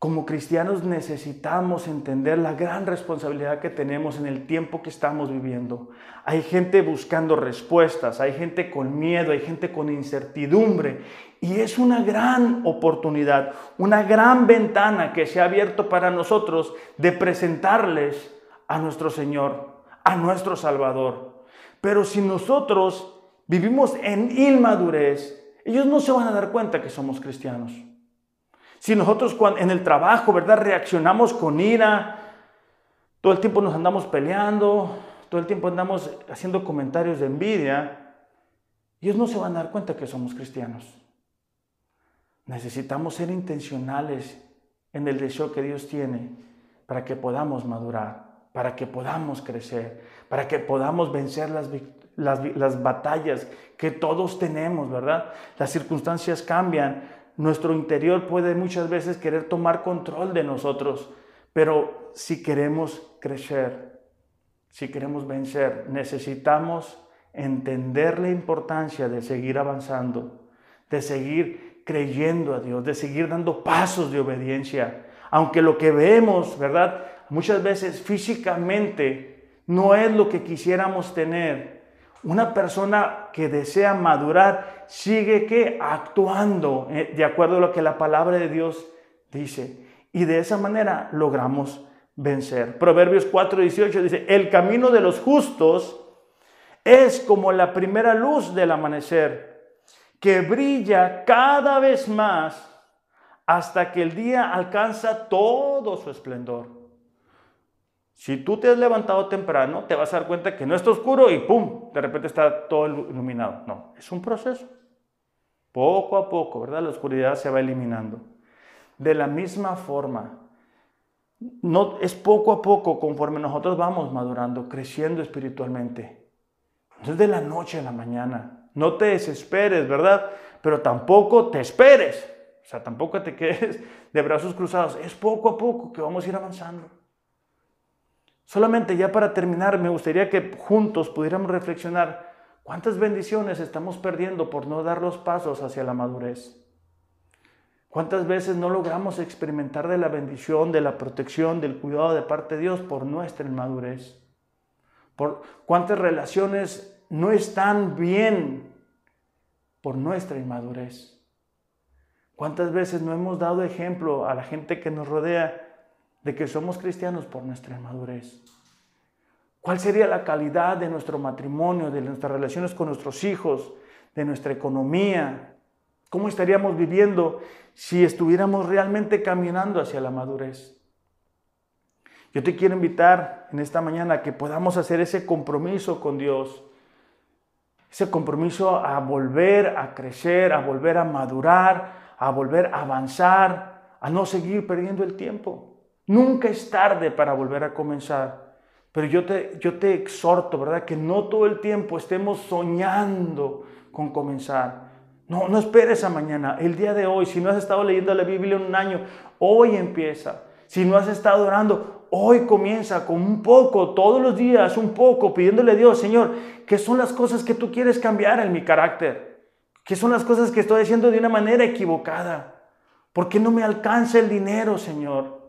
Como 0.00 0.24
cristianos 0.24 0.82
necesitamos 0.82 1.86
entender 1.86 2.38
la 2.38 2.54
gran 2.54 2.86
responsabilidad 2.86 3.60
que 3.60 3.68
tenemos 3.68 4.16
en 4.16 4.24
el 4.24 4.46
tiempo 4.46 4.80
que 4.80 4.88
estamos 4.88 5.30
viviendo. 5.30 5.90
Hay 6.24 6.40
gente 6.40 6.80
buscando 6.80 7.36
respuestas, 7.36 8.18
hay 8.18 8.32
gente 8.32 8.70
con 8.70 8.98
miedo, 8.98 9.32
hay 9.32 9.40
gente 9.40 9.70
con 9.70 9.90
incertidumbre 9.90 11.02
y 11.42 11.60
es 11.60 11.76
una 11.76 12.02
gran 12.02 12.62
oportunidad, 12.64 13.52
una 13.76 14.02
gran 14.02 14.46
ventana 14.46 15.12
que 15.12 15.26
se 15.26 15.38
ha 15.38 15.44
abierto 15.44 15.90
para 15.90 16.10
nosotros 16.10 16.72
de 16.96 17.12
presentarles 17.12 18.34
a 18.68 18.78
nuestro 18.78 19.10
Señor, 19.10 19.82
a 20.02 20.16
nuestro 20.16 20.56
Salvador. 20.56 21.44
Pero 21.82 22.06
si 22.06 22.22
nosotros 22.22 23.20
vivimos 23.46 23.94
en 24.02 24.30
inmadurez, 24.30 25.54
ellos 25.66 25.84
no 25.84 26.00
se 26.00 26.10
van 26.10 26.26
a 26.26 26.32
dar 26.32 26.52
cuenta 26.52 26.80
que 26.80 26.88
somos 26.88 27.20
cristianos. 27.20 27.89
Si 28.80 28.96
nosotros 28.96 29.36
en 29.58 29.70
el 29.70 29.84
trabajo, 29.84 30.32
¿verdad? 30.32 30.56
Reaccionamos 30.56 31.34
con 31.34 31.60
ira, 31.60 32.16
todo 33.20 33.34
el 33.34 33.38
tiempo 33.38 33.60
nos 33.60 33.74
andamos 33.74 34.06
peleando, 34.06 34.96
todo 35.28 35.38
el 35.38 35.46
tiempo 35.46 35.68
andamos 35.68 36.10
haciendo 36.30 36.64
comentarios 36.64 37.20
de 37.20 37.26
envidia, 37.26 38.14
ellos 39.02 39.16
no 39.16 39.26
se 39.26 39.36
van 39.36 39.54
a 39.54 39.64
dar 39.64 39.70
cuenta 39.70 39.94
que 39.94 40.06
somos 40.06 40.34
cristianos. 40.34 40.94
Necesitamos 42.46 43.16
ser 43.16 43.30
intencionales 43.30 44.42
en 44.94 45.06
el 45.06 45.18
deseo 45.18 45.52
que 45.52 45.60
Dios 45.60 45.86
tiene 45.86 46.30
para 46.86 47.04
que 47.04 47.16
podamos 47.16 47.66
madurar, 47.66 48.24
para 48.54 48.76
que 48.76 48.86
podamos 48.86 49.42
crecer, 49.42 50.02
para 50.30 50.48
que 50.48 50.58
podamos 50.58 51.12
vencer 51.12 51.50
las, 51.50 51.68
las, 52.16 52.56
las 52.56 52.82
batallas 52.82 53.46
que 53.76 53.90
todos 53.90 54.38
tenemos, 54.38 54.90
¿verdad? 54.90 55.34
Las 55.58 55.70
circunstancias 55.70 56.40
cambian, 56.40 57.19
nuestro 57.36 57.72
interior 57.72 58.26
puede 58.26 58.54
muchas 58.54 58.88
veces 58.90 59.16
querer 59.16 59.44
tomar 59.44 59.82
control 59.82 60.34
de 60.34 60.44
nosotros, 60.44 61.10
pero 61.52 62.10
si 62.14 62.42
queremos 62.42 63.16
crecer, 63.20 64.00
si 64.68 64.88
queremos 64.88 65.26
vencer, 65.26 65.86
necesitamos 65.88 67.02
entender 67.32 68.18
la 68.18 68.30
importancia 68.30 69.08
de 69.08 69.22
seguir 69.22 69.58
avanzando, 69.58 70.48
de 70.90 71.02
seguir 71.02 71.82
creyendo 71.84 72.54
a 72.54 72.60
Dios, 72.60 72.84
de 72.84 72.94
seguir 72.94 73.28
dando 73.28 73.64
pasos 73.64 74.12
de 74.12 74.20
obediencia. 74.20 75.06
Aunque 75.30 75.62
lo 75.62 75.78
que 75.78 75.90
vemos, 75.90 76.58
¿verdad? 76.58 77.04
Muchas 77.30 77.62
veces 77.62 78.00
físicamente 78.00 79.60
no 79.66 79.94
es 79.94 80.10
lo 80.12 80.28
que 80.28 80.42
quisiéramos 80.42 81.14
tener, 81.14 81.79
una 82.22 82.52
persona 82.52 83.28
que 83.32 83.48
desea 83.48 83.94
madurar 83.94 84.84
sigue 84.86 85.46
que 85.46 85.78
actuando 85.80 86.88
eh, 86.90 87.12
de 87.16 87.24
acuerdo 87.24 87.56
a 87.56 87.60
lo 87.60 87.72
que 87.72 87.82
la 87.82 87.96
palabra 87.96 88.38
de 88.38 88.48
Dios 88.48 88.86
dice. 89.30 89.86
Y 90.12 90.24
de 90.24 90.38
esa 90.38 90.56
manera 90.56 91.08
logramos 91.12 91.86
vencer. 92.16 92.78
Proverbios 92.78 93.30
4:18 93.30 94.02
dice, 94.02 94.26
el 94.28 94.50
camino 94.50 94.90
de 94.90 95.00
los 95.00 95.20
justos 95.20 96.00
es 96.84 97.20
como 97.20 97.52
la 97.52 97.72
primera 97.72 98.14
luz 98.14 98.54
del 98.54 98.70
amanecer, 98.70 99.78
que 100.18 100.40
brilla 100.40 101.24
cada 101.24 101.78
vez 101.78 102.08
más 102.08 102.66
hasta 103.46 103.92
que 103.92 104.02
el 104.02 104.14
día 104.14 104.52
alcanza 104.52 105.28
todo 105.28 105.96
su 105.96 106.10
esplendor. 106.10 106.79
Si 108.20 108.36
tú 108.36 108.58
te 108.58 108.68
has 108.68 108.76
levantado 108.76 109.28
temprano, 109.28 109.84
te 109.84 109.94
vas 109.94 110.12
a 110.12 110.18
dar 110.18 110.28
cuenta 110.28 110.54
que 110.54 110.66
no 110.66 110.74
está 110.74 110.90
oscuro 110.90 111.30
y 111.30 111.38
¡pum! 111.38 111.90
De 111.94 112.02
repente 112.02 112.26
está 112.26 112.68
todo 112.68 112.86
iluminado. 112.86 113.62
No, 113.66 113.94
es 113.96 114.12
un 114.12 114.20
proceso. 114.20 114.68
Poco 115.72 116.18
a 116.18 116.28
poco, 116.28 116.60
¿verdad? 116.60 116.82
La 116.82 116.90
oscuridad 116.90 117.34
se 117.34 117.48
va 117.48 117.60
eliminando. 117.60 118.20
De 118.98 119.14
la 119.14 119.26
misma 119.26 119.74
forma, 119.74 120.38
no, 121.62 121.98
es 122.02 122.14
poco 122.14 122.52
a 122.52 122.60
poco 122.60 123.00
conforme 123.00 123.40
nosotros 123.40 123.78
vamos 123.78 124.12
madurando, 124.12 124.68
creciendo 124.68 125.22
espiritualmente. 125.22 126.28
No 127.02 127.12
es 127.12 127.16
de 127.16 127.26
la 127.26 127.40
noche 127.40 127.78
a 127.78 127.82
la 127.82 127.90
mañana. 127.90 128.68
No 128.74 128.98
te 128.98 129.06
desesperes, 129.06 129.88
¿verdad? 129.88 130.30
Pero 130.60 130.82
tampoco 130.82 131.48
te 131.48 131.60
esperes. 131.60 132.22
O 132.62 132.68
sea, 132.68 132.82
tampoco 132.82 133.22
te 133.22 133.34
quedes 133.34 133.80
de 134.12 134.20
brazos 134.20 134.52
cruzados. 134.52 134.98
Es 135.02 135.14
poco 135.14 135.48
a 135.48 135.56
poco 135.56 135.90
que 135.90 136.02
vamos 136.02 136.26
a 136.26 136.28
ir 136.28 136.36
avanzando. 136.36 136.99
Solamente 138.50 138.96
ya 138.96 139.12
para 139.12 139.32
terminar, 139.32 139.78
me 139.78 139.90
gustaría 139.90 140.28
que 140.28 140.56
juntos 140.58 141.08
pudiéramos 141.08 141.52
reflexionar 141.52 142.32
cuántas 142.64 142.98
bendiciones 142.98 143.60
estamos 143.60 143.96
perdiendo 143.96 144.50
por 144.50 144.66
no 144.66 144.82
dar 144.82 145.00
los 145.00 145.18
pasos 145.18 145.62
hacia 145.62 145.84
la 145.84 145.94
madurez. 145.94 146.60
¿Cuántas 147.88 148.26
veces 148.26 148.56
no 148.56 148.68
logramos 148.68 149.20
experimentar 149.20 149.86
de 149.86 149.98
la 149.98 150.08
bendición, 150.08 150.72
de 150.72 150.80
la 150.80 150.98
protección, 150.98 151.60
del 151.60 151.78
cuidado 151.78 152.12
de 152.12 152.22
parte 152.22 152.56
de 152.56 152.62
Dios 152.62 152.80
por 152.80 153.06
nuestra 153.06 153.46
inmadurez? 153.46 154.20
¿Por 155.14 155.42
cuántas 155.64 156.00
relaciones 156.00 157.00
no 157.08 157.30
están 157.30 157.94
bien 157.94 158.74
por 159.80 159.94
nuestra 159.94 160.38
inmadurez? 160.38 161.22
¿Cuántas 162.34 162.72
veces 162.72 163.00
no 163.00 163.12
hemos 163.12 163.38
dado 163.38 163.62
ejemplo 163.62 164.26
a 164.26 164.34
la 164.34 164.42
gente 164.42 164.80
que 164.80 164.90
nos 164.90 165.06
rodea 165.06 165.69
de 166.22 166.34
que 166.34 166.46
somos 166.46 166.78
cristianos 166.78 167.24
por 167.24 167.42
nuestra 167.42 167.76
inmadurez. 167.76 168.42
¿Cuál 169.60 169.78
sería 169.78 170.06
la 170.06 170.24
calidad 170.24 170.76
de 170.76 170.88
nuestro 170.88 171.18
matrimonio, 171.18 171.90
de 171.90 172.00
nuestras 172.00 172.32
relaciones 172.32 172.74
con 172.74 172.88
nuestros 172.88 173.24
hijos, 173.24 173.72
de 174.14 174.24
nuestra 174.24 174.52
economía? 174.52 175.54
¿Cómo 176.08 176.28
estaríamos 176.28 176.76
viviendo 176.76 177.40
si 177.74 178.04
estuviéramos 178.04 178.66
realmente 178.66 179.22
caminando 179.22 179.80
hacia 179.80 180.00
la 180.00 180.10
madurez? 180.10 180.76
Yo 182.32 182.42
te 182.42 182.56
quiero 182.56 182.74
invitar 182.74 183.48
en 183.52 183.58
esta 183.58 183.80
mañana 183.80 184.14
a 184.14 184.22
que 184.22 184.32
podamos 184.32 184.76
hacer 184.76 185.00
ese 185.00 185.26
compromiso 185.26 186.00
con 186.00 186.16
Dios, 186.16 186.62
ese 187.90 188.08
compromiso 188.08 188.76
a 188.76 189.00
volver 189.00 189.76
a 189.76 189.94
crecer, 189.94 190.52
a 190.52 190.60
volver 190.60 190.96
a 190.96 191.04
madurar, 191.04 192.14
a 192.16 192.30
volver 192.30 192.66
a 192.66 192.82
avanzar, 192.82 193.96
a 194.00 194.10
no 194.10 194.24
seguir 194.26 194.66
perdiendo 194.66 195.02
el 195.02 195.16
tiempo. 195.16 195.69
Nunca 196.10 196.48
es 196.48 196.68
tarde 196.70 197.12
para 197.12 197.34
volver 197.34 197.62
a 197.62 197.72
comenzar. 197.72 198.56
Pero 198.90 199.06
yo 199.06 199.24
te, 199.24 199.52
yo 199.60 199.78
te 199.78 199.94
exhorto, 199.94 200.58
¿verdad? 200.58 200.84
Que 200.84 200.96
no 200.96 201.28
todo 201.28 201.46
el 201.46 201.60
tiempo 201.60 201.96
estemos 201.96 202.40
soñando 202.40 203.62
con 203.92 204.12
comenzar. 204.12 204.88
No, 205.28 205.46
no 205.46 205.56
esperes 205.56 206.02
a 206.02 206.08
mañana, 206.08 206.56
el 206.58 206.74
día 206.74 206.94
de 206.94 207.06
hoy. 207.06 207.26
Si 207.26 207.40
no 207.40 207.48
has 207.48 207.58
estado 207.58 207.84
leyendo 207.84 208.12
la 208.12 208.24
Biblia 208.24 208.56
en 208.56 208.62
un 208.62 208.74
año, 208.74 209.02
hoy 209.38 209.76
empieza. 209.76 210.42
Si 210.66 210.84
no 210.84 210.96
has 210.96 211.06
estado 211.06 211.46
orando, 211.46 212.08
hoy 212.10 212.40
comienza 212.40 213.06
con 213.06 213.22
un 213.22 213.40
poco, 213.40 213.90
todos 213.94 214.20
los 214.20 214.36
días, 214.36 214.76
un 214.76 214.92
poco, 214.94 215.32
pidiéndole 215.32 215.70
a 215.70 215.76
Dios, 215.76 216.00
Señor, 216.00 216.32
¿qué 216.66 216.76
son 216.76 216.98
las 216.98 217.12
cosas 217.12 217.44
que 217.44 217.54
tú 217.54 217.70
quieres 217.70 218.00
cambiar 218.00 218.40
en 218.40 218.52
mi 218.52 218.64
carácter? 218.64 219.46
¿Qué 219.84 219.94
son 219.94 220.10
las 220.10 220.24
cosas 220.24 220.50
que 220.50 220.58
estoy 220.58 220.82
haciendo 220.82 221.12
de 221.12 221.20
una 221.20 221.28
manera 221.28 221.62
equivocada? 221.62 222.64
¿Por 223.12 223.28
qué 223.28 223.38
no 223.38 223.52
me 223.52 223.62
alcanza 223.62 224.18
el 224.18 224.28
dinero, 224.28 224.76
Señor? 224.76 225.39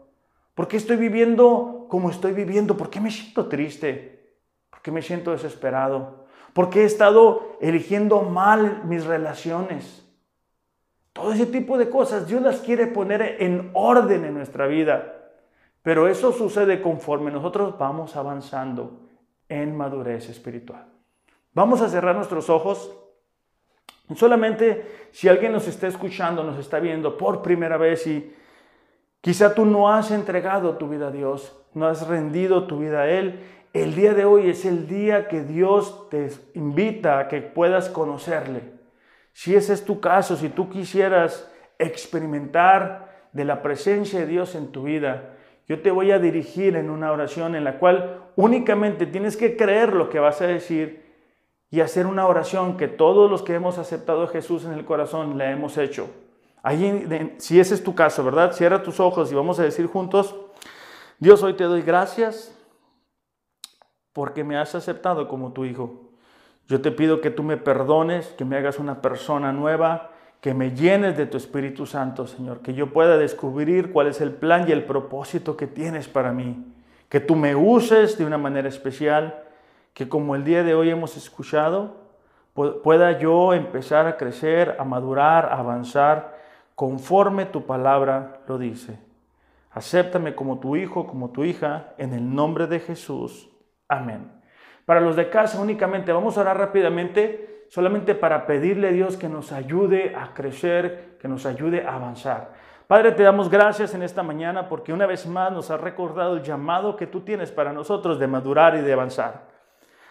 ¿Por 0.55 0.67
qué 0.67 0.77
estoy 0.77 0.97
viviendo 0.97 1.85
como 1.89 2.09
estoy 2.09 2.33
viviendo? 2.33 2.77
¿Por 2.77 2.89
qué 2.89 2.99
me 2.99 3.11
siento 3.11 3.47
triste? 3.47 4.37
¿Por 4.69 4.81
qué 4.81 4.91
me 4.91 5.01
siento 5.01 5.31
desesperado? 5.31 6.25
¿Por 6.53 6.69
qué 6.69 6.81
he 6.81 6.85
estado 6.85 7.57
eligiendo 7.61 8.21
mal 8.21 8.83
mis 8.85 9.05
relaciones? 9.05 10.05
Todo 11.13 11.33
ese 11.33 11.45
tipo 11.45 11.77
de 11.77 11.89
cosas 11.89 12.27
Dios 12.27 12.41
las 12.41 12.59
quiere 12.59 12.87
poner 12.87 13.37
en 13.39 13.71
orden 13.73 14.25
en 14.25 14.33
nuestra 14.33 14.67
vida. 14.67 15.17
Pero 15.83 16.07
eso 16.07 16.31
sucede 16.31 16.81
conforme 16.81 17.31
nosotros 17.31 17.77
vamos 17.77 18.15
avanzando 18.15 18.99
en 19.49 19.75
madurez 19.75 20.29
espiritual. 20.29 20.85
Vamos 21.53 21.81
a 21.81 21.89
cerrar 21.89 22.15
nuestros 22.15 22.49
ojos. 22.49 22.95
Solamente 24.15 25.09
si 25.11 25.27
alguien 25.27 25.51
nos 25.51 25.67
está 25.67 25.87
escuchando, 25.87 26.43
nos 26.43 26.59
está 26.59 26.79
viendo 26.79 27.17
por 27.17 27.41
primera 27.41 27.77
vez 27.77 28.05
y 28.07 28.35
Quizá 29.21 29.53
tú 29.53 29.65
no 29.65 29.93
has 29.93 30.09
entregado 30.09 30.77
tu 30.77 30.89
vida 30.89 31.09
a 31.09 31.11
Dios, 31.11 31.55
no 31.75 31.85
has 31.85 32.07
rendido 32.07 32.65
tu 32.65 32.79
vida 32.79 33.01
a 33.01 33.09
Él. 33.09 33.39
El 33.71 33.93
día 33.93 34.15
de 34.15 34.25
hoy 34.25 34.49
es 34.49 34.65
el 34.65 34.87
día 34.87 35.27
que 35.27 35.43
Dios 35.43 36.09
te 36.09 36.27
invita 36.55 37.19
a 37.19 37.27
que 37.27 37.41
puedas 37.41 37.89
conocerle. 37.89 38.63
Si 39.31 39.55
ese 39.55 39.73
es 39.73 39.85
tu 39.85 40.01
caso, 40.01 40.35
si 40.35 40.49
tú 40.49 40.69
quisieras 40.69 41.49
experimentar 41.77 43.27
de 43.31 43.45
la 43.45 43.61
presencia 43.61 44.19
de 44.19 44.25
Dios 44.25 44.55
en 44.55 44.71
tu 44.71 44.83
vida, 44.83 45.35
yo 45.67 45.81
te 45.81 45.91
voy 45.91 46.11
a 46.11 46.19
dirigir 46.19 46.75
en 46.75 46.89
una 46.89 47.11
oración 47.11 47.55
en 47.55 47.63
la 47.63 47.77
cual 47.77 48.23
únicamente 48.35 49.05
tienes 49.05 49.37
que 49.37 49.55
creer 49.55 49.93
lo 49.93 50.09
que 50.09 50.19
vas 50.19 50.41
a 50.41 50.47
decir 50.47 51.05
y 51.69 51.79
hacer 51.79 52.07
una 52.07 52.27
oración 52.27 52.75
que 52.75 52.87
todos 52.87 53.29
los 53.29 53.43
que 53.43 53.53
hemos 53.53 53.77
aceptado 53.77 54.23
a 54.23 54.27
Jesús 54.27 54.65
en 54.65 54.73
el 54.73 54.83
corazón 54.83 55.37
le 55.37 55.51
hemos 55.51 55.77
hecho 55.77 56.09
si 57.37 57.59
ese 57.59 57.73
es 57.73 57.83
tu 57.83 57.95
caso, 57.95 58.23
¿verdad? 58.23 58.53
Cierra 58.53 58.83
tus 58.83 58.99
ojos 58.99 59.31
y 59.31 59.35
vamos 59.35 59.59
a 59.59 59.63
decir 59.63 59.87
juntos, 59.87 60.35
Dios, 61.19 61.41
hoy 61.43 61.53
te 61.53 61.63
doy 61.63 61.81
gracias 61.81 62.55
porque 64.13 64.43
me 64.43 64.57
has 64.57 64.75
aceptado 64.75 65.27
como 65.27 65.53
tu 65.53 65.65
hijo. 65.65 66.11
Yo 66.67 66.81
te 66.81 66.91
pido 66.91 67.21
que 67.21 67.31
tú 67.31 67.43
me 67.43 67.57
perdones, 67.57 68.27
que 68.37 68.45
me 68.45 68.57
hagas 68.57 68.79
una 68.79 69.01
persona 69.01 69.51
nueva, 69.51 70.11
que 70.39 70.53
me 70.53 70.71
llenes 70.73 71.17
de 71.17 71.25
tu 71.25 71.37
Espíritu 71.37 71.85
Santo, 71.85 72.27
Señor, 72.27 72.61
que 72.61 72.73
yo 72.73 72.91
pueda 72.91 73.17
descubrir 73.17 73.91
cuál 73.91 74.07
es 74.07 74.21
el 74.21 74.31
plan 74.31 74.67
y 74.67 74.71
el 74.71 74.85
propósito 74.85 75.55
que 75.55 75.67
tienes 75.67 76.07
para 76.07 76.31
mí, 76.31 76.65
que 77.09 77.19
tú 77.19 77.35
me 77.35 77.55
uses 77.55 78.17
de 78.17 78.25
una 78.25 78.37
manera 78.37 78.67
especial, 78.67 79.43
que 79.93 80.09
como 80.09 80.35
el 80.35 80.43
día 80.43 80.63
de 80.63 80.73
hoy 80.73 80.89
hemos 80.89 81.17
escuchado, 81.17 81.97
pueda 82.53 83.19
yo 83.19 83.53
empezar 83.53 84.07
a 84.07 84.17
crecer, 84.17 84.75
a 84.79 84.83
madurar, 84.83 85.45
a 85.45 85.59
avanzar, 85.59 86.40
conforme 86.81 87.45
tu 87.45 87.67
palabra 87.67 88.41
lo 88.47 88.57
dice. 88.57 88.97
Acéptame 89.69 90.33
como 90.33 90.59
tu 90.59 90.75
hijo, 90.75 91.05
como 91.05 91.29
tu 91.29 91.43
hija, 91.43 91.93
en 91.99 92.11
el 92.11 92.33
nombre 92.33 92.65
de 92.65 92.79
Jesús. 92.79 93.51
Amén. 93.87 94.31
Para 94.83 94.99
los 94.99 95.15
de 95.15 95.29
casa 95.29 95.61
únicamente, 95.61 96.11
vamos 96.11 96.35
a 96.35 96.41
orar 96.41 96.57
rápidamente, 96.57 97.67
solamente 97.69 98.15
para 98.15 98.47
pedirle 98.47 98.87
a 98.87 98.91
Dios 98.93 99.15
que 99.15 99.29
nos 99.29 99.51
ayude 99.51 100.15
a 100.15 100.33
crecer, 100.33 101.19
que 101.21 101.27
nos 101.27 101.45
ayude 101.45 101.85
a 101.85 101.97
avanzar. 101.97 102.53
Padre, 102.87 103.11
te 103.11 103.21
damos 103.21 103.47
gracias 103.47 103.93
en 103.93 104.01
esta 104.01 104.23
mañana 104.23 104.67
porque 104.67 104.91
una 104.91 105.05
vez 105.05 105.27
más 105.27 105.51
nos 105.51 105.69
has 105.69 105.79
recordado 105.79 106.37
el 106.37 106.41
llamado 106.41 106.95
que 106.95 107.05
tú 107.05 107.21
tienes 107.21 107.51
para 107.51 107.73
nosotros 107.73 108.17
de 108.17 108.25
madurar 108.25 108.75
y 108.75 108.81
de 108.81 108.93
avanzar. 108.93 109.50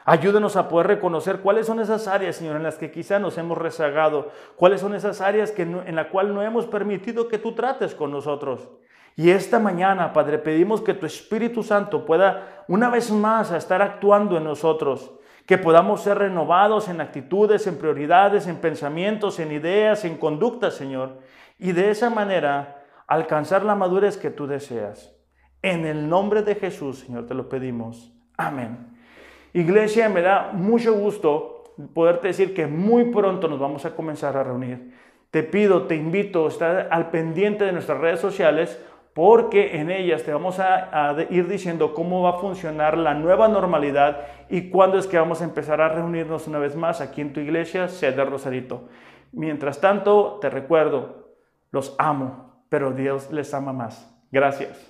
Ayúdenos 0.04 0.56
a 0.56 0.68
poder 0.68 0.86
reconocer 0.86 1.40
cuáles 1.40 1.66
son 1.66 1.80
esas 1.80 2.08
áreas, 2.08 2.36
Señor, 2.36 2.56
en 2.56 2.62
las 2.62 2.78
que 2.78 2.90
quizá 2.90 3.18
nos 3.18 3.36
hemos 3.38 3.58
rezagado, 3.58 4.30
cuáles 4.56 4.80
son 4.80 4.94
esas 4.94 5.20
áreas 5.20 5.52
que 5.52 5.62
en 5.62 5.94
las 5.94 6.06
cuales 6.06 6.32
no 6.32 6.42
hemos 6.42 6.66
permitido 6.66 7.28
que 7.28 7.38
tú 7.38 7.54
trates 7.54 7.94
con 7.94 8.10
nosotros. 8.10 8.68
Y 9.16 9.30
esta 9.30 9.58
mañana, 9.58 10.12
Padre, 10.12 10.38
pedimos 10.38 10.80
que 10.80 10.94
tu 10.94 11.04
Espíritu 11.04 11.62
Santo 11.62 12.06
pueda 12.06 12.64
una 12.68 12.88
vez 12.88 13.10
más 13.10 13.50
estar 13.52 13.82
actuando 13.82 14.38
en 14.38 14.44
nosotros, 14.44 15.12
que 15.44 15.58
podamos 15.58 16.02
ser 16.02 16.18
renovados 16.18 16.88
en 16.88 17.00
actitudes, 17.00 17.66
en 17.66 17.76
prioridades, 17.76 18.46
en 18.46 18.56
pensamientos, 18.56 19.38
en 19.38 19.52
ideas, 19.52 20.04
en 20.04 20.16
conductas, 20.16 20.74
Señor, 20.74 21.18
y 21.58 21.72
de 21.72 21.90
esa 21.90 22.08
manera 22.08 22.84
alcanzar 23.06 23.64
la 23.64 23.74
madurez 23.74 24.16
que 24.16 24.30
tú 24.30 24.46
deseas. 24.46 25.14
En 25.60 25.84
el 25.84 26.08
nombre 26.08 26.42
de 26.42 26.54
Jesús, 26.54 27.00
Señor, 27.00 27.26
te 27.26 27.34
lo 27.34 27.48
pedimos. 27.48 28.12
Amén. 28.38 28.89
Iglesia, 29.52 30.08
me 30.08 30.22
da 30.22 30.50
mucho 30.52 30.94
gusto 30.94 31.74
poderte 31.94 32.28
decir 32.28 32.54
que 32.54 32.66
muy 32.66 33.06
pronto 33.06 33.48
nos 33.48 33.58
vamos 33.58 33.84
a 33.84 33.94
comenzar 33.94 34.36
a 34.36 34.44
reunir. 34.44 34.94
Te 35.30 35.42
pido, 35.42 35.86
te 35.86 35.96
invito 35.96 36.46
a 36.46 36.48
estar 36.48 36.88
al 36.90 37.10
pendiente 37.10 37.64
de 37.64 37.72
nuestras 37.72 37.98
redes 37.98 38.20
sociales 38.20 38.80
porque 39.14 39.80
en 39.80 39.90
ellas 39.90 40.22
te 40.22 40.32
vamos 40.32 40.60
a, 40.60 41.16
ir 41.30 41.48
diciendo 41.48 41.94
cómo 41.94 42.22
va 42.22 42.30
a 42.30 42.38
funcionar 42.38 42.96
la 42.96 43.14
nueva 43.14 43.48
normalidad 43.48 44.26
y 44.48 44.70
cuándo 44.70 44.98
es 44.98 45.06
que 45.06 45.18
vamos 45.18 45.40
a 45.40 45.44
empezar 45.44 45.80
a 45.80 45.88
reunirnos 45.88 46.46
una 46.46 46.58
vez 46.58 46.76
más 46.76 47.00
aquí 47.00 47.20
en 47.20 47.32
tu 47.32 47.40
iglesia, 47.40 47.88
Sede 47.88 48.24
Rosarito. 48.24 48.88
Mientras 49.32 49.80
tanto, 49.80 50.38
te 50.40 50.48
recuerdo, 50.48 51.34
los 51.70 51.94
amo, 51.98 52.64
pero 52.68 52.92
Dios 52.92 53.30
les 53.30 53.52
ama 53.52 53.72
más. 53.72 54.16
Gracias. 54.30 54.89